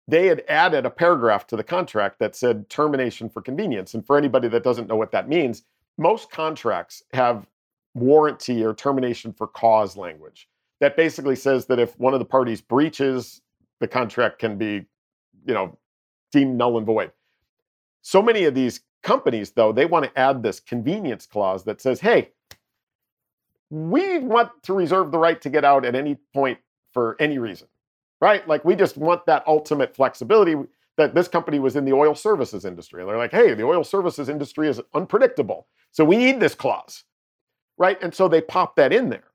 they 0.09 0.27
had 0.27 0.43
added 0.49 0.87
a 0.87 0.91
paragraph 0.91 1.47
to 1.49 1.57
the 1.57 1.65
contract 1.65 2.19
that 2.19 2.35
said 2.35 2.69
termination 2.69 3.29
for 3.29 3.41
convenience. 3.41 3.95
And 3.95 4.05
for 4.05 4.17
anybody 4.17 4.49
that 4.49 4.65
doesn't 4.65 4.89
know 4.89 4.97
what 4.97 5.13
that 5.13 5.29
means, 5.29 5.63
most 5.99 6.31
contracts 6.31 7.03
have 7.13 7.47
warranty 7.95 8.65
or 8.65 8.75
termination 8.75 9.33
for 9.33 9.47
cause 9.47 9.97
language 9.97 10.49
that 10.81 10.97
basically 10.97 11.37
says 11.37 11.67
that 11.67 11.79
if 11.79 11.99
one 11.99 12.15
of 12.15 12.21
the 12.21 12.25
parties 12.27 12.61
breaches, 12.61 13.43
the 13.81 13.89
contract 13.89 14.39
can 14.39 14.57
be, 14.57 14.87
you 15.47 15.55
know, 15.55 15.79
deemed 16.33 16.57
null 16.57 16.79
and 16.79 16.87
void. 16.87 17.13
So 18.03 18.23
many 18.23 18.45
of 18.45 18.55
these 18.55 18.81
companies, 19.03 19.53
though, 19.53 19.73
they 19.73 19.87
want 19.87 20.05
to 20.05 20.19
add 20.19 20.43
this 20.43 20.61
convenience 20.61 21.27
clause 21.27 21.65
that 21.65 21.81
says, 21.81 22.01
hey, 22.01 22.31
we 23.71 24.19
want 24.19 24.51
to 24.65 24.75
reserve 24.75 25.13
the 25.13 25.19
right 25.19 25.41
to 25.43 25.51
get 25.51 25.65
out 25.65 25.85
at 25.85 25.95
any 25.95 26.17
point 26.35 26.59
for 26.93 27.17
any 27.21 27.39
reason, 27.39 27.69
right? 28.21 28.47
Like 28.49 28.65
we 28.65 28.75
just 28.75 28.97
want 28.97 29.27
that 29.27 29.47
ultimate 29.47 29.95
flexibility 29.95 30.57
that 30.97 31.15
this 31.15 31.29
company 31.29 31.61
was 31.61 31.77
in 31.77 31.85
the 31.85 31.93
oil 31.93 32.15
services 32.15 32.65
industry. 32.65 33.01
And 33.01 33.09
they're 33.09 33.17
like, 33.17 33.31
hey, 33.31 33.55
the 33.55 33.63
oil 33.63 33.85
services 33.85 34.29
industry 34.29 34.69
is 34.69 34.81
unpredictable. 34.93 35.67
So 35.93 36.05
we 36.05 36.17
need 36.17 36.41
this 36.41 36.55
clause, 36.55 37.05
right? 37.79 38.01
And 38.03 38.13
so 38.15 38.29
they 38.29 38.41
pop 38.41 38.77
that 38.77 38.93
in 38.93 39.09
there. 39.09 39.31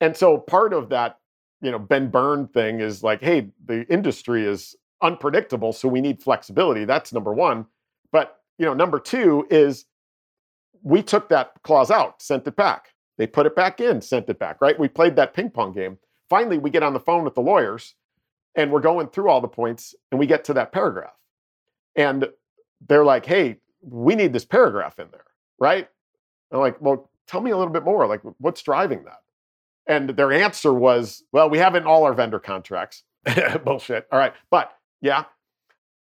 And 0.00 0.16
so 0.16 0.38
part 0.38 0.72
of 0.72 0.90
that, 0.90 1.18
you 1.60 1.70
know, 1.70 1.78
been 1.78 2.08
burned 2.08 2.52
thing 2.52 2.80
is 2.80 3.02
like, 3.02 3.20
hey, 3.20 3.48
the 3.64 3.86
industry 3.88 4.44
is 4.46 4.76
unpredictable, 5.02 5.72
so 5.72 5.88
we 5.88 6.00
need 6.00 6.22
flexibility. 6.22 6.84
That's 6.84 7.12
number 7.12 7.32
one. 7.32 7.66
But 8.12 8.37
you 8.58 8.66
know, 8.66 8.74
number 8.74 8.98
two 8.98 9.46
is 9.50 9.86
we 10.82 11.02
took 11.02 11.28
that 11.28 11.52
clause 11.62 11.90
out, 11.90 12.20
sent 12.22 12.46
it 12.46 12.56
back. 12.56 12.88
They 13.16 13.26
put 13.26 13.46
it 13.46 13.56
back 13.56 13.80
in, 13.80 14.00
sent 14.00 14.28
it 14.28 14.38
back, 14.38 14.60
right? 14.60 14.78
We 14.78 14.88
played 14.88 15.16
that 15.16 15.34
ping 15.34 15.50
pong 15.50 15.72
game. 15.72 15.98
Finally, 16.28 16.58
we 16.58 16.70
get 16.70 16.82
on 16.82 16.92
the 16.92 17.00
phone 17.00 17.24
with 17.24 17.34
the 17.34 17.40
lawyers 17.40 17.94
and 18.54 18.70
we're 18.70 18.80
going 18.80 19.08
through 19.08 19.28
all 19.28 19.40
the 19.40 19.48
points 19.48 19.94
and 20.10 20.18
we 20.18 20.26
get 20.26 20.44
to 20.44 20.54
that 20.54 20.72
paragraph. 20.72 21.16
And 21.96 22.28
they're 22.86 23.04
like, 23.04 23.26
hey, 23.26 23.58
we 23.82 24.14
need 24.14 24.32
this 24.32 24.44
paragraph 24.44 24.98
in 24.98 25.08
there, 25.10 25.24
right? 25.58 25.88
I'm 26.52 26.60
like, 26.60 26.80
well, 26.80 27.10
tell 27.26 27.40
me 27.40 27.50
a 27.50 27.56
little 27.56 27.72
bit 27.72 27.84
more. 27.84 28.06
Like, 28.06 28.20
what's 28.38 28.62
driving 28.62 29.04
that? 29.04 29.20
And 29.86 30.10
their 30.10 30.32
answer 30.32 30.72
was, 30.72 31.24
well, 31.32 31.48
we 31.48 31.58
have 31.58 31.74
it 31.74 31.78
in 31.78 31.86
all 31.86 32.04
our 32.04 32.14
vendor 32.14 32.38
contracts. 32.38 33.04
Bullshit. 33.64 34.06
All 34.12 34.18
right. 34.18 34.34
But 34.50 34.72
yeah. 35.00 35.24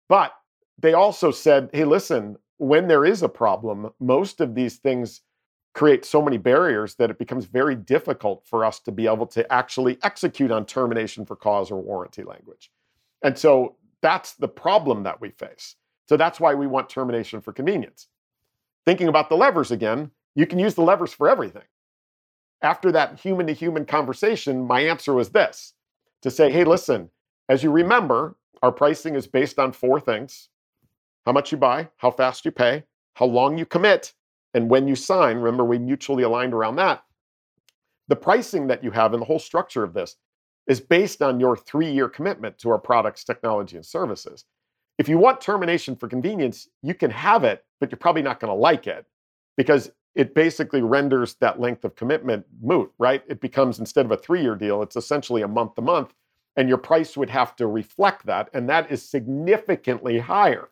But 0.09 0.33
they 0.79 0.93
also 0.93 1.31
said, 1.31 1.69
hey, 1.71 1.85
listen, 1.85 2.37
when 2.57 2.87
there 2.87 3.05
is 3.05 3.23
a 3.23 3.29
problem, 3.29 3.91
most 3.99 4.41
of 4.41 4.55
these 4.55 4.77
things 4.77 5.21
create 5.73 6.05
so 6.05 6.21
many 6.21 6.37
barriers 6.37 6.95
that 6.95 7.09
it 7.09 7.19
becomes 7.19 7.45
very 7.45 7.75
difficult 7.75 8.45
for 8.45 8.63
us 8.63 8.79
to 8.79 8.91
be 8.91 9.07
able 9.07 9.27
to 9.27 9.51
actually 9.51 9.97
execute 10.03 10.51
on 10.51 10.65
termination 10.65 11.25
for 11.25 11.35
cause 11.35 11.69
or 11.69 11.81
warranty 11.81 12.23
language. 12.23 12.71
And 13.21 13.37
so 13.37 13.75
that's 14.01 14.33
the 14.33 14.47
problem 14.47 15.03
that 15.03 15.19
we 15.19 15.31
face. 15.31 15.75
So 16.07 16.15
that's 16.15 16.39
why 16.39 16.53
we 16.53 16.67
want 16.67 16.89
termination 16.89 17.41
for 17.41 17.51
convenience. 17.51 18.07
Thinking 18.85 19.09
about 19.09 19.29
the 19.29 19.35
levers 19.35 19.71
again, 19.71 20.11
you 20.35 20.45
can 20.45 20.59
use 20.59 20.75
the 20.75 20.81
levers 20.83 21.11
for 21.11 21.27
everything 21.27 21.63
after 22.65 22.91
that 22.91 23.19
human 23.19 23.47
to 23.47 23.53
human 23.53 23.85
conversation, 23.85 24.65
my 24.65 24.81
answer 24.81 25.13
was 25.13 25.29
this 25.29 25.73
to 26.21 26.31
say, 26.31 26.51
hey, 26.51 26.63
listen, 26.63 27.09
as 27.47 27.63
you 27.63 27.71
remember, 27.71 28.35
our 28.63 28.71
pricing 28.71 29.15
is 29.15 29.27
based 29.27 29.59
on 29.59 29.71
four 29.71 29.99
things 29.99 30.49
how 31.25 31.31
much 31.31 31.51
you 31.51 31.57
buy, 31.57 31.89
how 31.97 32.11
fast 32.11 32.45
you 32.45 32.51
pay, 32.51 32.83
how 33.15 33.25
long 33.25 33.57
you 33.57 33.65
commit, 33.65 34.13
and 34.53 34.69
when 34.69 34.87
you 34.87 34.95
sign. 34.95 35.37
Remember, 35.37 35.65
we 35.65 35.77
mutually 35.79 36.23
aligned 36.23 36.53
around 36.53 36.77
that. 36.77 37.03
The 38.07 38.15
pricing 38.15 38.67
that 38.67 38.83
you 38.83 38.91
have 38.91 39.13
and 39.13 39.21
the 39.21 39.25
whole 39.25 39.39
structure 39.39 39.83
of 39.83 39.93
this 39.93 40.15
is 40.67 40.79
based 40.79 41.21
on 41.21 41.39
your 41.39 41.55
three 41.57 41.91
year 41.91 42.09
commitment 42.09 42.57
to 42.59 42.69
our 42.69 42.79
products, 42.79 43.23
technology, 43.23 43.75
and 43.75 43.85
services. 43.85 44.45
if 44.97 45.09
you 45.09 45.17
want 45.17 45.41
termination 45.41 45.95
for 45.95 46.07
convenience, 46.07 46.69
you 46.81 46.93
can 46.93 47.11
have 47.11 47.43
it, 47.43 47.65
but 47.79 47.91
you're 47.91 47.97
probably 47.97 48.21
not 48.21 48.39
going 48.39 48.51
to 48.51 48.59
like 48.59 48.87
it 48.87 49.05
because 49.57 49.91
it 50.15 50.33
basically 50.33 50.81
renders 50.81 51.35
that 51.35 51.59
length 51.59 51.83
of 51.83 51.95
commitment 51.95 52.45
moot, 52.61 52.91
right? 52.97 53.21
It 53.27 53.41
becomes 53.41 53.79
instead 53.79 54.05
of 54.05 54.11
a 54.11 54.17
three 54.17 54.41
year 54.41 54.55
deal, 54.55 54.81
it's 54.81 54.95
essentially 54.95 55.41
a 55.41 55.47
month 55.47 55.75
to 55.75 55.81
month, 55.81 56.13
and 56.55 56.69
your 56.69 56.77
price 56.77 57.17
would 57.17 57.29
have 57.29 57.55
to 57.57 57.67
reflect 57.67 58.25
that. 58.27 58.49
And 58.53 58.69
that 58.69 58.89
is 58.91 59.07
significantly 59.07 60.19
higher. 60.19 60.69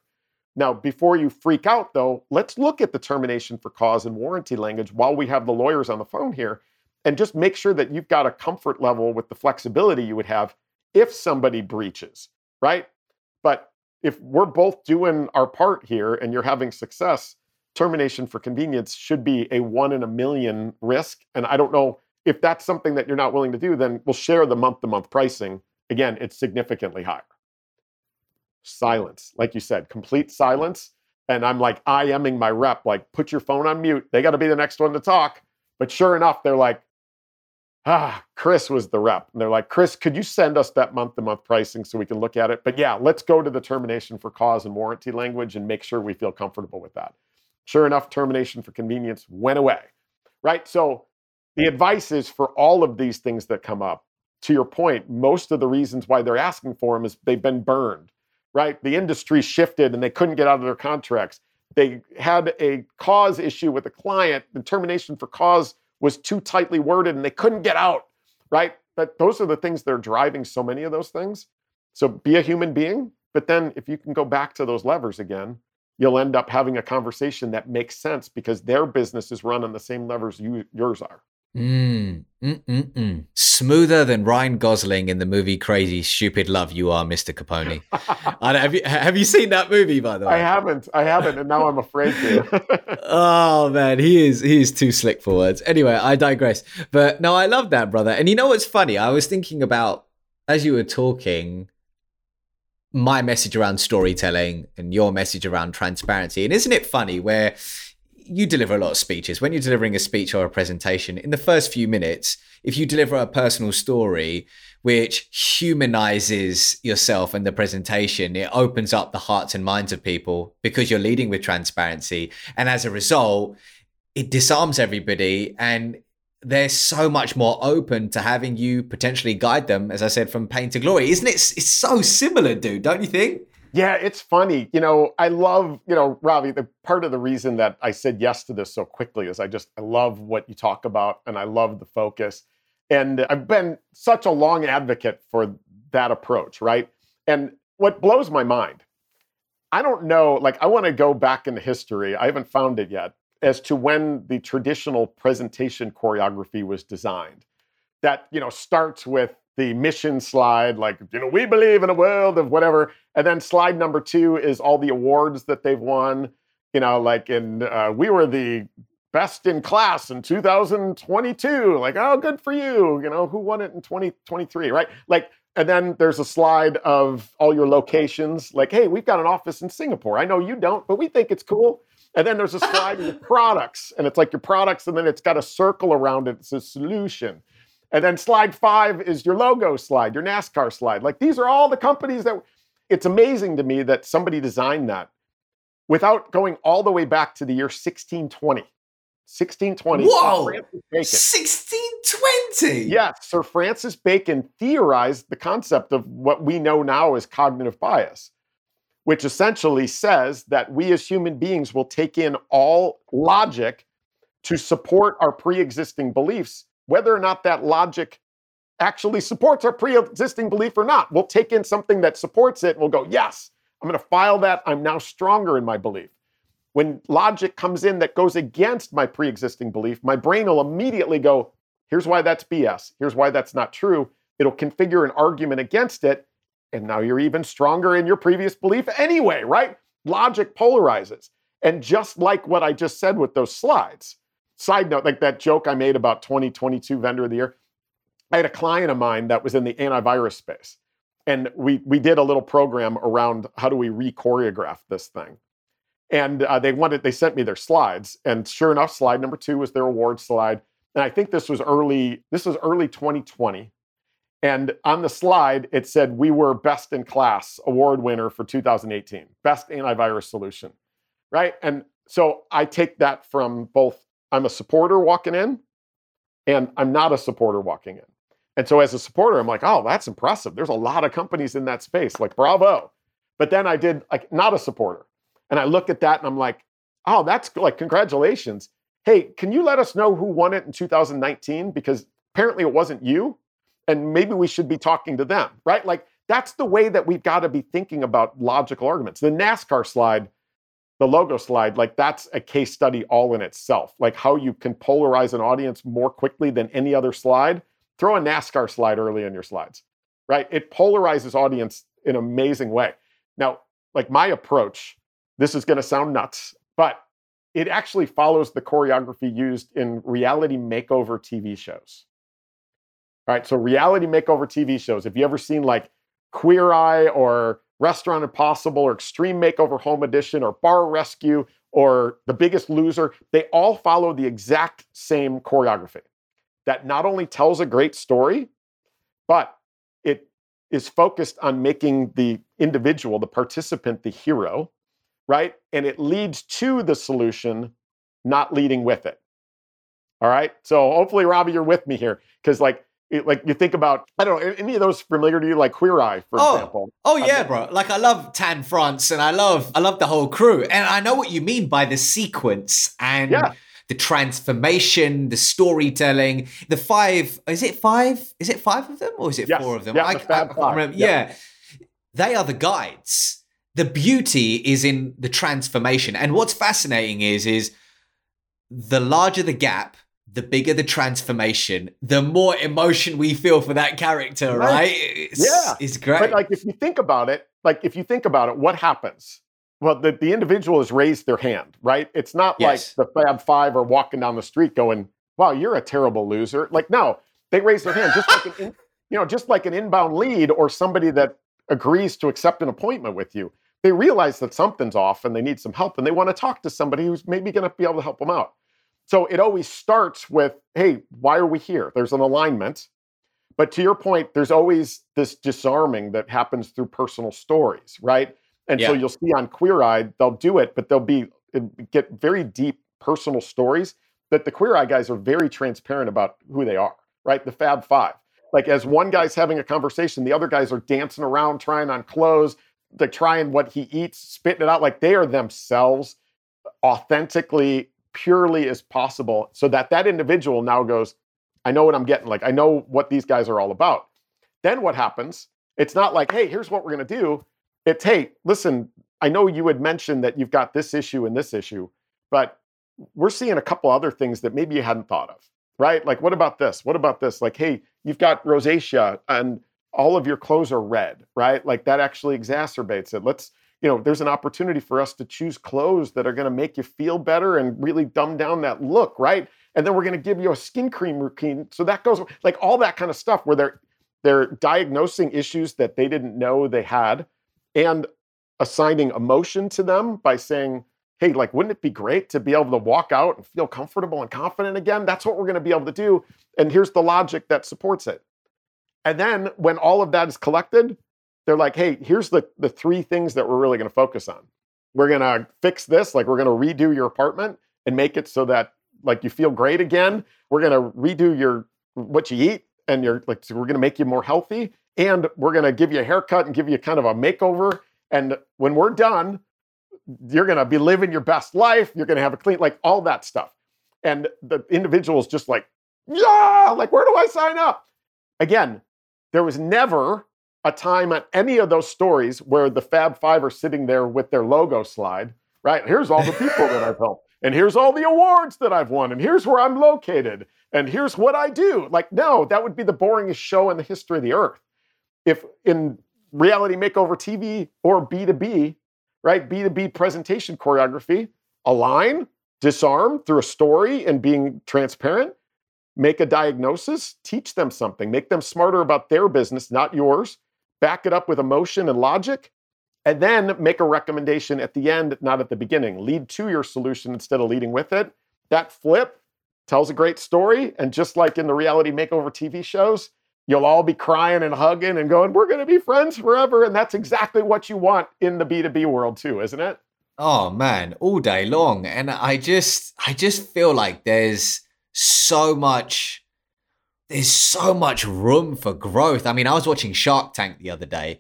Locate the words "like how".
304.00-304.38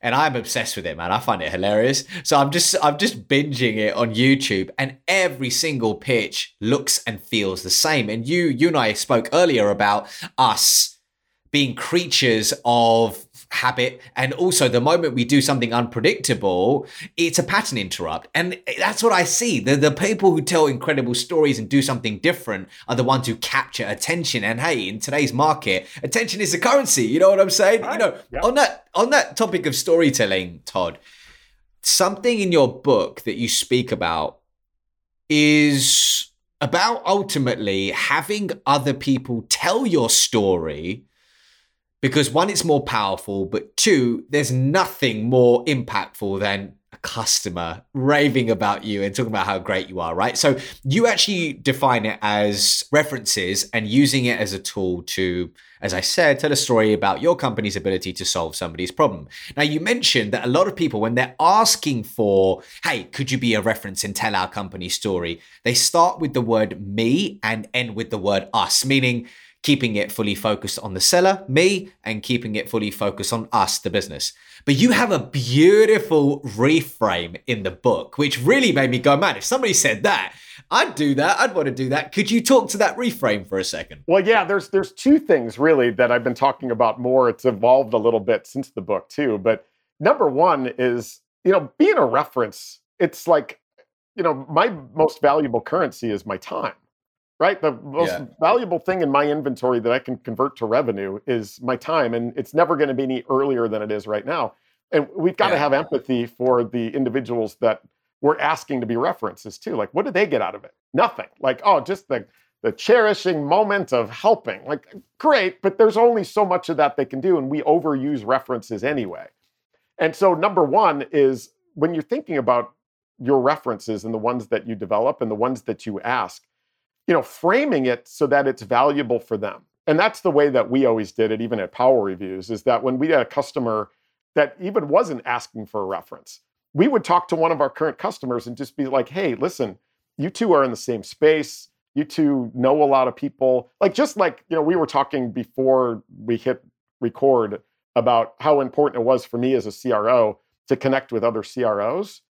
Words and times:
and 0.00 0.14
I'm 0.14 0.36
obsessed 0.36 0.76
with 0.76 0.86
it, 0.86 0.96
man. 0.96 1.10
I 1.10 1.18
find 1.18 1.42
it 1.42 1.50
hilarious. 1.50 2.04
So 2.22 2.38
I'm 2.38 2.52
just 2.52 2.76
I'm 2.80 2.98
just 2.98 3.26
binging 3.26 3.76
it 3.76 3.96
on 3.96 4.14
YouTube, 4.14 4.70
and 4.78 4.98
every 5.08 5.50
single 5.50 5.96
pitch 5.96 6.54
looks 6.60 7.02
and 7.04 7.20
feels 7.20 7.64
the 7.64 7.70
same. 7.70 8.08
And 8.08 8.28
you 8.28 8.44
you 8.44 8.68
and 8.68 8.76
I 8.76 8.92
spoke 8.92 9.28
earlier 9.32 9.70
about 9.70 10.06
us 10.38 10.98
being 11.50 11.74
creatures 11.74 12.54
of 12.64 13.26
habit 13.54 14.00
and 14.16 14.32
also 14.34 14.68
the 14.68 14.80
moment 14.80 15.14
we 15.14 15.24
do 15.24 15.40
something 15.40 15.72
unpredictable 15.72 16.86
it's 17.16 17.38
a 17.38 17.42
pattern 17.42 17.78
interrupt. 17.78 18.28
And 18.34 18.58
that's 18.78 19.02
what 19.02 19.12
i 19.12 19.24
see. 19.24 19.60
The, 19.60 19.76
the 19.76 19.90
people 19.90 20.30
who 20.32 20.42
tell 20.42 20.66
incredible 20.66 21.14
stories 21.14 21.58
and 21.58 21.68
do 21.68 21.82
something 21.82 22.18
different 22.18 22.68
are 22.88 22.96
the 22.96 23.04
ones 23.04 23.26
who 23.26 23.36
capture 23.36 23.86
attention. 23.86 24.44
And 24.44 24.60
hey 24.60 24.88
in 24.88 24.98
today's 24.98 25.32
market 25.32 25.86
attention 26.02 26.40
is 26.40 26.52
the 26.52 26.58
currency. 26.58 27.06
You 27.06 27.20
know 27.20 27.30
what 27.30 27.40
i'm 27.40 27.50
saying? 27.50 27.82
Right. 27.82 27.92
you 27.92 27.98
know 27.98 28.18
yep. 28.32 28.44
on 28.44 28.54
that 28.54 28.88
on 28.94 29.10
that 29.10 29.36
topic 29.36 29.66
of 29.66 29.74
storytelling 29.74 30.60
todd 30.64 30.98
something 31.82 32.40
in 32.40 32.52
your 32.52 32.80
book 32.80 33.22
that 33.22 33.36
you 33.36 33.48
speak 33.48 33.92
about 33.92 34.38
is 35.28 36.30
about 36.60 37.02
ultimately 37.04 37.90
having 37.90 38.50
other 38.66 38.94
people 38.94 39.44
tell 39.48 39.86
your 39.86 40.08
story 40.08 41.04
because 42.04 42.30
one, 42.30 42.50
it's 42.50 42.64
more 42.66 42.82
powerful, 42.82 43.46
but 43.46 43.78
two, 43.78 44.26
there's 44.28 44.52
nothing 44.52 45.24
more 45.24 45.64
impactful 45.64 46.38
than 46.38 46.74
a 46.92 46.98
customer 46.98 47.82
raving 47.94 48.50
about 48.50 48.84
you 48.84 49.02
and 49.02 49.14
talking 49.14 49.32
about 49.32 49.46
how 49.46 49.58
great 49.58 49.88
you 49.88 50.00
are, 50.00 50.14
right? 50.14 50.36
So 50.36 50.58
you 50.82 51.06
actually 51.06 51.54
define 51.54 52.04
it 52.04 52.18
as 52.20 52.84
references 52.92 53.70
and 53.72 53.88
using 53.88 54.26
it 54.26 54.38
as 54.38 54.52
a 54.52 54.58
tool 54.58 55.04
to, 55.04 55.50
as 55.80 55.94
I 55.94 56.02
said, 56.02 56.38
tell 56.38 56.52
a 56.52 56.56
story 56.56 56.92
about 56.92 57.22
your 57.22 57.36
company's 57.36 57.74
ability 57.74 58.12
to 58.12 58.24
solve 58.26 58.54
somebody's 58.54 58.90
problem. 58.90 59.26
Now, 59.56 59.62
you 59.62 59.80
mentioned 59.80 60.32
that 60.32 60.44
a 60.44 60.50
lot 60.50 60.68
of 60.68 60.76
people, 60.76 61.00
when 61.00 61.14
they're 61.14 61.34
asking 61.40 62.04
for, 62.04 62.62
hey, 62.84 63.04
could 63.04 63.30
you 63.30 63.38
be 63.38 63.54
a 63.54 63.62
reference 63.62 64.04
and 64.04 64.14
tell 64.14 64.36
our 64.36 64.50
company 64.50 64.90
story, 64.90 65.40
they 65.62 65.72
start 65.72 66.18
with 66.18 66.34
the 66.34 66.42
word 66.42 66.86
me 66.86 67.40
and 67.42 67.66
end 67.72 67.96
with 67.96 68.10
the 68.10 68.18
word 68.18 68.46
us, 68.52 68.84
meaning, 68.84 69.26
keeping 69.64 69.96
it 69.96 70.12
fully 70.12 70.34
focused 70.34 70.78
on 70.80 70.92
the 70.92 71.00
seller, 71.00 71.42
me, 71.48 71.90
and 72.04 72.22
keeping 72.22 72.54
it 72.54 72.68
fully 72.68 72.90
focused 72.90 73.32
on 73.32 73.48
us, 73.50 73.78
the 73.78 73.88
business. 73.88 74.34
But 74.66 74.76
you 74.76 74.90
have 74.92 75.10
a 75.10 75.18
beautiful 75.18 76.40
reframe 76.42 77.40
in 77.46 77.62
the 77.62 77.70
book, 77.70 78.18
which 78.18 78.40
really 78.40 78.72
made 78.72 78.90
me 78.90 78.98
go, 78.98 79.16
man, 79.16 79.38
if 79.38 79.44
somebody 79.44 79.72
said 79.72 80.02
that, 80.02 80.34
I'd 80.70 80.94
do 80.94 81.14
that. 81.14 81.40
I'd 81.40 81.54
want 81.54 81.66
to 81.66 81.74
do 81.74 81.88
that. 81.88 82.12
Could 82.12 82.30
you 82.30 82.42
talk 82.42 82.68
to 82.70 82.76
that 82.76 82.96
reframe 82.98 83.46
for 83.46 83.58
a 83.58 83.64
second? 83.64 84.04
Well, 84.06 84.24
yeah, 84.24 84.44
there's 84.44 84.68
there's 84.68 84.92
two 84.92 85.18
things 85.18 85.58
really 85.58 85.90
that 85.92 86.12
I've 86.12 86.24
been 86.24 86.34
talking 86.34 86.70
about 86.70 87.00
more. 87.00 87.30
It's 87.30 87.46
evolved 87.46 87.94
a 87.94 87.98
little 87.98 88.20
bit 88.20 88.46
since 88.46 88.70
the 88.70 88.82
book 88.82 89.08
too. 89.08 89.38
But 89.38 89.66
number 89.98 90.28
one 90.28 90.72
is, 90.78 91.22
you 91.42 91.52
know, 91.52 91.72
being 91.78 91.96
a 91.96 92.04
reference, 92.04 92.80
it's 92.98 93.26
like, 93.26 93.60
you 94.14 94.22
know, 94.22 94.46
my 94.48 94.68
most 94.94 95.22
valuable 95.22 95.62
currency 95.62 96.10
is 96.10 96.26
my 96.26 96.36
time 96.36 96.74
right? 97.40 97.60
The 97.60 97.72
most 97.72 98.10
yeah. 98.10 98.26
valuable 98.40 98.78
thing 98.78 99.02
in 99.02 99.10
my 99.10 99.24
inventory 99.24 99.80
that 99.80 99.92
I 99.92 99.98
can 99.98 100.16
convert 100.18 100.56
to 100.58 100.66
revenue 100.66 101.18
is 101.26 101.60
my 101.60 101.76
time, 101.76 102.14
and 102.14 102.32
it's 102.36 102.54
never 102.54 102.76
going 102.76 102.88
to 102.88 102.94
be 102.94 103.02
any 103.02 103.24
earlier 103.28 103.68
than 103.68 103.82
it 103.82 103.90
is 103.90 104.06
right 104.06 104.24
now. 104.24 104.54
And 104.92 105.08
we've 105.16 105.36
got 105.36 105.46
yeah. 105.46 105.54
to 105.54 105.58
have 105.58 105.72
empathy 105.72 106.26
for 106.26 106.62
the 106.64 106.88
individuals 106.88 107.56
that 107.56 107.82
we're 108.20 108.38
asking 108.38 108.80
to 108.80 108.86
be 108.86 108.96
references 108.96 109.58
too. 109.58 109.76
Like, 109.76 109.92
what 109.92 110.04
do 110.04 110.10
they 110.10 110.26
get 110.26 110.40
out 110.40 110.54
of 110.54 110.64
it? 110.64 110.74
Nothing. 110.92 111.26
Like, 111.40 111.60
oh, 111.64 111.80
just 111.80 112.08
the 112.08 112.26
the 112.62 112.72
cherishing 112.72 113.44
moment 113.44 113.92
of 113.92 114.08
helping. 114.08 114.64
Like, 114.64 114.86
great, 115.18 115.60
but 115.60 115.76
there's 115.76 115.98
only 115.98 116.24
so 116.24 116.46
much 116.46 116.70
of 116.70 116.78
that 116.78 116.96
they 116.96 117.04
can 117.04 117.20
do, 117.20 117.36
and 117.36 117.50
we 117.50 117.60
overuse 117.62 118.26
references 118.26 118.82
anyway. 118.82 119.26
And 119.98 120.16
so, 120.16 120.32
number 120.32 120.64
one 120.64 121.04
is 121.12 121.50
when 121.74 121.92
you're 121.92 122.02
thinking 122.02 122.38
about 122.38 122.72
your 123.18 123.40
references 123.40 124.04
and 124.04 124.14
the 124.14 124.18
ones 124.18 124.46
that 124.48 124.66
you 124.66 124.74
develop 124.74 125.20
and 125.20 125.30
the 125.30 125.36
ones 125.36 125.62
that 125.62 125.84
you 125.84 126.00
ask, 126.00 126.42
you 127.06 127.14
know, 127.14 127.22
framing 127.22 127.86
it 127.86 128.08
so 128.08 128.26
that 128.26 128.46
it's 128.46 128.62
valuable 128.62 129.18
for 129.18 129.36
them. 129.36 129.62
And 129.86 129.98
that's 129.98 130.20
the 130.20 130.30
way 130.30 130.48
that 130.48 130.70
we 130.70 130.86
always 130.86 131.12
did 131.12 131.30
it, 131.30 131.40
even 131.40 131.60
at 131.60 131.72
PowerReviews, 131.72 132.50
is 132.50 132.62
that 132.62 132.82
when 132.82 132.98
we 132.98 133.08
had 133.08 133.20
a 133.20 133.26
customer 133.26 133.90
that 134.34 134.56
even 134.60 134.88
wasn't 134.88 135.22
asking 135.26 135.66
for 135.66 135.82
a 135.82 135.86
reference, 135.86 136.40
we 136.72 136.88
would 136.88 137.04
talk 137.04 137.28
to 137.28 137.36
one 137.36 137.52
of 137.52 137.60
our 137.60 137.70
current 137.70 137.98
customers 137.98 138.46
and 138.46 138.56
just 138.56 138.76
be 138.76 138.86
like, 138.86 139.08
hey, 139.08 139.34
listen, 139.34 139.78
you 140.16 140.30
two 140.30 140.52
are 140.52 140.64
in 140.64 140.70
the 140.70 140.76
same 140.76 141.02
space. 141.02 141.68
You 141.94 142.04
two 142.04 142.50
know 142.54 142.82
a 142.82 142.86
lot 142.86 143.06
of 143.06 143.14
people. 143.14 143.70
Like, 143.80 143.94
just 143.94 144.16
like, 144.16 144.44
you 144.48 144.56
know, 144.56 144.62
we 144.62 144.74
were 144.74 144.86
talking 144.86 145.30
before 145.30 146.02
we 146.18 146.36
hit 146.36 146.64
record 147.00 147.60
about 147.94 148.34
how 148.40 148.60
important 148.60 149.00
it 149.00 149.04
was 149.04 149.24
for 149.24 149.38
me 149.38 149.54
as 149.54 149.66
a 149.66 149.72
CRO 149.72 150.38
to 150.68 150.76
connect 150.76 151.12
with 151.12 151.22
other 151.22 151.42
CROs 151.42 152.22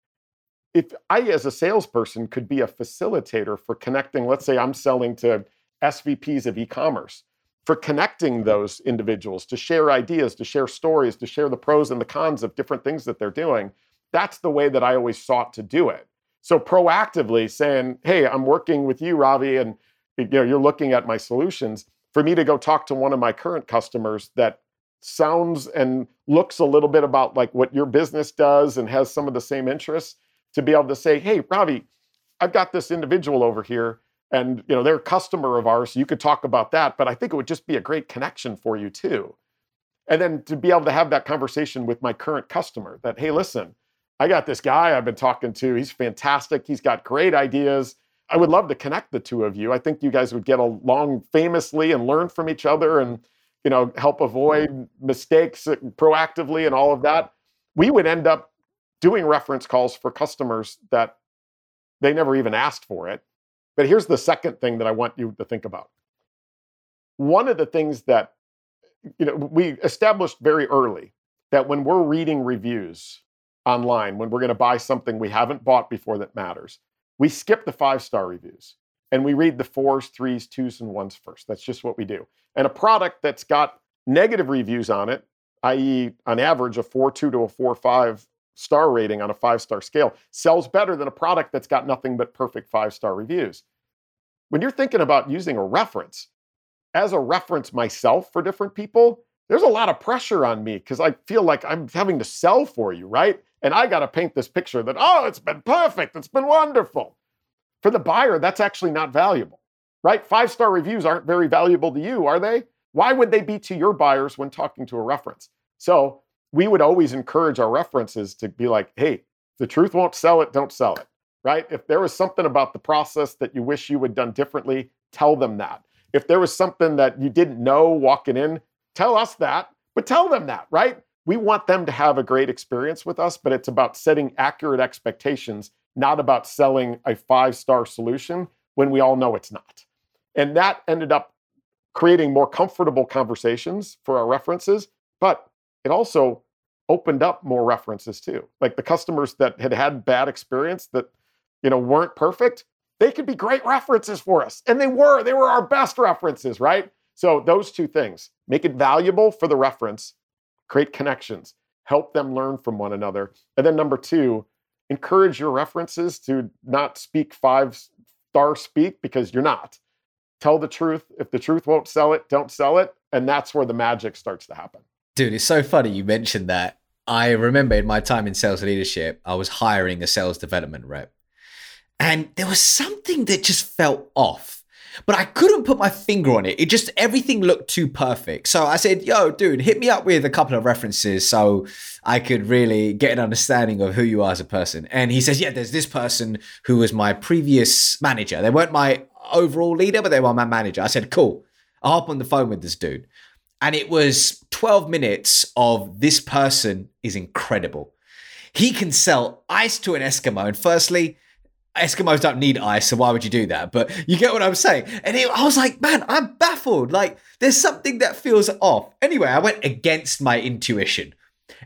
if 0.75 0.93
I, 1.11 1.20
as 1.20 1.45
a 1.45 1.51
salesperson, 1.51 2.29
could 2.29 2.49
be 2.49 2.61
a 2.61 2.66
facilitator 2.66 3.59
for 3.59 3.75
connecting, 3.75 4.27
let's 4.27 4.45
say 4.45 4.57
I'm 4.57 4.75
selling 4.75 5.16
to 5.16 5.45
SVPs 5.83 6.47
of 6.47 6.57
e 6.57 6.66
commerce, 6.66 7.25
for 7.66 7.77
connecting 7.77 8.45
those 8.45 8.81
individuals 8.81 9.45
to 9.47 9.57
share 9.57 9.91
ideas, 9.91 10.35
to 10.37 10.45
share 10.45 10.66
stories, 10.66 11.16
to 11.16 11.27
share 11.27 11.49
the 11.49 11.57
pros 11.57 11.91
and 11.91 12.01
the 12.01 12.07
cons 12.07 12.43
of 12.43 12.55
different 12.55 12.85
things 12.85 13.05
that 13.05 13.18
they're 13.18 13.31
doing, 13.31 13.70
that's 14.12 14.39
the 14.39 14.51
way 14.51 14.68
that 14.68 14.83
I 14.83 14.97
always 14.97 15.23
sought 15.23 15.53
to 15.55 15.62
do 15.62 15.89
it. 15.89 16.07
So 16.41 16.59
proactively 16.59 17.51
saying, 17.51 17.99
hey, 18.03 18.27
I'm 18.27 18.47
working 18.47 18.85
with 18.85 19.01
you, 19.01 19.16
Ravi, 19.16 19.57
and 19.57 19.77
you 20.16 20.27
know, 20.27 20.43
you're 20.43 20.61
looking 20.61 20.93
at 20.93 21.07
my 21.07 21.16
solutions. 21.16 21.87
For 22.12 22.23
me 22.23 22.35
to 22.35 22.45
go 22.45 22.59
talk 22.59 22.87
to 22.87 22.95
one 22.95 23.12
of 23.12 23.18
my 23.18 23.33
current 23.33 23.66
customers 23.68 24.31
that 24.37 24.61
sounds 25.01 25.66
and 25.68 26.07
looks 26.27 26.59
a 26.59 26.64
little 26.64 26.89
bit 26.89 27.05
about 27.05 27.37
like 27.37 27.53
what 27.55 27.75
your 27.75 27.87
business 27.87 28.33
does 28.33 28.77
and 28.77 28.89
has 28.89 29.12
some 29.12 29.29
of 29.29 29.35
the 29.35 29.41
same 29.41 29.68
interests 29.68 30.16
to 30.55 30.62
be 30.62 30.72
able 30.72 30.88
to 30.88 30.96
say, 30.96 31.18
hey, 31.18 31.42
Ravi, 31.50 31.86
I've 32.40 32.53
got 32.53 32.72
this 32.72 32.90
individual 32.90 33.42
over 33.42 33.62
here 33.62 34.00
and 34.30 34.64
you 34.66 34.74
know 34.74 34.82
they're 34.82 34.96
a 34.96 35.00
customer 35.00 35.59
of 35.59 35.66
ours 35.66 35.92
so 35.92 36.00
you 36.00 36.07
could 36.07 36.18
talk 36.18 36.42
about 36.42 36.70
that 36.70 36.96
but 36.96 37.07
i 37.07 37.14
think 37.14 37.32
it 37.32 37.36
would 37.36 37.46
just 37.46 37.66
be 37.66 37.76
a 37.76 37.80
great 37.80 38.09
connection 38.09 38.57
for 38.57 38.76
you 38.76 38.88
too. 38.88 39.36
And 40.09 40.20
then 40.20 40.42
to 40.44 40.57
be 40.57 40.70
able 40.70 40.86
to 40.86 40.90
have 40.90 41.11
that 41.11 41.26
conversation 41.26 41.86
with 41.86 42.03
my 42.03 42.14
current 42.14 42.48
customer 42.48 42.98
that 43.03 43.20
hey 43.20 43.30
listen 43.30 43.74
i 44.18 44.26
got 44.26 44.46
this 44.46 44.61
guy 44.61 44.96
i've 44.96 45.05
been 45.05 45.14
talking 45.14 45.53
to 45.53 45.74
he's 45.74 45.92
fantastic 45.92 46.66
he's 46.66 46.80
got 46.80 47.05
great 47.05 47.34
ideas 47.34 47.96
i 48.30 48.36
would 48.38 48.48
love 48.48 48.68
to 48.68 48.74
connect 48.74 49.12
the 49.12 49.20
two 49.20 49.44
of 49.44 49.55
you 49.55 49.72
i 49.72 49.78
think 49.78 50.03
you 50.03 50.11
guys 50.11 50.32
would 50.32 50.46
get 50.46 50.59
along 50.59 51.20
famously 51.30 51.92
and 51.92 52.07
learn 52.07 52.28
from 52.28 52.48
each 52.48 52.64
other 52.64 53.00
and 53.00 53.20
you 53.64 53.70
know 53.70 53.92
help 53.96 54.20
avoid 54.20 54.88
mistakes 55.00 55.66
uh, 55.66 55.76
proactively 55.96 56.66
and 56.66 56.74
all 56.74 56.92
of 56.92 57.03
that. 57.03 57.32
We 57.74 57.90
would 57.90 58.07
end 58.07 58.26
up 58.26 58.51
doing 59.03 59.26
reference 59.26 59.66
calls 59.66 59.94
for 59.94 60.11
customers 60.11 60.78
that 60.90 61.18
they 62.00 62.14
never 62.14 62.34
even 62.34 62.55
asked 62.55 62.86
for 62.86 63.09
it. 63.09 63.22
But 63.76 63.86
here's 63.86 64.07
the 64.07 64.16
second 64.16 64.61
thing 64.61 64.78
that 64.78 64.86
I 64.86 64.92
want 64.92 65.14
you 65.16 65.34
to 65.36 65.44
think 65.44 65.66
about. 65.66 65.90
One 67.18 67.48
of 67.48 67.59
the 67.59 67.66
things 67.66 68.03
that 68.03 68.32
you 69.18 69.26
know 69.26 69.34
we 69.34 69.72
established 69.82 70.38
very 70.40 70.66
early 70.68 71.12
that 71.50 71.68
when 71.68 71.84
we're 71.84 72.03
reading 72.03 72.42
reviews 72.42 73.20
online, 73.66 74.16
when 74.16 74.30
we're 74.30 74.40
going 74.40 74.48
to 74.48 74.55
buy 74.55 74.76
something 74.76 75.18
we 75.18 75.28
haven't 75.28 75.64
bought 75.64 75.90
before 75.90 76.18
that 76.18 76.34
matters, 76.34 76.78
we 77.18 77.28
skip 77.28 77.64
the 77.64 77.72
five 77.72 78.03
star 78.03 78.26
reviews 78.26 78.76
and 79.11 79.24
we 79.24 79.34
read 79.34 79.59
the 79.59 79.64
fours, 79.64 80.07
threes, 80.07 80.46
twos, 80.46 80.80
and 80.80 80.90
ones 80.90 81.14
first. 81.14 81.46
That's 81.46 81.62
just 81.62 81.84
what 81.84 81.98
we 81.98 82.05
do. 82.05 82.26
And 82.57 82.66
a 82.66 82.70
product 82.70 83.22
that's 83.22 83.44
got 83.44 83.78
negative 84.07 84.48
reviews 84.48 84.90
on 84.90 85.09
it, 85.09 85.24
i.e., 85.62 86.12
on 86.26 86.38
average 86.38 86.78
a 86.78 86.82
four 86.82 87.11
two 87.11 87.30
to 87.30 87.42
a 87.42 87.48
four 87.48 87.74
five 87.74 88.26
star 88.55 88.90
rating 88.90 89.22
on 89.22 89.30
a 89.30 89.34
five 89.34 89.62
star 89.62 89.80
scale 89.80 90.14
sells 90.30 90.68
better 90.68 90.96
than 90.96 91.09
a 91.09 91.12
product 91.12 91.53
that's 91.53 91.66
got 91.66 91.86
nothing 91.86 92.16
but 92.16 92.34
perfect 92.34 92.68
five 92.68 92.92
star 92.92 93.14
reviews. 93.14 93.62
When 94.50 94.61
you're 94.61 94.70
thinking 94.70 95.00
about 95.00 95.30
using 95.30 95.57
a 95.57 95.64
reference, 95.64 96.28
as 96.94 97.12
a 97.12 97.18
reference 97.18 97.72
myself 97.72 98.30
for 98.32 98.42
different 98.42 98.74
people, 98.74 99.20
there's 99.48 99.62
a 99.62 99.68
lot 99.68 99.88
of 99.88 100.00
pressure 100.00 100.44
on 100.44 100.62
me 100.62 100.74
because 100.74 101.00
I 101.00 101.12
feel 101.26 101.42
like 101.42 101.64
I'm 101.64 101.88
having 101.88 102.18
to 102.18 102.24
sell 102.24 102.64
for 102.66 102.92
you, 102.92 103.07
right? 103.07 103.42
And 103.62 103.72
I 103.74 103.86
got 103.86 104.00
to 104.00 104.09
paint 104.09 104.34
this 104.34 104.48
picture 104.48 104.82
that, 104.82 104.96
oh, 104.98 105.24
it's 105.26 105.38
been 105.38 105.62
perfect, 105.62 106.16
it's 106.16 106.28
been 106.28 106.46
wonderful. 106.46 107.16
For 107.82 107.90
the 107.90 107.98
buyer, 107.98 108.38
that's 108.38 108.61
actually 108.61 108.92
not 108.92 109.12
valuable, 109.12 109.61
right? 110.03 110.24
Five 110.24 110.50
star 110.50 110.70
reviews 110.70 111.05
aren't 111.05 111.26
very 111.26 111.48
valuable 111.48 111.92
to 111.92 112.00
you, 112.00 112.26
are 112.26 112.38
they? 112.38 112.64
Why 112.92 113.12
would 113.12 113.30
they 113.30 113.40
be 113.40 113.59
to 113.61 113.74
your 113.74 113.92
buyers 113.92 114.36
when 114.36 114.50
talking 114.50 114.86
to 114.86 114.96
a 114.96 115.03
reference? 115.03 115.48
So 115.78 116.22
we 116.53 116.68
would 116.68 116.80
always 116.82 117.12
encourage 117.12 117.59
our 117.59 117.70
references 117.70 118.34
to 118.34 118.48
be 118.48 118.68
like, 118.68 118.92
hey, 118.96 119.22
the 119.59 119.66
truth 119.66 119.94
won't 119.94 120.14
sell 120.14 120.42
it, 120.42 120.53
don't 120.53 120.72
sell 120.72 120.94
it, 120.94 121.07
right? 121.44 121.66
If 121.70 121.86
there 121.86 122.00
was 122.00 122.14
something 122.14 122.46
about 122.46 122.72
the 122.72 122.78
process 122.78 123.34
that 123.36 123.55
you 123.55 123.62
wish 123.62 123.90
you 123.90 124.03
had 124.03 124.14
done 124.14 124.32
differently, 124.32 124.90
tell 125.12 125.36
them 125.36 125.57
that. 125.59 125.82
If 126.12 126.26
there 126.28 126.40
was 126.40 126.55
something 126.55 126.96
that 126.96 127.20
you 127.20 127.30
didn't 127.30 127.62
know 127.62 127.88
walking 127.88 128.36
in, 128.36 128.61
tell 128.94 129.16
us 129.16 129.34
that, 129.36 129.70
but 129.94 130.07
tell 130.07 130.28
them 130.28 130.46
that, 130.46 130.66
right? 130.70 130.98
We 131.24 131.36
want 131.36 131.66
them 131.66 131.86
to 131.86 131.92
have 131.92 132.18
a 132.18 132.22
great 132.22 132.50
experience 132.50 133.07
with 133.07 133.18
us, 133.18 133.36
but 133.36 133.53
it's 133.53 133.68
about 133.68 133.96
setting 133.96 134.32
accurate 134.36 134.80
expectations, 134.80 135.70
not 135.96 136.20
about 136.20 136.46
selling 136.46 136.98
a 137.07 137.14
five 137.14 137.57
star 137.57 137.86
solution 137.86 138.48
when 138.74 138.90
we 138.90 139.00
all 139.00 139.16
know 139.16 139.36
it's 139.36 139.53
not. 139.53 139.84
And 140.34 140.57
that 140.57 140.82
ended 140.88 141.12
up 141.12 141.32
creating 141.94 142.32
more 142.32 142.48
comfortable 142.48 143.05
conversations 143.05 143.98
for 144.05 144.18
our 144.18 144.26
references, 144.26 144.88
but 145.20 145.46
it 145.85 145.91
also 145.91 146.43
opened 146.89 147.22
up 147.22 147.43
more 147.45 147.64
references 147.64 148.20
too. 148.20 148.49
Like 148.61 148.76
the 148.76 148.83
customers 148.83 149.35
that 149.35 149.61
had 149.61 149.72
had 149.72 150.05
bad 150.05 150.28
experience 150.28 150.89
that 150.93 151.07
you 151.62 151.70
know 151.70 151.78
weren't 151.78 152.16
perfect, 152.16 152.64
they 153.01 153.12
could 153.12 153.26
be 153.26 153.35
great 153.35 153.64
references 153.64 154.20
for 154.20 154.45
us. 154.45 154.62
And 154.66 154.80
they 154.80 154.87
were. 154.87 155.22
They 155.22 155.33
were 155.33 155.49
our 155.49 155.66
best 155.66 155.99
references, 155.99 156.61
right? 156.61 156.91
So 157.14 157.43
those 157.45 157.72
two 157.72 157.87
things, 157.87 158.30
make 158.49 158.64
it 158.64 158.74
valuable 158.74 159.30
for 159.30 159.47
the 159.47 159.57
reference, 159.57 160.14
create 160.68 160.93
connections, 160.93 161.55
help 161.85 162.14
them 162.14 162.35
learn 162.35 162.59
from 162.59 162.78
one 162.78 162.93
another. 162.93 163.33
And 163.57 163.66
then 163.66 163.76
number 163.76 163.97
2, 163.97 164.45
encourage 164.91 165.39
your 165.39 165.51
references 165.51 166.18
to 166.20 166.51
not 166.64 166.99
speak 166.99 167.35
five 167.35 167.78
star 168.30 168.57
speak 168.57 169.03
because 169.03 169.35
you're 169.35 169.43
not. 169.43 169.78
Tell 170.41 170.59
the 170.59 170.68
truth. 170.68 171.05
If 171.18 171.30
the 171.30 171.39
truth 171.39 171.66
won't 171.66 171.87
sell 171.87 172.12
it, 172.14 172.28
don't 172.28 172.51
sell 172.51 172.78
it. 172.78 172.95
And 173.12 173.28
that's 173.28 173.55
where 173.55 173.66
the 173.66 173.74
magic 173.74 174.16
starts 174.16 174.47
to 174.47 174.55
happen. 174.55 174.80
Dude, 175.15 175.35
it's 175.35 175.45
so 175.45 175.63
funny 175.63 175.91
you 175.91 176.05
mentioned 176.05 176.49
that. 176.49 176.79
I 177.07 177.33
remember 177.33 177.75
in 177.75 177.87
my 177.87 178.01
time 178.01 178.27
in 178.27 178.35
sales 178.35 178.63
leadership, 178.63 179.21
I 179.25 179.35
was 179.35 179.49
hiring 179.49 180.03
a 180.03 180.07
sales 180.07 180.39
development 180.39 180.87
rep. 180.87 181.13
And 181.99 182.31
there 182.37 182.47
was 182.47 182.61
something 182.61 183.27
that 183.27 183.43
just 183.43 183.65
felt 183.65 184.11
off, 184.15 184.63
but 185.05 185.17
I 185.17 185.25
couldn't 185.25 185.65
put 185.65 185.79
my 185.79 185.91
finger 185.91 186.33
on 186.33 186.47
it. 186.47 186.59
It 186.59 186.71
just, 186.71 186.91
everything 186.97 187.41
looked 187.41 187.69
too 187.69 187.89
perfect. 187.89 188.49
So 188.49 188.65
I 188.65 188.77
said, 188.77 189.03
yo, 189.03 189.31
dude, 189.31 189.63
hit 189.63 189.79
me 189.79 189.91
up 189.91 190.05
with 190.05 190.25
a 190.25 190.31
couple 190.31 190.57
of 190.57 190.65
references 190.65 191.29
so 191.29 191.67
I 192.05 192.19
could 192.19 192.47
really 192.47 192.93
get 192.93 193.13
an 193.13 193.19
understanding 193.19 193.81
of 193.81 193.95
who 193.95 194.03
you 194.03 194.23
are 194.23 194.33
as 194.33 194.41
a 194.41 194.45
person. 194.45 194.87
And 194.91 195.13
he 195.13 195.21
says, 195.21 195.41
yeah, 195.41 195.51
there's 195.51 195.73
this 195.73 195.87
person 195.87 196.39
who 196.65 196.79
was 196.79 196.93
my 196.93 197.13
previous 197.13 198.01
manager. 198.01 198.41
They 198.41 198.51
weren't 198.51 198.73
my 198.73 199.05
overall 199.33 199.77
leader, 199.77 200.03
but 200.03 200.09
they 200.09 200.21
were 200.21 200.35
my 200.35 200.45
manager. 200.45 200.83
I 200.83 200.87
said, 200.87 201.11
cool. 201.11 201.45
I'll 201.83 202.01
hop 202.01 202.09
on 202.09 202.19
the 202.19 202.25
phone 202.25 202.49
with 202.49 202.63
this 202.63 202.77
dude. 202.77 203.07
And 203.63 203.77
it 203.77 203.89
was 203.89 204.45
12 204.51 204.91
minutes 204.91 205.51
of 205.57 206.01
this 206.01 206.19
person 206.21 206.89
is 207.05 207.15
incredible. 207.15 207.95
He 208.53 208.73
can 208.73 208.91
sell 208.91 209.45
ice 209.49 209.79
to 209.79 209.95
an 209.95 210.03
Eskimo. 210.03 210.49
And 210.49 210.57
firstly, 210.57 211.17
Eskimos 211.77 212.21
don't 212.21 212.39
need 212.39 212.59
ice, 212.59 212.89
so 212.89 212.97
why 212.97 213.13
would 213.13 213.23
you 213.25 213.31
do 213.31 213.47
that? 213.47 213.71
But 213.71 213.91
you 214.09 214.19
get 214.19 214.33
what 214.33 214.43
I'm 214.43 214.57
saying. 214.57 214.85
And 215.05 215.17
it, 215.17 215.31
I 215.31 215.45
was 215.45 215.57
like, 215.57 215.81
man, 215.81 216.05
I'm 216.09 216.35
baffled. 216.35 216.91
Like, 216.91 217.17
there's 217.39 217.57
something 217.57 217.99
that 217.99 218.17
feels 218.17 218.51
off. 218.61 218.91
Anyway, 219.01 219.29
I 219.29 219.39
went 219.39 219.65
against 219.65 220.21
my 220.21 220.41
intuition 220.41 221.15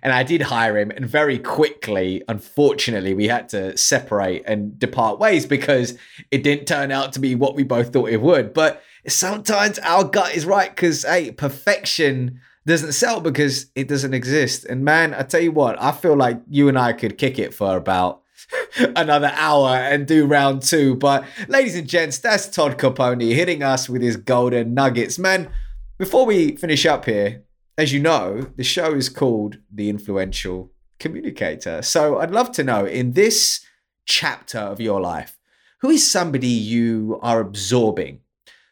and 0.03 0.13
I 0.13 0.23
did 0.23 0.43
hire 0.43 0.79
him. 0.79 0.91
And 0.91 1.07
very 1.07 1.39
quickly, 1.39 2.23
unfortunately, 2.29 3.15
we 3.15 3.29
had 3.29 3.49
to 3.51 3.77
separate 3.77 4.45
and 4.47 4.79
depart 4.79 5.19
ways 5.19 5.47
because 5.47 5.97
it 6.31 6.43
didn't 6.43 6.67
turn 6.67 6.93
out 6.93 7.13
to 7.15 7.21
be 7.21 7.35
what 7.35 7.55
we 7.55 7.63
both 7.63 7.93
thought 7.93 8.11
it 8.11 8.21
would. 8.21 8.55
But 8.55 8.83
sometimes 9.09 9.79
our 9.81 10.05
gut 10.05 10.35
is 10.35 10.47
right 10.47 10.71
because 10.71 11.05
hey, 11.05 11.31
perfection 11.31 12.41
doesn't 12.67 12.93
sell 12.93 13.21
because 13.21 13.67
it 13.75 13.89
doesn't 13.89 14.13
exist. 14.13 14.65
And 14.65 14.85
man, 14.85 15.15
I 15.15 15.23
tell 15.23 15.41
you 15.41 15.53
what, 15.53 15.81
I 15.81 15.93
feel 15.93 16.17
like 16.17 16.41
you 16.51 16.69
and 16.69 16.79
I 16.79 16.93
could 16.93 17.17
kick 17.17 17.39
it 17.39 17.55
for 17.55 17.77
about 17.77 18.23
another 18.97 19.33
hour 19.35 19.77
and 19.77 20.07
do 20.07 20.27
round 20.27 20.63
two. 20.63 20.97
But 20.97 21.25
ladies 21.49 21.77
and 21.77 21.89
gents, 21.89 22.19
that's 22.19 22.49
Todd 22.49 22.77
Caponi 22.77 23.35
hitting 23.35 23.63
us 23.63 23.89
with 23.89 24.03
his 24.03 24.17
golden 24.17 24.75
nuggets. 24.75 25.19
Man, 25.19 25.51
before 25.97 26.27
we 26.27 26.57
finish 26.57 26.85
up 26.85 27.05
here, 27.05 27.45
as 27.79 27.93
you 27.93 28.01
know, 28.01 28.51
the 28.57 28.65
show 28.65 28.95
is 28.95 29.09
called 29.09 29.59
The 29.73 29.89
Influential 29.89 30.73
Communicator. 30.99 31.83
So 31.83 32.19
I'd 32.19 32.31
love 32.31 32.53
to 32.53 32.65
know 32.65 32.87
in 32.87 33.13
this 33.13 33.65
chapter 34.05 34.59
of 34.59 34.81
your 34.81 35.01
life, 35.01 35.39
who 35.81 35.91
is 35.91 36.11
somebody 36.11 36.49
you 36.49 37.19
are 37.23 37.41
absorbing 37.41 38.21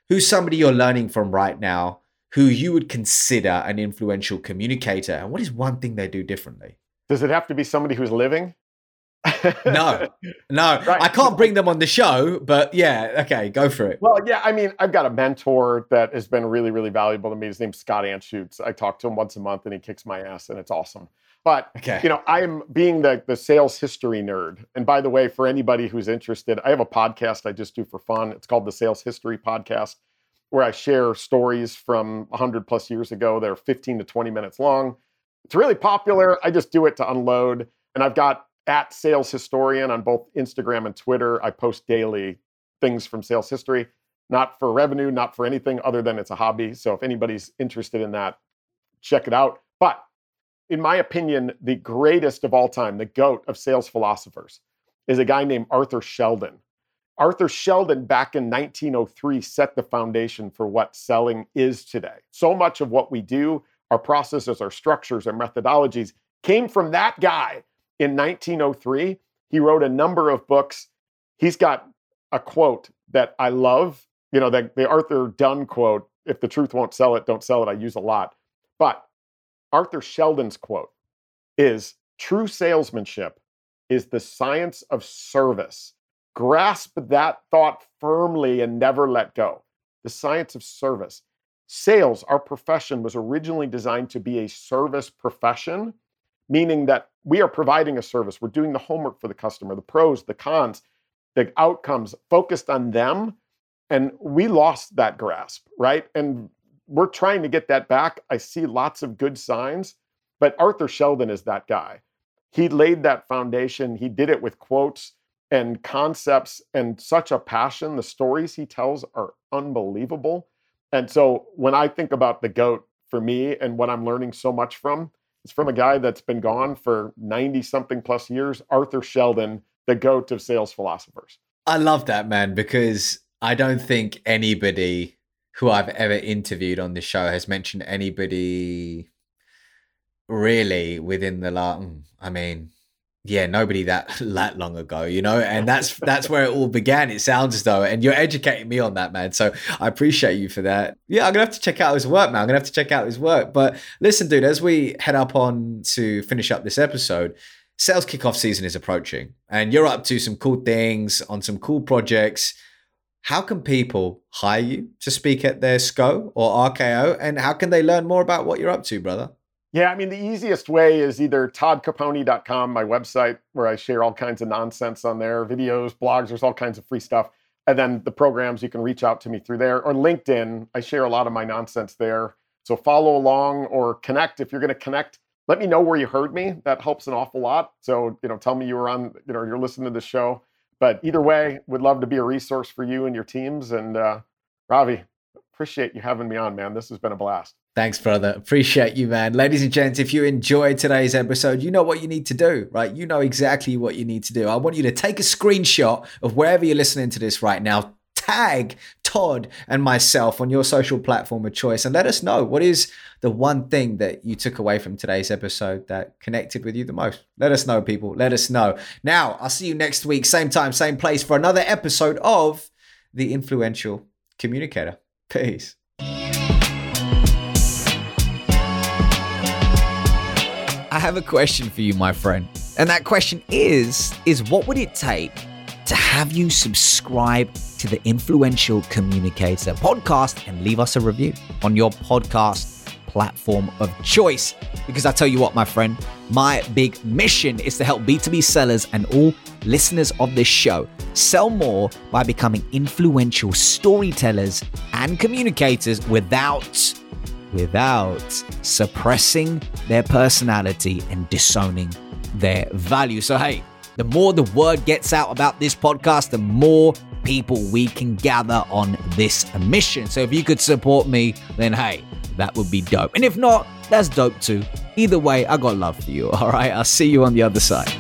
who's 0.09 0.27
somebody 0.27 0.57
you're 0.57 0.73
learning 0.73 1.09
from 1.09 1.31
right 1.31 1.59
now 1.59 2.01
who 2.35 2.45
you 2.45 2.73
would 2.73 2.89
consider 2.89 3.49
an 3.49 3.79
influential 3.79 4.39
communicator? 4.39 5.13
And 5.13 5.31
what 5.31 5.41
is 5.41 5.53
one 5.53 5.79
thing 5.79 5.95
they 5.95 6.09
do 6.09 6.23
differently? 6.23 6.77
Does 7.09 7.23
it 7.23 7.31
have 7.31 7.47
to 7.49 7.55
be 7.55 7.65
somebody 7.65 7.95
who's 7.95 8.11
living? 8.11 8.55
No, 9.65 10.09
no, 10.51 10.83
right. 10.87 11.03
I 11.03 11.09
can't 11.09 11.37
bring 11.37 11.55
them 11.55 11.69
on 11.69 11.79
the 11.79 11.87
show, 11.87 12.41
but 12.41 12.75
yeah, 12.75 13.23
okay, 13.25 13.49
go 13.49 13.69
for 13.69 13.87
it. 13.87 13.99
Well, 14.01 14.19
yeah, 14.27 14.41
I 14.45 14.53
mean, 14.53 14.73
I've 14.79 14.93
got 14.93 15.07
a 15.07 15.11
mentor 15.11 15.87
that 15.91 16.13
has 16.13 16.29
been 16.29 16.45
really, 16.45 16.71
really 16.71 16.91
valuable 16.91 17.31
to 17.31 17.37
me. 17.37 17.47
His 17.47 17.61
name's 17.61 17.79
Scott 17.79 18.05
Anschutz. 18.05 18.61
I 18.61 18.73
talk 18.73 18.99
to 19.01 19.09
him 19.09 19.17
once 19.17 19.37
a 19.37 19.41
month 19.41 19.65
and 19.65 19.73
he 19.73 19.81
kicks 19.81 20.05
my 20.05 20.21
ass 20.21 20.51
and 20.51 20.59
it's 20.59 20.71
awesome. 20.71 21.09
But 21.45 21.71
okay. 21.77 22.01
you 22.03 22.09
know, 22.09 22.23
I'm 22.27 22.63
being 22.73 23.03
the 23.03 23.23
the 23.27 23.37
sales 23.37 23.79
history 23.79 24.23
nerd. 24.23 24.65
And 24.75 24.87
by 24.87 25.01
the 25.01 25.11
way, 25.11 25.29
for 25.29 25.47
anybody 25.47 25.89
who's 25.89 26.09
interested, 26.09 26.59
I 26.65 26.71
have 26.71 26.81
a 26.81 26.87
podcast 26.87 27.47
I 27.47 27.53
just 27.53 27.77
do 27.77 27.85
for 27.85 27.99
fun. 27.99 28.33
It's 28.33 28.47
called 28.47 28.65
the 28.65 28.73
Sales 28.73 29.03
History 29.03 29.37
Podcast, 29.37 29.97
where 30.51 30.65
I 30.65 30.71
share 30.71 31.15
stories 31.15 31.77
from 31.77 32.27
100 32.31 32.67
plus 32.67 32.91
years 32.91 33.13
ago. 33.13 33.41
They're 33.41 33.57
15 33.57 33.99
to 33.99 34.05
20 34.05 34.31
minutes 34.31 34.59
long. 34.59 34.97
It's 35.45 35.55
really 35.55 35.75
popular. 35.75 36.39
I 36.45 36.51
just 36.51 36.73
do 36.73 36.87
it 36.87 36.97
to 36.97 37.11
unload. 37.11 37.69
And 37.95 38.03
I've 38.03 38.15
got 38.15 38.47
at 38.67 38.93
Sales 38.93 39.31
Historian 39.31 39.91
on 39.91 40.03
both 40.03 40.33
Instagram 40.35 40.87
and 40.87 40.97
Twitter. 40.97 41.43
I 41.45 41.51
post 41.51 41.87
daily 41.87 42.39
things 42.81 43.07
from 43.07 43.23
sales 43.23 43.51
history, 43.51 43.87
not 44.31 44.59
for 44.59 44.73
revenue, 44.73 45.11
not 45.11 45.37
for 45.37 45.47
anything 45.47 45.81
other 45.85 46.03
than 46.03 46.19
it's 46.19 46.31
a 46.31 46.35
hobby. 46.35 46.75
So 46.75 46.95
if 46.95 47.03
anybody's 47.03 47.53
interested 47.59 48.01
in 48.01 48.13
that, 48.13 48.39
check 49.01 49.27
it 49.27 49.33
out. 49.33 49.61
But 49.81 50.03
in 50.71 50.81
my 50.81 50.97
opinion, 50.97 51.53
the 51.61 51.77
greatest 51.77 52.45
of 52.45 52.55
all 52.55 52.69
time, 52.69 52.99
the 52.99 53.05
goat 53.05 53.45
of 53.49 53.59
sales 53.59 53.89
philosophers, 53.89 54.61
is 55.07 55.19
a 55.19 55.25
guy 55.25 55.45
named 55.45 55.67
Arthur 55.71 56.01
Sheldon. 56.01 56.59
Arthur 57.19 57.49
Sheldon, 57.49 58.07
back 58.07 58.35
in 58.35 58.51
1903, 58.51 59.41
set 59.41 59.77
the 59.77 59.83
foundation 59.83 60.51
for 60.51 60.67
what 60.67 60.97
selling 60.97 61.47
is 61.55 61.85
today. 61.85 62.17
So 62.31 62.55
much 62.55 62.81
of 62.81 62.91
what 62.91 63.13
we 63.13 63.21
do, 63.21 63.63
our 63.91 63.99
processes, 63.99 64.61
our 64.61 64.71
structures, 64.71 65.27
our 65.27 65.33
methodologies, 65.33 66.13
came 66.43 66.69
from 66.69 66.91
that 66.91 67.21
guy 67.21 67.63
in 67.99 68.17
1903. 68.17 69.19
He 69.49 69.61
wrote 69.61 69.83
a 69.83 69.89
number 69.89 70.31
of 70.31 70.47
books. 70.47 70.89
He's 71.37 71.57
got 71.57 71.89
a 72.33 72.39
quote 72.39 72.91
that 73.13 73.35
I 73.39 73.51
love, 73.51 74.07
you 74.33 74.41
know, 74.41 74.51
the, 74.51 74.71
the 74.75 74.89
Arthur 74.89 75.29
Dunn 75.37 75.67
quote 75.67 76.09
if 76.27 76.41
the 76.41 76.49
truth 76.49 76.75
won't 76.75 76.95
sell 76.95 77.17
it, 77.17 77.27
don't 77.27 77.45
sell 77.45 77.63
it. 77.63 77.69
I 77.69 77.73
use 77.73 77.95
a 77.95 78.01
lot. 78.01 78.35
But 78.79 79.05
Arthur 79.73 80.01
Sheldon's 80.01 80.57
quote 80.57 80.91
is 81.59 81.95
true 82.19 82.47
salesmanship 82.47 83.41
is 83.89 84.07
the 84.07 84.21
science 84.21 84.83
of 84.91 85.05
service. 85.05 85.95
Grasp 86.35 86.93
that 86.97 87.43
thought 87.51 87.85
firmly 88.01 88.61
and 88.61 88.79
never 88.79 89.09
let 89.09 89.35
go. 89.35 89.63
The 90.03 90.11
science 90.11 90.55
of 90.55 90.63
service. 90.63 91.23
Sales, 91.67 92.25
our 92.25 92.39
profession, 92.39 93.03
was 93.03 93.17
originally 93.17 93.67
designed 93.67 94.11
to 94.11 94.21
be 94.21 94.41
a 94.41 94.49
service 94.49 95.11
profession, 95.11 95.95
meaning 96.49 96.87
that 96.87 97.09
we 97.25 97.41
are 97.41 97.49
providing 97.49 97.99
a 97.99 98.03
service. 98.03 98.41
We're 98.41 98.49
doing 98.49 98.73
the 98.73 98.79
homework 98.79 99.21
for 99.21 99.29
the 99.29 99.35
customer, 99.35 99.75
the 99.75 99.83
pros, 99.83 100.25
the 100.25 100.35
cons, 100.35 100.83
the 101.35 101.53
outcomes, 101.57 102.15
focused 102.31 102.71
on 102.71 102.91
them. 102.91 103.35
And 103.91 104.13
we 104.21 104.49
lost 104.49 104.97
that 104.97 105.19
grasp, 105.19 105.67
right? 105.79 106.07
And 106.15 106.49
we're 106.87 107.07
trying 107.07 107.43
to 107.43 107.49
get 107.49 107.69
that 107.69 107.89
back. 107.89 108.21
I 108.31 108.37
see 108.37 108.67
lots 108.67 109.03
of 109.03 109.17
good 109.17 109.39
signs, 109.39 109.95
but 110.41 110.57
Arthur 110.59 110.89
Sheldon 110.89 111.31
is 111.31 111.43
that 111.43 111.67
guy. 111.67 112.01
He 112.51 112.69
laid 112.69 113.03
that 113.03 113.27
foundation. 113.27 113.97
He 113.97 114.09
did 114.09 114.31
it 114.31 114.41
with 114.41 114.59
quotes 114.59 115.13
and 115.51 115.83
concepts 115.83 116.63
and 116.73 117.01
such 117.01 117.33
a 117.33 117.39
passion. 117.39 117.97
The 117.97 118.03
stories 118.03 118.55
he 118.55 118.67
tells 118.67 119.05
are 119.15 119.35
unbelievable. 119.53 120.49
And 120.93 121.11
so 121.11 121.47
when 121.57 121.75
I 121.75 121.89
think 121.89 122.13
about 122.13 122.43
the 122.43 122.49
GOAT 122.49 122.87
for 123.09 123.21
me 123.21 123.57
and 123.57 123.77
what 123.77 123.91
I'm 123.91 124.05
learning 124.05 124.33
so 124.33 124.53
much 124.53 124.77
from, 124.77 125.11
it's 125.45 125.53
from 125.53 125.69
a 125.69 125.73
guy 125.73 125.99
that's 125.99 126.23
been 126.23 126.41
gone 126.41 126.75
for 126.75 127.13
90 127.17 127.63
something 127.63 128.01
plus 128.01 128.31
years, 128.31 128.63
Arthur 128.71 129.03
Sheldon, 129.03 129.63
the 129.87 129.95
GOAT 129.95 130.31
of 130.31 130.41
sales 130.41 130.73
philosophers. 130.73 131.39
I 131.67 131.77
love 131.77 132.07
that, 132.07 132.29
man, 132.29 132.55
because 132.55 133.21
I 133.43 133.55
don't 133.55 133.81
think 133.81 134.23
anybody 134.25 135.19
who 135.57 135.71
I've 135.71 135.91
ever 135.91 136.15
interviewed 136.15 136.79
on 136.79 136.95
this 136.95 137.05
show 137.05 137.29
has 137.29 137.47
mentioned 137.47 137.85
anybody 137.87 139.11
really 140.29 140.99
within 140.99 141.41
the 141.41 141.51
last. 141.51 141.83
Mm, 141.83 142.03
I 142.21 142.31
mean, 142.31 142.71
yeah, 143.25 143.47
nobody 143.47 143.85
that 143.85 144.17
that 144.21 144.59
long 144.59 144.77
ago, 144.77 145.05
you 145.05 145.23
know, 145.23 145.41
and 145.41 145.67
that's 145.67 145.97
that's 145.99 146.29
where 146.29 146.45
it 146.45 146.51
all 146.51 146.69
began. 146.69 147.11
It 147.11 147.21
sounds 147.21 147.55
as 147.55 147.63
though, 147.63 147.83
and 147.83 148.05
you're 148.05 148.15
educating 148.15 148.69
me 148.69 148.79
on 148.79 148.95
that, 148.95 149.13
man. 149.13 149.33
So 149.33 149.53
I 149.81 149.89
appreciate 149.89 150.35
you 150.35 150.49
for 150.49 150.63
that. 150.63 150.99
Yeah, 151.09 151.27
I'm 151.27 151.33
gonna 151.33 151.47
have 151.47 151.55
to 151.55 151.61
check 151.61 151.81
out 151.81 151.95
his 151.95 152.07
work, 152.07 152.31
man. 152.31 152.43
I'm 152.43 152.47
gonna 152.47 152.59
have 152.59 152.67
to 152.67 152.73
check 152.73 152.93
out 152.93 153.07
his 153.07 153.19
work. 153.19 153.53
But 153.53 153.77
listen, 154.01 154.29
dude, 154.29 154.45
as 154.45 154.61
we 154.61 154.97
head 155.01 155.15
up 155.15 155.35
on 155.35 155.83
to 155.95 156.23
finish 156.23 156.51
up 156.51 156.65
this 156.65 156.79
episode, 156.79 157.35
sales 157.79 158.07
kickoff 158.07 158.37
season 158.37 158.65
is 158.65 158.77
approaching, 158.77 159.35
and 159.49 159.73
you're 159.73 159.87
up 159.87 160.05
to 160.05 160.19
some 160.19 160.37
cool 160.37 160.61
things 160.61 161.23
on 161.23 161.43
some 161.43 161.59
cool 161.59 161.81
projects 161.81 162.55
how 163.25 163.41
can 163.41 163.63
people 163.63 164.23
hire 164.33 164.61
you 164.61 164.91
to 165.01 165.11
speak 165.11 165.47
at 165.47 165.63
their 165.63 165.79
SKO 165.79 166.31
or 166.35 166.71
RKO? 166.71 167.17
And 167.19 167.39
how 167.39 167.55
can 167.55 167.71
they 167.71 167.83
learn 167.83 168.07
more 168.07 168.21
about 168.21 168.45
what 168.45 168.61
you're 168.61 168.69
up 168.69 168.85
to, 168.85 169.01
brother? 169.01 169.31
Yeah, 169.75 169.91
I 169.91 169.97
mean, 169.97 170.09
the 170.09 170.25
easiest 170.25 170.69
way 170.69 171.01
is 171.01 171.21
either 171.21 171.49
toddcaponi.com, 171.49 172.73
my 172.73 172.85
website, 172.85 173.39
where 173.55 173.67
I 173.67 173.75
share 173.75 174.05
all 174.05 174.13
kinds 174.13 174.41
of 174.41 174.47
nonsense 174.47 175.05
on 175.05 175.19
there, 175.19 175.45
videos, 175.45 175.93
blogs, 175.97 176.29
there's 176.29 176.45
all 176.45 176.55
kinds 176.55 176.79
of 176.79 176.85
free 176.87 177.01
stuff. 177.01 177.31
And 177.67 177.77
then 177.77 178.01
the 178.05 178.13
programs, 178.13 178.63
you 178.63 178.69
can 178.69 178.83
reach 178.83 179.03
out 179.03 179.21
to 179.23 179.29
me 179.29 179.41
through 179.41 179.59
there. 179.59 179.83
Or 179.83 179.93
LinkedIn, 179.93 180.69
I 180.77 180.79
share 180.79 181.03
a 181.03 181.09
lot 181.09 181.27
of 181.27 181.33
my 181.33 181.45
nonsense 181.45 181.95
there. 181.95 182.37
So 182.63 182.77
follow 182.77 183.17
along 183.17 183.67
or 183.67 183.97
connect. 183.97 184.39
If 184.39 184.53
you're 184.53 184.61
going 184.61 184.69
to 184.69 184.77
connect, 184.77 185.19
let 185.49 185.59
me 185.59 185.67
know 185.67 185.81
where 185.81 185.99
you 185.99 186.07
heard 186.07 186.33
me. 186.33 186.55
That 186.65 186.81
helps 186.81 187.09
an 187.09 187.15
awful 187.15 187.41
lot. 187.41 187.73
So, 187.81 188.17
you 188.23 188.29
know, 188.29 188.37
tell 188.37 188.55
me 188.55 188.69
you 188.69 188.77
were 188.77 188.89
on, 188.89 189.13
you 189.27 189.35
know, 189.35 189.43
you're 189.43 189.59
listening 189.59 189.87
to 189.87 189.91
the 189.91 190.01
show. 190.01 190.43
But 190.79 191.01
either 191.03 191.21
way, 191.21 191.59
would 191.67 191.83
love 191.83 192.01
to 192.01 192.07
be 192.07 192.17
a 192.17 192.23
resource 192.23 192.69
for 192.69 192.85
you 192.85 193.07
and 193.07 193.15
your 193.15 193.25
teams. 193.25 193.73
And 193.73 193.97
uh, 193.97 194.21
Ravi, 194.69 195.03
appreciate 195.55 195.95
you 195.95 196.01
having 196.01 196.29
me 196.29 196.37
on, 196.37 196.57
man. 196.57 196.75
This 196.75 196.89
has 196.89 196.99
been 196.99 197.13
a 197.13 197.17
blast. 197.17 197.55
Thanks, 197.77 197.99
brother. 197.99 198.35
Appreciate 198.37 198.97
you, 198.97 199.07
man. 199.07 199.33
Ladies 199.33 199.63
and 199.63 199.73
gents, 199.73 199.99
if 199.99 200.13
you 200.13 200.25
enjoyed 200.25 200.79
today's 200.79 201.15
episode, 201.15 201.63
you 201.63 201.71
know 201.71 201.83
what 201.83 202.03
you 202.03 202.09
need 202.09 202.27
to 202.27 202.35
do, 202.35 202.69
right? 202.73 202.93
You 202.93 203.07
know 203.07 203.21
exactly 203.21 203.77
what 203.77 203.95
you 203.95 204.05
need 204.05 204.25
to 204.25 204.33
do. 204.33 204.49
I 204.49 204.57
want 204.57 204.77
you 204.77 204.83
to 204.85 204.93
take 204.93 205.19
a 205.19 205.23
screenshot 205.23 206.07
of 206.23 206.37
wherever 206.37 206.65
you're 206.65 206.77
listening 206.77 207.11
to 207.11 207.19
this 207.19 207.43
right 207.43 207.63
now, 207.63 207.95
tag 208.17 208.77
Todd 209.03 209.49
and 209.69 209.83
myself 209.83 210.41
on 210.41 210.51
your 210.51 210.65
social 210.65 210.99
platform 210.99 211.47
of 211.47 211.53
choice, 211.53 211.85
and 211.85 211.95
let 211.95 212.07
us 212.07 212.23
know 212.23 212.43
what 212.43 212.63
is 212.63 212.91
the 213.21 213.31
one 213.31 213.69
thing 213.69 213.99
that 213.99 214.25
you 214.25 214.35
took 214.35 214.59
away 214.59 214.79
from 214.79 214.97
today's 214.97 215.31
episode 215.31 215.87
that 215.87 216.19
connected 216.21 216.65
with 216.65 216.75
you 216.75 216.85
the 216.85 216.93
most. 216.93 217.25
Let 217.39 217.53
us 217.53 217.67
know, 217.67 217.81
people. 217.81 218.15
Let 218.15 218.33
us 218.33 218.51
know. 218.51 218.77
Now, 219.03 219.37
I'll 219.41 219.51
see 219.51 219.67
you 219.67 219.75
next 219.75 220.05
week, 220.05 220.27
same 220.27 220.51
time, 220.51 220.73
same 220.73 220.97
place, 220.97 221.23
for 221.23 221.37
another 221.37 221.63
episode 221.65 222.19
of 222.19 222.71
The 223.13 223.33
Influential 223.33 224.05
Communicator. 224.39 224.99
Peace. 225.31 225.77
I 230.91 230.99
have 231.01 231.17
a 231.17 231.23
question 231.23 231.71
for 231.71 231.81
you, 231.81 231.95
my 231.95 232.13
friend. 232.13 232.47
And 232.79 232.89
that 232.89 233.05
question 233.05 233.43
is 233.51 234.15
is 234.27 234.49
what 234.51 234.67
would 234.67 234.79
it 234.79 234.95
take 234.95 235.35
to 235.87 235.95
have 235.95 236.33
you 236.33 236.51
subscribe 236.51 237.53
to 237.79 237.89
the 237.89 238.01
Influential 238.05 238.83
Communicator 238.83 239.75
podcast 239.75 240.47
and 240.49 240.63
leave 240.63 240.81
us 240.81 240.97
a 240.97 241.01
review 241.01 241.35
on 241.63 241.77
your 241.77 241.91
podcast 241.91 242.74
platform 243.15 243.71
of 243.81 243.91
choice? 244.03 244.55
Because 244.87 245.07
I 245.07 245.13
tell 245.13 245.29
you 245.29 245.39
what, 245.39 245.55
my 245.55 245.65
friend, 245.65 245.97
my 246.31 246.63
big 246.75 247.03
mission 247.05 247.61
is 247.61 247.79
to 247.79 247.85
help 247.85 248.03
B2B 248.03 248.43
sellers 248.43 248.87
and 248.93 249.07
all 249.07 249.33
listeners 249.65 250.13
of 250.21 250.35
this 250.35 250.49
show 250.49 250.87
sell 251.15 251.49
more 251.49 251.89
by 252.11 252.25
becoming 252.25 252.63
influential 252.73 253.53
storytellers 253.53 254.63
and 254.93 255.19
communicators 255.19 256.07
without 256.09 256.95
without 257.53 258.31
suppressing 258.63 259.63
their 259.87 260.03
personality 260.03 261.01
and 261.11 261.31
disowning 261.31 261.89
their 262.35 262.69
value. 262.73 263.21
So, 263.21 263.39
hey, 263.39 263.63
the 263.97 264.03
more 264.03 264.33
the 264.33 264.43
word 264.55 264.85
gets 264.87 265.13
out 265.13 265.31
about 265.31 265.61
this 265.61 265.73
podcast, 265.73 266.31
the 266.31 266.39
more 266.39 266.95
people 267.23 267.63
we 267.71 267.87
can 267.87 268.17
gather 268.17 268.65
on 268.71 268.99
this 269.11 269.47
mission. 269.61 270.07
So, 270.09 270.21
if 270.21 270.33
you 270.33 270.43
could 270.43 270.61
support 270.61 271.07
me, 271.07 271.35
then 271.57 271.73
hey, 271.73 272.05
that 272.37 272.55
would 272.57 272.71
be 272.71 272.81
dope. 272.81 273.15
And 273.15 273.25
if 273.25 273.37
not, 273.37 273.67
that's 273.91 274.09
dope 274.09 274.39
too. 274.41 274.63
Either 274.97 275.19
way, 275.19 275.47
I 275.47 275.57
got 275.57 275.77
love 275.77 276.03
for 276.03 276.11
you. 276.11 276.31
All 276.33 276.51
right, 276.51 276.73
I'll 276.73 276.85
see 276.85 277.09
you 277.09 277.25
on 277.25 277.35
the 277.35 277.43
other 277.43 277.61
side. 277.61 277.93